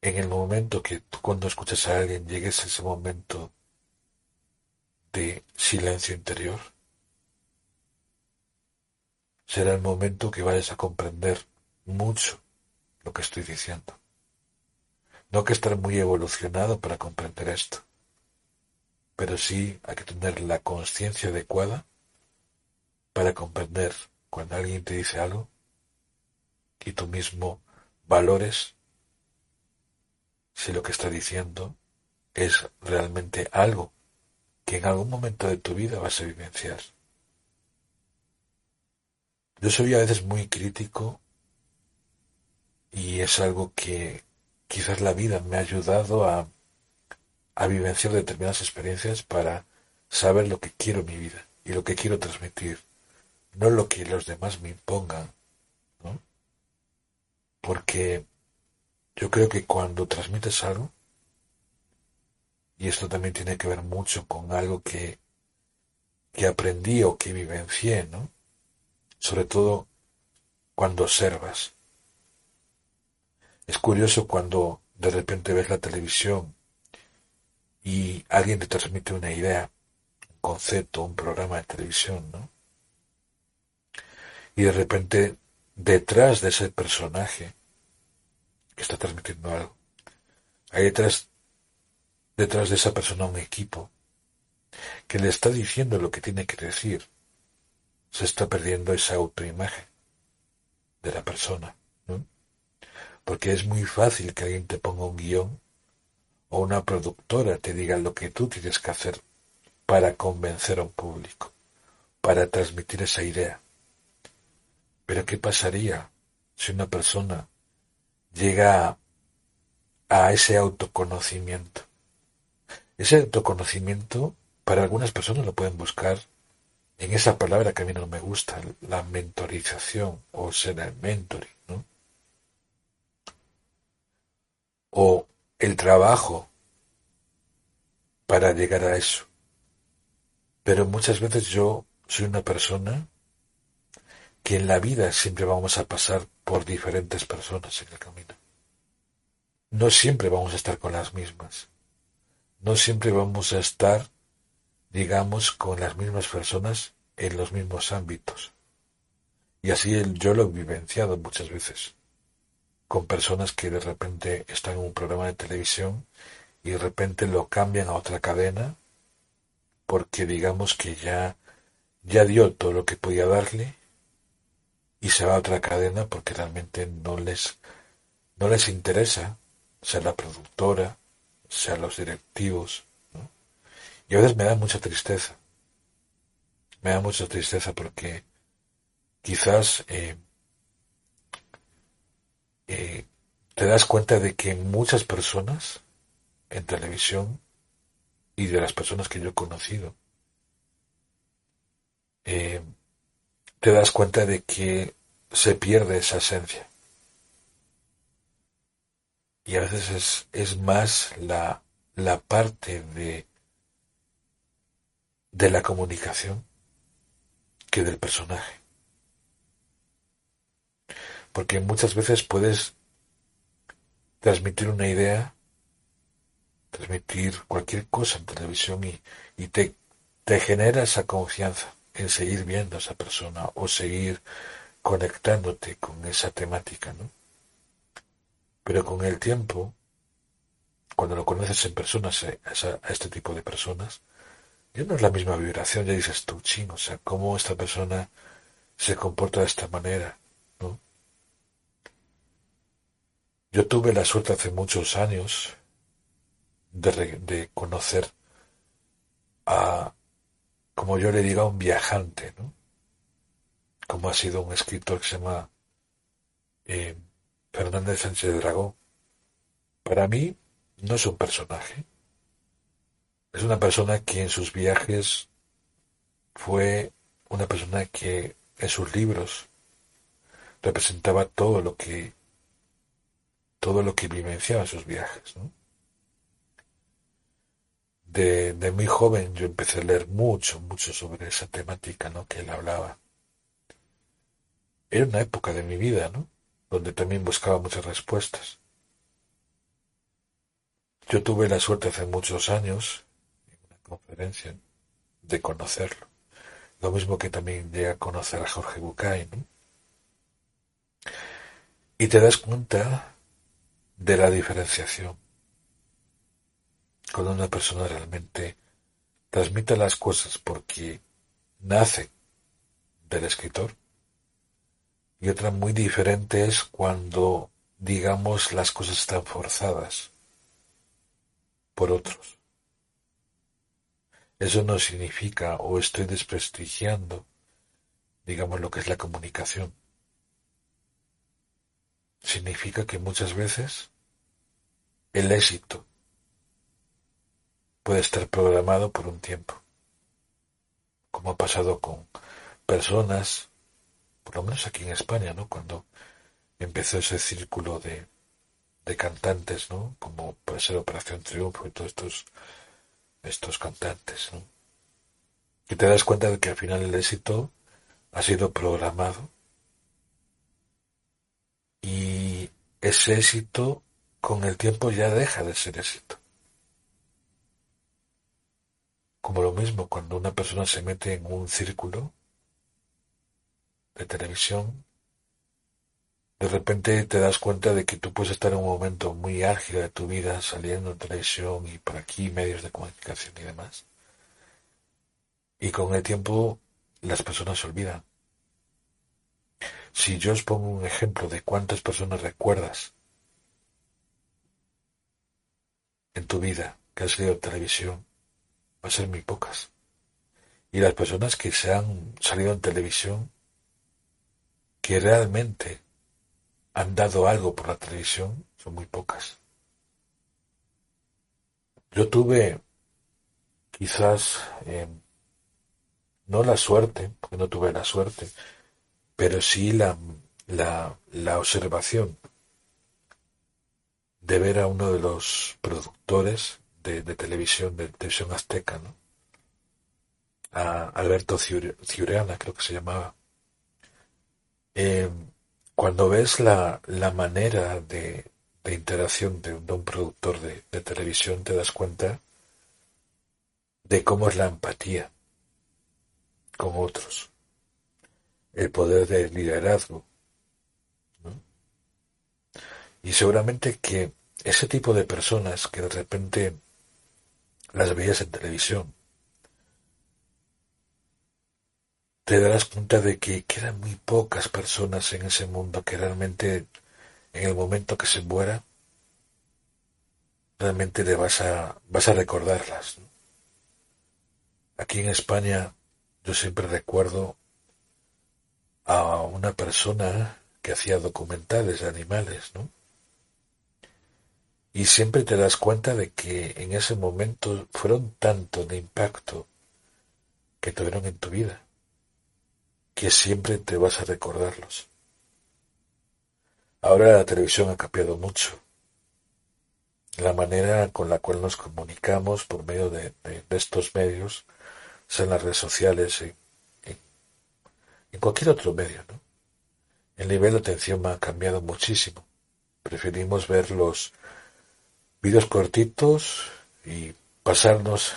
En 0.02 0.18
el 0.18 0.28
momento 0.28 0.82
que 0.82 1.00
tú 1.00 1.20
cuando 1.22 1.48
escuchas 1.48 1.88
a 1.88 2.00
alguien 2.00 2.28
llegues 2.28 2.60
a 2.62 2.66
ese 2.66 2.82
momento 2.82 3.52
de 5.14 5.44
silencio 5.56 6.16
interior. 6.16 6.60
Será 9.46 9.74
el 9.74 9.82
momento 9.82 10.32
que 10.32 10.42
vayas 10.42 10.72
a 10.72 10.78
comprender 10.78 11.46
mucho 11.86 12.42
lo 13.04 13.12
que 13.14 13.22
estoy 13.22 13.44
diciendo. 13.44 14.00
No 15.30 15.44
que 15.44 15.54
estar 15.54 15.76
muy 15.78 15.98
evolucionado 16.00 16.80
para 16.80 16.98
comprender 16.98 17.50
esto, 17.50 17.84
pero 19.16 19.38
sí 19.38 19.80
hay 19.84 19.96
que 19.96 20.04
tener 20.04 20.42
la 20.42 20.60
conciencia 20.60 21.30
adecuada 21.30 21.86
para 23.14 23.34
comprender 23.34 23.94
cuando 24.30 24.56
alguien 24.56 24.84
te 24.84 24.96
dice 24.96 25.20
algo 25.20 25.48
y 26.84 26.94
tú 26.94 27.08
mismo 27.08 27.62
valores 28.08 28.76
si 30.54 30.72
lo 30.72 30.84
que 30.84 30.92
está 30.92 31.10
diciendo 31.10 31.76
es 32.34 32.68
realmente 32.82 33.50
algo 33.52 33.92
que 34.66 34.78
en 34.78 34.86
algún 34.86 35.10
momento 35.10 35.48
de 35.48 35.58
tu 35.58 35.76
vida 35.76 36.00
vas 36.00 36.22
a 36.22 36.26
vivenciar. 36.26 36.80
Yo 39.60 39.70
soy 39.70 39.94
a 39.94 40.00
veces 40.00 40.24
muy 40.24 40.48
crítico 40.48 41.20
y 42.92 43.20
es 43.20 43.40
algo 43.40 43.72
que 43.76 44.24
quizás 44.68 45.02
la 45.02 45.14
vida 45.14 45.40
me 45.42 45.58
ha 45.58 45.60
ayudado 45.60 46.26
a, 46.26 46.48
a 47.56 47.68
vivenciar 47.68 48.14
determinadas 48.14 48.62
experiencias 48.62 49.24
para 49.24 49.66
saber 50.10 50.48
lo 50.48 50.60
que 50.60 50.72
quiero 50.72 51.02
en 51.02 51.06
mi 51.06 51.18
vida 51.18 51.46
y 51.64 51.74
lo 51.74 51.84
que 51.84 51.96
quiero 51.96 52.20
transmitir, 52.20 52.80
no 53.54 53.70
lo 53.70 53.88
que 53.88 54.06
los 54.06 54.26
demás 54.26 54.62
me 54.62 54.70
impongan. 54.70 55.32
Porque 57.62 58.26
yo 59.16 59.30
creo 59.30 59.50
que 59.50 59.66
cuando 59.66 60.08
transmites 60.08 60.64
algo, 60.64 60.92
y 62.78 62.88
esto 62.88 63.08
también 63.08 63.34
tiene 63.34 63.58
que 63.58 63.68
ver 63.68 63.84
mucho 63.84 64.26
con 64.28 64.52
algo 64.52 64.82
que, 64.82 65.20
que 66.32 66.48
aprendí 66.48 67.04
o 67.04 67.18
que 67.18 67.32
vivencié, 67.34 68.06
¿no? 68.06 68.30
Sobre 69.20 69.46
todo 69.46 69.88
cuando 70.74 71.04
observas. 71.04 71.74
Es 73.68 73.78
curioso 73.78 74.28
cuando 74.28 74.82
de 74.96 75.12
repente 75.12 75.54
ves 75.54 75.70
la 75.70 75.78
televisión 75.78 76.56
y 77.84 78.26
alguien 78.30 78.60
te 78.60 78.68
transmite 78.68 79.14
una 79.14 79.32
idea, 79.32 79.70
un 80.30 80.38
concepto, 80.42 81.04
un 81.04 81.16
programa 81.16 81.58
de 81.58 81.64
televisión, 81.64 82.32
¿no? 82.32 82.50
Y 84.56 84.64
de 84.64 84.72
repente 84.72 85.36
detrás 85.76 86.42
de 86.42 86.50
ese 86.50 86.70
personaje 86.70 87.54
está 88.82 88.98
transmitiendo 88.98 89.50
algo, 89.52 89.76
hay 90.72 90.84
detrás 90.86 91.32
detrás 92.42 92.70
de 92.70 92.76
esa 92.76 92.94
persona 92.94 93.26
un 93.26 93.38
equipo 93.38 93.92
que 95.08 95.20
le 95.20 95.30
está 95.30 95.50
diciendo 95.50 96.00
lo 96.00 96.10
que 96.10 96.22
tiene 96.22 96.46
que 96.46 96.66
decir. 96.66 97.08
Se 98.10 98.26
está 98.26 98.48
perdiendo 98.48 98.94
esa 98.94 99.16
autoimagen 99.16 99.86
de 101.04 101.12
la 101.12 101.24
persona. 101.24 101.76
Porque 103.24 103.52
es 103.52 103.66
muy 103.66 103.84
fácil 103.86 104.34
que 104.34 104.46
alguien 104.46 104.66
te 104.66 104.80
ponga 104.80 105.06
un 105.06 105.18
guion 105.18 105.60
o 106.50 106.60
una 106.60 106.84
productora 106.84 107.58
te 107.60 107.74
diga 107.74 107.98
lo 107.98 108.14
que 108.14 108.32
tú 108.32 108.48
tienes 108.48 108.80
que 108.80 108.92
hacer 108.92 109.22
para 109.86 110.16
convencer 110.16 110.80
a 110.80 110.84
un 110.84 110.92
público, 110.92 111.54
para 112.20 112.48
transmitir 112.48 113.04
esa 113.04 113.22
idea. 113.22 113.62
Pero 115.06 115.26
¿qué 115.26 115.38
pasaría 115.38 116.10
si 116.56 116.72
una 116.72 116.88
persona 116.88 117.48
llega 118.34 118.98
a 120.10 120.32
ese 120.32 120.58
autoconocimiento. 120.58 121.82
Ese 122.98 123.18
autoconocimiento, 123.18 124.36
para 124.64 124.84
algunas 124.84 125.12
personas 125.12 125.46
lo 125.46 125.54
pueden 125.54 125.78
buscar 125.78 126.20
en 126.98 127.14
esa 127.14 127.38
palabra 127.38 127.74
que 127.74 127.82
a 127.82 127.86
mí 127.86 127.94
no 127.94 128.06
me 128.08 128.20
gusta, 128.20 128.62
la 128.82 129.02
mentorización 129.04 130.22
o 130.32 130.52
ser 130.52 130.80
el 130.80 130.94
mentoring, 131.02 131.50
¿no? 131.68 131.84
O 134.92 135.28
el 135.58 135.76
trabajo 135.76 136.48
para 138.28 138.54
llegar 138.54 138.84
a 138.84 138.96
eso. 138.98 139.26
Pero 140.64 140.86
muchas 140.86 141.20
veces 141.20 141.48
yo 141.48 141.86
soy 142.08 142.26
una 142.26 142.44
persona 142.44 143.08
que 144.52 144.58
en 144.58 144.68
la 144.68 144.80
vida 144.80 145.14
siempre 145.14 145.46
vamos 145.46 145.78
a 145.78 145.86
pasar 145.86 146.28
por 146.44 146.66
diferentes 146.66 147.24
personas 147.24 147.82
en 147.84 147.88
el 147.88 147.98
camino. 147.98 148.36
No 149.70 149.90
siempre 149.90 150.28
vamos 150.28 150.52
a 150.52 150.58
estar 150.58 150.78
con 150.78 150.92
las 150.92 151.14
mismas. 151.14 151.70
No 152.60 152.76
siempre 152.76 153.14
vamos 153.14 153.54
a 153.54 153.60
estar, 153.60 154.10
digamos, 154.90 155.54
con 155.54 155.80
las 155.80 155.96
mismas 155.96 156.28
personas 156.28 156.92
en 157.16 157.38
los 157.38 157.54
mismos 157.54 157.94
ámbitos. 157.94 158.52
Y 159.62 159.72
así 159.72 160.04
yo 160.16 160.34
lo 160.34 160.44
he 160.44 160.48
vivenciado 160.48 161.16
muchas 161.16 161.50
veces, 161.50 161.96
con 162.90 163.06
personas 163.06 163.54
que 163.54 163.70
de 163.70 163.80
repente 163.80 164.44
están 164.50 164.74
en 164.74 164.80
un 164.80 164.94
programa 164.94 165.28
de 165.28 165.34
televisión 165.36 166.06
y 166.62 166.72
de 166.72 166.78
repente 166.78 167.26
lo 167.26 167.48
cambian 167.48 167.88
a 167.88 167.94
otra 167.94 168.20
cadena 168.20 168.76
porque 169.86 170.26
digamos 170.26 170.76
que 170.76 170.98
ya 170.98 171.38
ya 172.04 172.26
dio 172.26 172.52
todo 172.52 172.74
lo 172.74 172.84
que 172.84 172.98
podía 172.98 173.26
darle 173.26 173.80
y 175.02 175.10
se 175.10 175.26
va 175.26 175.36
a 175.36 175.40
otra 175.40 175.60
cadena 175.60 176.08
porque 176.08 176.34
realmente 176.34 176.86
no 176.86 177.18
les 177.18 177.60
no 178.38 178.48
les 178.48 178.70
interesa 178.70 179.38
sea 179.82 180.02
la 180.02 180.16
productora, 180.16 180.98
sea 181.50 181.76
los 181.76 181.98
directivos. 181.98 182.84
Y 184.08 184.16
a 184.16 184.20
veces 184.20 184.38
me 184.38 184.44
da 184.44 184.56
mucha 184.56 184.80
tristeza. 184.80 185.36
Me 186.82 186.92
da 186.92 187.00
mucha 187.00 187.28
tristeza 187.28 187.74
porque 187.74 188.24
quizás 189.22 189.84
eh, 189.88 190.16
eh, 192.68 193.06
te 193.56 193.66
das 193.66 193.86
cuenta 193.86 194.20
de 194.20 194.36
que 194.36 194.56
muchas 194.56 195.04
personas 195.04 195.82
en 196.50 196.66
televisión 196.66 197.40
y 198.36 198.48
de 198.48 198.62
las 198.62 198.74
personas 198.74 199.08
que 199.08 199.20
yo 199.20 199.30
he 199.30 199.34
conocido, 199.34 199.96
eh, 202.26 202.62
te 203.62 203.72
das 203.72 203.92
cuenta 203.92 204.26
de 204.26 204.42
que 204.42 204.96
se 205.32 205.54
pierde 205.54 205.98
esa 205.98 206.18
esencia. 206.18 206.68
Y 209.46 209.56
a 209.56 209.62
veces 209.62 209.90
es, 209.92 210.28
es 210.32 210.58
más 210.58 211.16
la, 211.20 211.62
la 211.96 212.20
parte 212.20 212.82
de, 212.82 213.28
de 215.32 215.50
la 215.52 215.62
comunicación 215.62 216.44
que 217.70 217.84
del 217.84 218.00
personaje. 218.00 218.60
Porque 221.32 221.60
muchas 221.60 221.94
veces 221.94 222.24
puedes 222.24 222.74
transmitir 224.22 224.70
una 224.70 224.88
idea, 224.88 225.36
transmitir 226.72 227.40
cualquier 227.48 227.86
cosa 227.88 228.18
en 228.18 228.26
televisión 228.26 228.84
y, 228.84 229.00
y 229.38 229.50
te, 229.50 229.76
te 230.24 230.40
genera 230.40 230.82
esa 230.82 231.06
confianza 231.06 231.72
en 231.94 232.10
seguir 232.10 232.46
viendo 232.46 232.76
a 232.76 232.80
esa 232.80 232.96
persona 232.96 233.50
o 233.56 233.68
seguir 233.68 234.22
conectándote 234.82 235.76
con 235.76 236.06
esa 236.06 236.32
temática, 236.32 236.94
¿no? 236.94 237.10
Pero 238.64 238.86
con 238.86 239.04
el 239.06 239.20
tiempo, 239.20 239.74
cuando 240.96 241.16
lo 241.16 241.26
conoces 241.26 241.66
en 241.66 241.74
personas, 241.74 242.24
a, 242.24 242.80
este 242.90 243.10
tipo 243.10 243.34
de 243.34 243.42
personas, 243.42 244.02
ya 244.74 244.84
no 244.84 244.96
es 244.96 245.02
la 245.02 245.10
misma 245.10 245.36
vibración, 245.36 245.86
ya 245.86 245.94
dices 245.94 246.26
tú, 246.26 246.40
ching, 246.42 246.72
o 246.72 246.78
sea, 246.78 246.98
cómo 247.04 247.36
esta 247.36 247.56
persona 247.56 248.10
se 248.78 248.96
comporta 248.96 249.42
de 249.42 249.48
esta 249.48 249.68
manera, 249.68 250.18
¿no? 250.60 250.80
Yo 253.52 253.68
tuve 253.68 253.94
la 253.94 254.06
suerte 254.06 254.34
hace 254.34 254.50
muchos 254.52 254.96
años 254.96 255.56
de, 256.72 257.18
de 257.20 257.50
conocer 257.54 258.10
a, 259.46 259.94
como 260.82 260.98
yo 260.98 261.12
le 261.12 261.22
digo, 261.22 261.42
a 261.42 261.48
un 261.48 261.60
viajante, 261.60 262.34
¿no? 262.40 262.56
Como 263.86 264.10
ha 264.10 264.16
sido 264.16 264.42
un 264.42 264.52
escritor 264.52 265.00
que 265.00 265.10
se 265.10 265.20
llama 265.20 265.48
eh, 266.66 266.98
Fernández 267.54 268.00
Sánchez 268.00 268.34
Dragó, 268.42 268.76
para 269.84 270.08
mí 270.08 270.36
no 270.78 270.96
es 270.96 271.06
un 271.06 271.18
personaje. 271.18 271.86
Es 273.32 273.44
una 273.44 273.60
persona 273.60 274.00
que 274.00 274.24
en 274.24 274.30
sus 274.30 274.54
viajes 274.54 275.30
fue 276.34 276.92
una 277.30 277.46
persona 277.46 277.86
que 277.86 278.36
en 278.58 278.70
sus 278.70 278.96
libros 278.96 279.50
representaba 280.64 281.26
todo 281.26 281.62
lo 281.62 281.76
que 281.76 282.14
todo 283.60 283.84
lo 283.84 283.94
que 283.94 284.08
vivenciaba 284.08 284.64
en 284.64 284.68
sus 284.68 284.88
viajes. 284.88 285.36
De, 288.12 288.72
muy 288.74 288.88
joven 288.88 289.34
yo 289.34 289.46
empecé 289.46 289.80
a 289.80 289.84
leer 289.84 290.08
mucho, 290.08 290.60
mucho 290.60 290.92
sobre 290.92 291.30
esa 291.30 291.48
temática 291.48 292.10
¿no? 292.10 292.28
que 292.28 292.40
él 292.40 292.50
hablaba. 292.50 292.98
Era 294.90 295.06
una 295.06 295.22
época 295.22 295.54
de 295.54 295.64
mi 295.64 295.78
vida, 295.78 296.10
¿no? 296.10 296.28
donde 296.70 296.92
también 296.92 297.24
buscaba 297.24 297.60
muchas 297.60 297.86
respuestas. 297.86 298.60
Yo 301.08 301.24
tuve 301.24 301.48
la 301.48 301.60
suerte 301.60 301.88
hace 301.88 302.06
muchos 302.06 302.50
años, 302.50 303.06
en 303.50 303.58
una 303.70 303.80
conferencia, 303.84 304.56
de 305.22 305.42
conocerlo. 305.42 306.08
Lo 306.82 306.92
mismo 306.92 307.18
que 307.18 307.30
también 307.30 307.72
llegué 307.72 307.90
a 307.90 307.98
conocer 307.98 308.42
a 308.42 308.48
Jorge 308.48 308.82
Bucay, 308.82 309.30
Y 311.98 312.08
te 312.08 312.20
das 312.20 312.38
cuenta 312.38 313.16
de 313.96 314.18
la 314.18 314.30
diferenciación. 314.30 315.21
Cuando 317.14 317.32
una 317.34 317.48
persona 317.48 317.88
realmente 317.88 318.56
transmite 319.30 319.78
las 319.78 319.96
cosas 319.96 320.38
porque 320.38 321.00
nace 321.60 322.10
del 323.10 323.26
escritor, 323.26 323.76
y 325.22 325.30
otra 325.30 325.52
muy 325.52 325.72
diferente 325.72 326.46
es 326.46 326.64
cuando, 326.64 327.52
digamos, 327.78 328.54
las 328.54 328.72
cosas 328.72 328.98
están 328.98 329.24
forzadas 329.24 330.10
por 331.76 331.92
otros. 331.92 332.40
Eso 334.40 334.64
no 334.64 334.80
significa 334.80 335.58
o 335.58 335.78
estoy 335.78 336.06
desprestigiando, 336.08 337.24
digamos, 338.26 338.60
lo 338.60 338.72
que 338.72 338.80
es 338.80 338.88
la 338.88 338.98
comunicación. 338.98 339.72
Significa 342.24 342.86
que 342.86 342.98
muchas 342.98 343.36
veces 343.36 343.92
el 345.14 345.32
éxito 345.32 345.86
puede 347.84 348.02
estar 348.02 348.28
programado 348.28 348.92
por 348.92 349.08
un 349.08 349.20
tiempo, 349.20 349.62
como 351.12 351.32
ha 351.32 351.38
pasado 351.38 351.80
con 351.80 352.08
personas 352.66 353.52
por 354.24 354.36
lo 354.36 354.44
menos 354.44 354.66
aquí 354.68 354.84
en 354.84 354.92
España, 354.92 355.34
¿no? 355.34 355.48
Cuando 355.48 355.86
empezó 356.60 357.00
ese 357.00 357.20
círculo 357.20 357.80
de, 357.80 358.06
de 358.86 358.96
cantantes, 358.96 359.70
¿no? 359.70 359.96
Como 360.00 360.36
puede 360.46 360.60
ser 360.60 360.78
Operación 360.78 361.22
Triunfo 361.22 361.68
y 361.68 361.72
todos 361.72 361.90
estos, 361.90 362.26
estos 363.24 363.58
cantantes, 363.58 364.30
¿no? 364.32 364.42
Y 365.70 365.76
te 365.76 365.88
das 365.88 366.04
cuenta 366.04 366.30
de 366.30 366.40
que 366.40 366.50
al 366.50 366.56
final 366.58 366.82
el 366.82 366.96
éxito 366.96 367.52
ha 368.12 368.22
sido 368.22 368.52
programado 368.52 369.30
y 371.82 372.50
ese 372.80 373.16
éxito 373.16 373.82
con 374.22 374.44
el 374.44 374.58
tiempo 374.58 374.92
ya 374.92 375.10
deja 375.10 375.44
de 375.44 375.56
ser 375.56 375.78
éxito. 375.78 376.21
Como 379.22 379.42
lo 379.44 379.52
mismo 379.52 379.88
cuando 379.88 380.18
una 380.18 380.34
persona 380.34 380.66
se 380.66 380.82
mete 380.82 381.14
en 381.14 381.26
un 381.26 381.48
círculo 381.48 382.12
de 383.96 384.06
televisión, 384.06 384.84
de 386.40 386.48
repente 386.48 387.06
te 387.06 387.20
das 387.20 387.38
cuenta 387.38 387.74
de 387.74 387.86
que 387.86 387.98
tú 387.98 388.12
puedes 388.12 388.32
estar 388.32 388.52
en 388.52 388.58
un 388.58 388.66
momento 388.66 389.14
muy 389.14 389.44
álgido 389.44 389.82
de 389.82 389.90
tu 389.90 390.08
vida 390.08 390.42
saliendo 390.42 390.92
en 390.92 390.98
televisión 390.98 391.68
y 391.68 391.78
por 391.78 391.98
aquí 391.98 392.32
medios 392.32 392.64
de 392.64 392.72
comunicación 392.72 393.36
y 393.40 393.44
demás. 393.44 393.86
Y 395.60 395.70
con 395.70 395.94
el 395.94 396.02
tiempo 396.02 396.60
las 397.02 397.22
personas 397.22 397.60
se 397.60 397.68
olvidan. 397.68 398.04
Si 399.94 400.18
yo 400.18 400.34
os 400.34 400.44
pongo 400.44 400.70
un 400.70 400.86
ejemplo 400.86 401.28
de 401.28 401.44
cuántas 401.44 401.82
personas 401.82 402.22
recuerdas 402.22 402.94
en 406.16 406.26
tu 406.26 406.40
vida 406.40 406.78
que 406.96 407.04
has 407.04 407.20
en 407.20 407.40
televisión, 407.40 408.06
va 408.84 408.88
a 408.90 408.92
ser 408.92 409.08
muy 409.08 409.22
pocas. 409.22 409.72
Y 410.72 410.80
las 410.80 410.94
personas 410.94 411.36
que 411.36 411.52
se 411.52 411.74
han 411.74 412.16
salido 412.20 412.54
en 412.54 412.62
televisión 412.62 413.30
que 414.82 415.00
realmente 415.00 415.82
han 416.74 416.96
dado 416.96 417.28
algo 417.28 417.54
por 417.56 417.68
la 417.68 417.78
televisión 417.78 418.46
son 418.58 418.76
muy 418.76 418.86
pocas. 418.86 419.40
Yo 421.92 422.10
tuve 422.10 422.60
quizás 423.72 424.40
eh, 424.66 424.88
no 426.28 426.44
la 426.44 426.56
suerte, 426.56 427.12
porque 427.20 427.36
no 427.36 427.50
tuve 427.50 427.74
la 427.74 427.84
suerte, 427.84 428.30
pero 429.18 429.42
sí 429.42 429.74
la, 429.74 429.98
la, 430.48 430.98
la 431.12 431.40
observación 431.40 432.18
de 434.22 434.40
ver 434.40 434.60
a 434.60 434.68
uno 434.68 434.94
de 434.94 435.00
los 435.00 435.58
productores 435.62 436.61
de, 436.84 437.02
televisión, 437.16 437.76
de 437.78 437.88
televisión 437.90 438.32
azteca, 438.32 438.78
¿no? 438.80 438.96
a 440.52 440.90
Alberto 440.90 441.38
Ciureana, 441.38 442.38
creo 442.38 442.54
que 442.54 442.62
se 442.62 442.74
llamaba. 442.74 443.16
Eh, 444.76 445.10
cuando 445.76 446.10
ves 446.10 446.40
la, 446.40 446.82
la 446.88 447.12
manera 447.12 447.80
de, 447.80 448.26
de 448.64 448.74
interacción 448.74 449.42
de, 449.42 449.54
un 449.54 449.84
productor 449.84 450.40
de, 450.40 450.64
de, 450.72 450.82
televisión, 450.82 451.44
te 451.44 451.56
das 451.56 451.72
cuenta 451.72 452.20
de 453.84 454.04
cómo 454.04 454.30
es 454.30 454.36
la 454.36 454.48
empatía 454.48 455.10
con 456.58 456.74
otros, 456.76 457.30
el 458.54 458.72
poder 458.72 459.08
de 459.08 459.30
liderazgo. 459.30 460.06
Y 463.04 463.14
seguramente 463.14 463.80
que 463.80 464.12
ese 464.44 464.68
tipo 464.68 464.94
de 464.94 465.06
personas 465.06 465.68
que 465.68 465.82
de 465.82 465.90
repente 465.90 466.54
las 467.74 467.96
veías 467.96 468.22
en 468.22 468.32
televisión, 468.32 468.94
te 472.26 472.40
darás 472.40 472.66
cuenta 472.66 473.02
de 473.02 473.20
que 473.20 473.44
quedan 473.44 473.80
muy 473.80 473.96
pocas 473.96 474.48
personas 474.50 475.12
en 475.14 475.24
ese 475.24 475.48
mundo 475.48 475.84
que 475.84 475.98
realmente 475.98 476.66
en 477.34 477.48
el 477.48 477.56
momento 477.56 477.98
que 477.98 478.06
se 478.06 478.22
muera, 478.22 478.64
realmente 480.60 481.04
le 481.04 481.16
vas 481.16 481.42
a, 481.42 481.76
vas 481.90 482.08
a 482.08 482.14
recordarlas. 482.14 482.98
Aquí 484.78 485.00
en 485.00 485.10
España 485.10 485.74
yo 486.24 486.34
siempre 486.34 486.68
recuerdo 486.68 487.36
a 488.86 489.22
una 489.22 489.54
persona 489.54 490.38
que 490.62 490.74
hacía 490.74 491.00
documentales 491.00 491.82
de 491.82 491.90
animales, 491.90 492.52
¿no? 492.54 492.70
Y 494.74 494.86
siempre 494.86 495.24
te 495.24 495.36
das 495.36 495.58
cuenta 495.58 495.96
de 495.96 496.12
que 496.12 496.54
en 496.58 496.72
ese 496.72 496.96
momento 496.96 497.68
fueron 497.72 498.16
tanto 498.20 498.66
de 498.66 498.78
impacto 498.78 499.48
que 500.62 500.72
tuvieron 500.72 501.06
en 501.06 501.18
tu 501.18 501.30
vida, 501.30 501.62
que 502.94 503.12
siempre 503.12 503.58
te 503.58 503.76
vas 503.78 504.00
a 504.00 504.06
recordarlos. 504.06 504.88
Ahora 506.82 507.12
la 507.12 507.26
televisión 507.26 507.70
ha 507.70 507.78
cambiado 507.78 508.18
mucho. 508.18 508.60
La 510.18 510.34
manera 510.34 510.90
con 510.90 511.10
la 511.10 511.20
cual 511.20 511.42
nos 511.42 511.58
comunicamos 511.58 512.46
por 512.46 512.64
medio 512.66 512.90
de, 512.90 513.14
estos 513.50 513.94
medios, 513.96 514.46
sean 515.08 515.30
las 515.30 515.44
redes 515.44 515.58
sociales, 515.58 516.22
en, 516.22 516.36
en, 518.12 518.20
cualquier 518.20 518.50
otro 518.50 518.74
medio, 518.74 519.04
¿no? 519.10 519.20
El 520.18 520.28
nivel 520.28 520.54
de 520.54 520.60
atención 520.60 521.06
ha 521.06 521.20
cambiado 521.20 521.62
muchísimo. 521.62 522.26
Preferimos 522.84 523.48
ver 523.48 523.72
los 523.72 524.14
vídeos 525.22 525.46
cortitos 525.46 526.48
y 526.86 527.14
pasarnos 527.44 528.14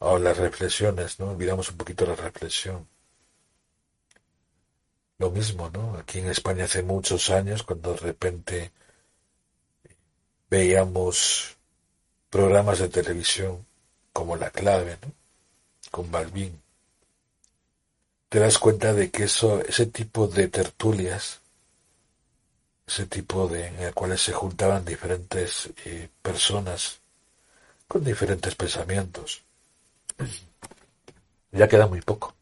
a 0.00 0.18
las 0.18 0.36
reflexiones, 0.36 1.18
¿no? 1.18 1.30
Olvidamos 1.30 1.70
un 1.70 1.76
poquito 1.76 2.06
la 2.06 2.14
reflexión. 2.14 2.86
Lo 5.18 5.30
mismo, 5.30 5.68
¿no? 5.70 5.96
Aquí 5.98 6.20
en 6.20 6.28
España 6.28 6.64
hace 6.64 6.82
muchos 6.82 7.30
años, 7.30 7.64
cuando 7.64 7.92
de 7.92 7.98
repente 7.98 8.70
veíamos 10.48 11.56
programas 12.30 12.78
de 12.78 12.88
televisión 12.88 13.66
como 14.12 14.36
La 14.36 14.50
Clave, 14.50 14.98
¿no? 15.02 15.12
Con 15.90 16.10
Balbín. 16.10 16.60
Te 18.28 18.38
das 18.38 18.58
cuenta 18.58 18.92
de 18.92 19.10
que 19.10 19.24
eso, 19.24 19.60
ese 19.62 19.86
tipo 19.86 20.28
de 20.28 20.48
tertulias, 20.48 21.40
ese 22.88 23.06
tipo 23.06 23.46
de, 23.46 23.66
en 23.66 23.78
el 23.80 23.94
cuales 23.94 24.22
se 24.22 24.32
juntaban 24.32 24.84
diferentes 24.84 25.70
eh, 25.84 26.08
personas 26.22 27.00
con 27.86 28.02
diferentes 28.02 28.54
pensamientos, 28.54 29.42
ya 31.52 31.68
queda 31.68 31.86
muy 31.86 32.00
poco. 32.00 32.34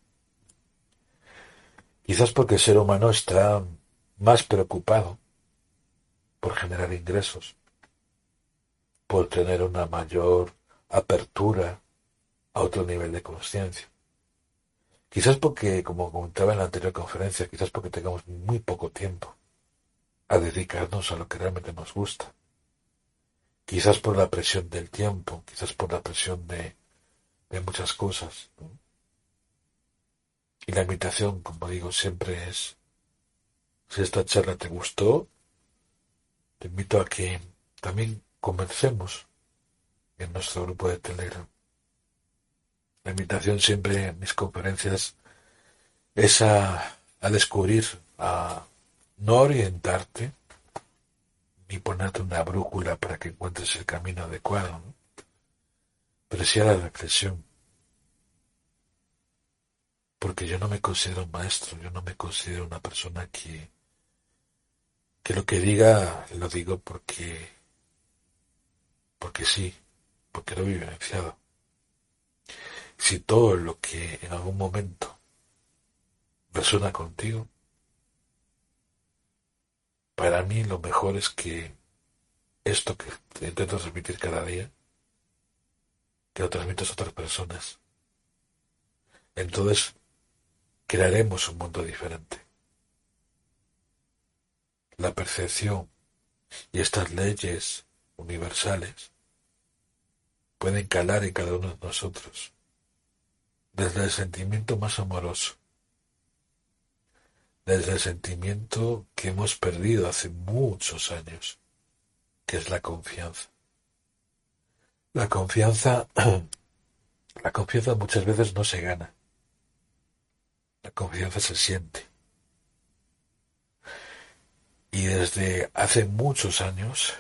Quizás 2.05 2.31
porque 2.33 2.55
el 2.55 2.61
ser 2.61 2.79
humano 2.79 3.11
está 3.11 3.65
más 4.19 4.45
preocupado 4.45 5.19
por 6.39 6.55
generar 6.55 6.93
ingresos, 6.93 7.57
por 9.09 9.29
tener 9.29 9.63
una 9.63 9.87
mayor 9.87 10.53
apertura 10.89 11.81
a 12.55 12.61
otro 12.63 12.85
nivel 12.85 13.11
de 13.11 13.23
conciencia. 13.23 13.89
Quizás 15.09 15.37
porque, 15.39 15.83
como 15.83 16.13
comentaba 16.13 16.53
en 16.53 16.59
la 16.59 16.65
anterior 16.67 16.93
conferencia, 16.93 17.49
quizás 17.49 17.71
porque 17.71 17.91
tengamos 17.91 18.27
muy 18.29 18.61
poco 18.61 18.91
tiempo 18.91 19.37
a 20.29 20.39
dedicarnos 20.39 21.13
a 21.13 21.17
lo 21.17 21.29
que 21.29 21.39
realmente 21.39 21.73
nos 21.73 21.95
gusta. 21.95 22.33
Quizás 23.65 23.99
por 23.99 24.17
la 24.17 24.31
presión 24.31 24.69
del 24.71 24.91
tiempo, 24.91 25.43
quizás 25.45 25.73
por 25.73 25.93
la 25.93 26.01
presión 26.01 26.47
de, 26.47 26.77
de 27.51 27.61
muchas 27.61 27.93
cosas. 27.93 28.51
Y 30.67 30.73
la 30.73 30.83
invitación, 30.83 31.43
como 31.43 31.69
digo, 31.69 31.93
siempre 31.93 32.49
es, 32.49 32.77
si 33.89 34.03
esta 34.03 34.25
charla 34.25 34.57
te 34.57 34.69
gustó, 34.69 35.29
te 36.59 36.69
invito 36.69 37.01
a 37.01 37.05
que 37.05 37.41
también 37.81 38.23
comencemos 38.41 39.27
en 40.19 40.33
nuestro 40.33 40.63
grupo 40.63 40.89
de 40.89 40.99
Telegram. 40.99 41.47
La 43.05 43.11
invitación 43.13 43.61
siempre 43.61 44.07
en 44.07 44.19
mis 44.19 44.35
conferencias 44.35 45.15
es 46.15 46.43
a, 46.43 46.99
a 47.21 47.31
descubrir, 47.31 47.85
a 48.19 48.67
no 49.19 49.35
orientarte, 49.37 50.33
ni 51.69 51.79
ponerte 51.79 52.23
una 52.23 52.43
brújula 52.43 52.97
para 52.97 53.19
que 53.19 53.31
encuentres 53.31 53.77
el 53.77 53.85
camino 53.85 54.25
adecuado, 54.25 54.81
sí 56.45 56.61
a 56.61 56.65
la 56.65 56.77
reflexión 56.77 57.47
porque 60.27 60.47
yo 60.47 60.59
no 60.59 60.69
me 60.69 60.81
considero 60.81 61.25
un 61.25 61.31
maestro, 61.31 61.79
yo 61.81 61.91
no 61.91 62.03
me 62.03 62.17
considero 62.17 62.65
una 62.65 62.81
persona 62.81 63.29
que, 63.29 63.71
que 65.23 65.35
lo 65.35 65.45
que 65.45 65.61
diga 65.61 66.27
lo 66.35 66.49
digo 66.49 66.79
porque, 66.79 67.49
porque 69.19 69.45
sí, 69.45 69.75
porque 70.33 70.57
lo 70.57 70.63
he 70.63 70.79
vivenciado. 70.79 71.39
Si 72.99 73.21
todo 73.21 73.55
lo 73.57 73.79
que 73.79 74.19
en 74.21 74.33
algún 74.33 74.57
momento 74.57 75.17
resuena 76.53 76.93
contigo, 76.93 77.47
para 80.17 80.43
mí 80.43 80.65
lo 80.65 80.81
mejor 80.81 81.17
es 81.17 81.29
que 81.29 81.73
esto 82.65 82.97
que 82.97 83.07
intento 83.47 83.79
transmitir 83.79 84.19
cada 84.19 84.45
día, 84.45 84.69
que 86.33 86.43
lo 86.43 86.51
transmitas 86.51 86.91
a 86.91 86.93
otras 86.95 87.13
personas. 87.13 87.79
Entonces, 89.37 89.95
crearemos 90.87 91.49
un 91.49 91.59
mundo 91.59 91.83
diferente. 91.83 92.41
La 94.97 95.13
percepción 95.13 95.89
y 96.73 96.81
estas 96.81 97.13
leyes 97.13 97.85
universales 98.17 99.13
pueden 100.59 100.87
calar 100.87 101.25
en 101.25 101.35
cada 101.35 101.55
uno 101.55 101.69
de 101.69 101.87
nosotros, 101.87 102.55
desde 103.75 104.05
el 104.05 104.11
sentimiento 104.11 104.79
más 104.79 104.99
amoroso, 104.99 105.57
desde 107.67 107.93
el 107.93 108.01
sentimiento 108.01 109.07
que 109.17 109.29
hemos 109.29 109.57
perdido 109.57 110.09
hace 110.09 110.29
muchos 110.29 111.11
años, 111.11 111.59
que 112.47 112.59
es 112.59 112.71
la 112.71 112.81
confianza. 112.81 113.51
La 115.13 115.29
confianza, 115.29 116.09
la 117.43 117.53
confianza 117.53 117.97
muchas 117.97 118.25
veces 118.25 118.55
no 118.55 118.63
se 118.63 118.81
gana, 118.81 119.13
la 120.83 120.91
confianza 120.93 121.41
se 121.41 121.57
siente. 121.57 122.07
Y 124.93 125.07
desde 125.07 125.71
hace 125.75 126.05
muchos 126.05 126.61
años 126.61 127.15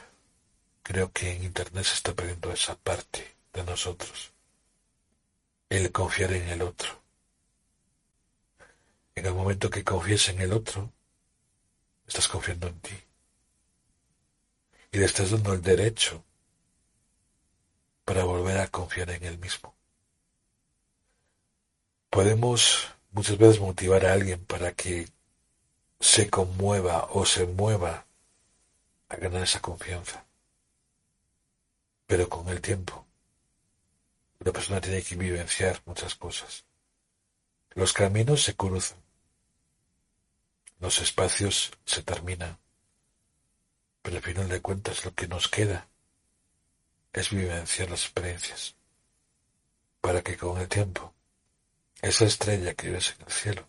creo 0.82 1.10
que 1.12 1.32
en 1.34 1.42
Internet 1.42 1.84
se 1.84 1.94
está 1.94 2.14
perdiendo 2.14 2.52
esa 2.52 2.76
parte 2.76 3.34
de 3.52 3.64
nosotros. 3.64 4.32
El 5.68 5.90
confiar 5.90 6.32
en 6.32 6.48
el 6.48 6.62
otro. 6.62 7.05
En 9.16 9.26
el 9.26 9.34
momento 9.34 9.70
que 9.70 9.82
confíes 9.82 10.28
en 10.28 10.40
el 10.40 10.52
otro, 10.52 10.92
estás 12.06 12.28
confiando 12.28 12.68
en 12.68 12.78
ti. 12.80 12.94
Y 14.92 14.98
le 14.98 15.06
estás 15.06 15.30
dando 15.30 15.54
el 15.54 15.62
derecho 15.62 16.22
para 18.04 18.24
volver 18.24 18.58
a 18.58 18.68
confiar 18.68 19.10
en 19.10 19.24
él 19.24 19.38
mismo. 19.38 19.74
Podemos 22.10 22.88
muchas 23.10 23.38
veces 23.38 23.58
motivar 23.58 24.04
a 24.04 24.12
alguien 24.12 24.44
para 24.44 24.72
que 24.72 25.08
se 25.98 26.28
conmueva 26.30 27.08
o 27.10 27.24
se 27.24 27.46
mueva 27.46 28.06
a 29.08 29.16
ganar 29.16 29.42
esa 29.42 29.60
confianza. 29.60 30.24
Pero 32.06 32.28
con 32.28 32.48
el 32.48 32.60
tiempo, 32.60 33.06
la 34.40 34.52
persona 34.52 34.80
tiene 34.80 35.02
que 35.02 35.16
vivenciar 35.16 35.80
muchas 35.86 36.14
cosas. 36.14 36.64
Los 37.70 37.92
caminos 37.92 38.42
se 38.42 38.54
cruzan, 38.54 38.98
los 40.78 41.00
espacios 41.00 41.72
se 41.84 42.02
terminan, 42.02 42.58
pero 44.02 44.16
al 44.16 44.22
final 44.22 44.48
de 44.48 44.60
cuentas 44.60 45.04
lo 45.04 45.14
que 45.14 45.28
nos 45.28 45.48
queda 45.48 45.88
es 47.12 47.30
vivenciar 47.30 47.90
las 47.90 48.04
experiencias, 48.04 48.76
para 50.00 50.22
que 50.22 50.36
con 50.36 50.60
el 50.60 50.68
tiempo, 50.68 51.14
esa 52.02 52.26
estrella 52.26 52.74
que 52.74 52.90
ves 52.90 53.14
en 53.18 53.26
el 53.26 53.32
cielo, 53.32 53.66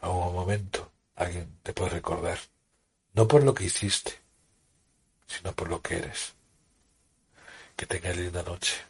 a 0.00 0.08
un 0.10 0.34
momento 0.34 0.90
alguien 1.14 1.58
te 1.62 1.72
puede 1.72 1.90
recordar, 1.90 2.38
no 3.12 3.28
por 3.28 3.44
lo 3.44 3.54
que 3.54 3.64
hiciste, 3.64 4.18
sino 5.26 5.52
por 5.54 5.68
lo 5.68 5.80
que 5.80 5.98
eres. 5.98 6.34
Que 7.76 7.86
tengas 7.86 8.16
linda 8.16 8.42
noche. 8.42 8.89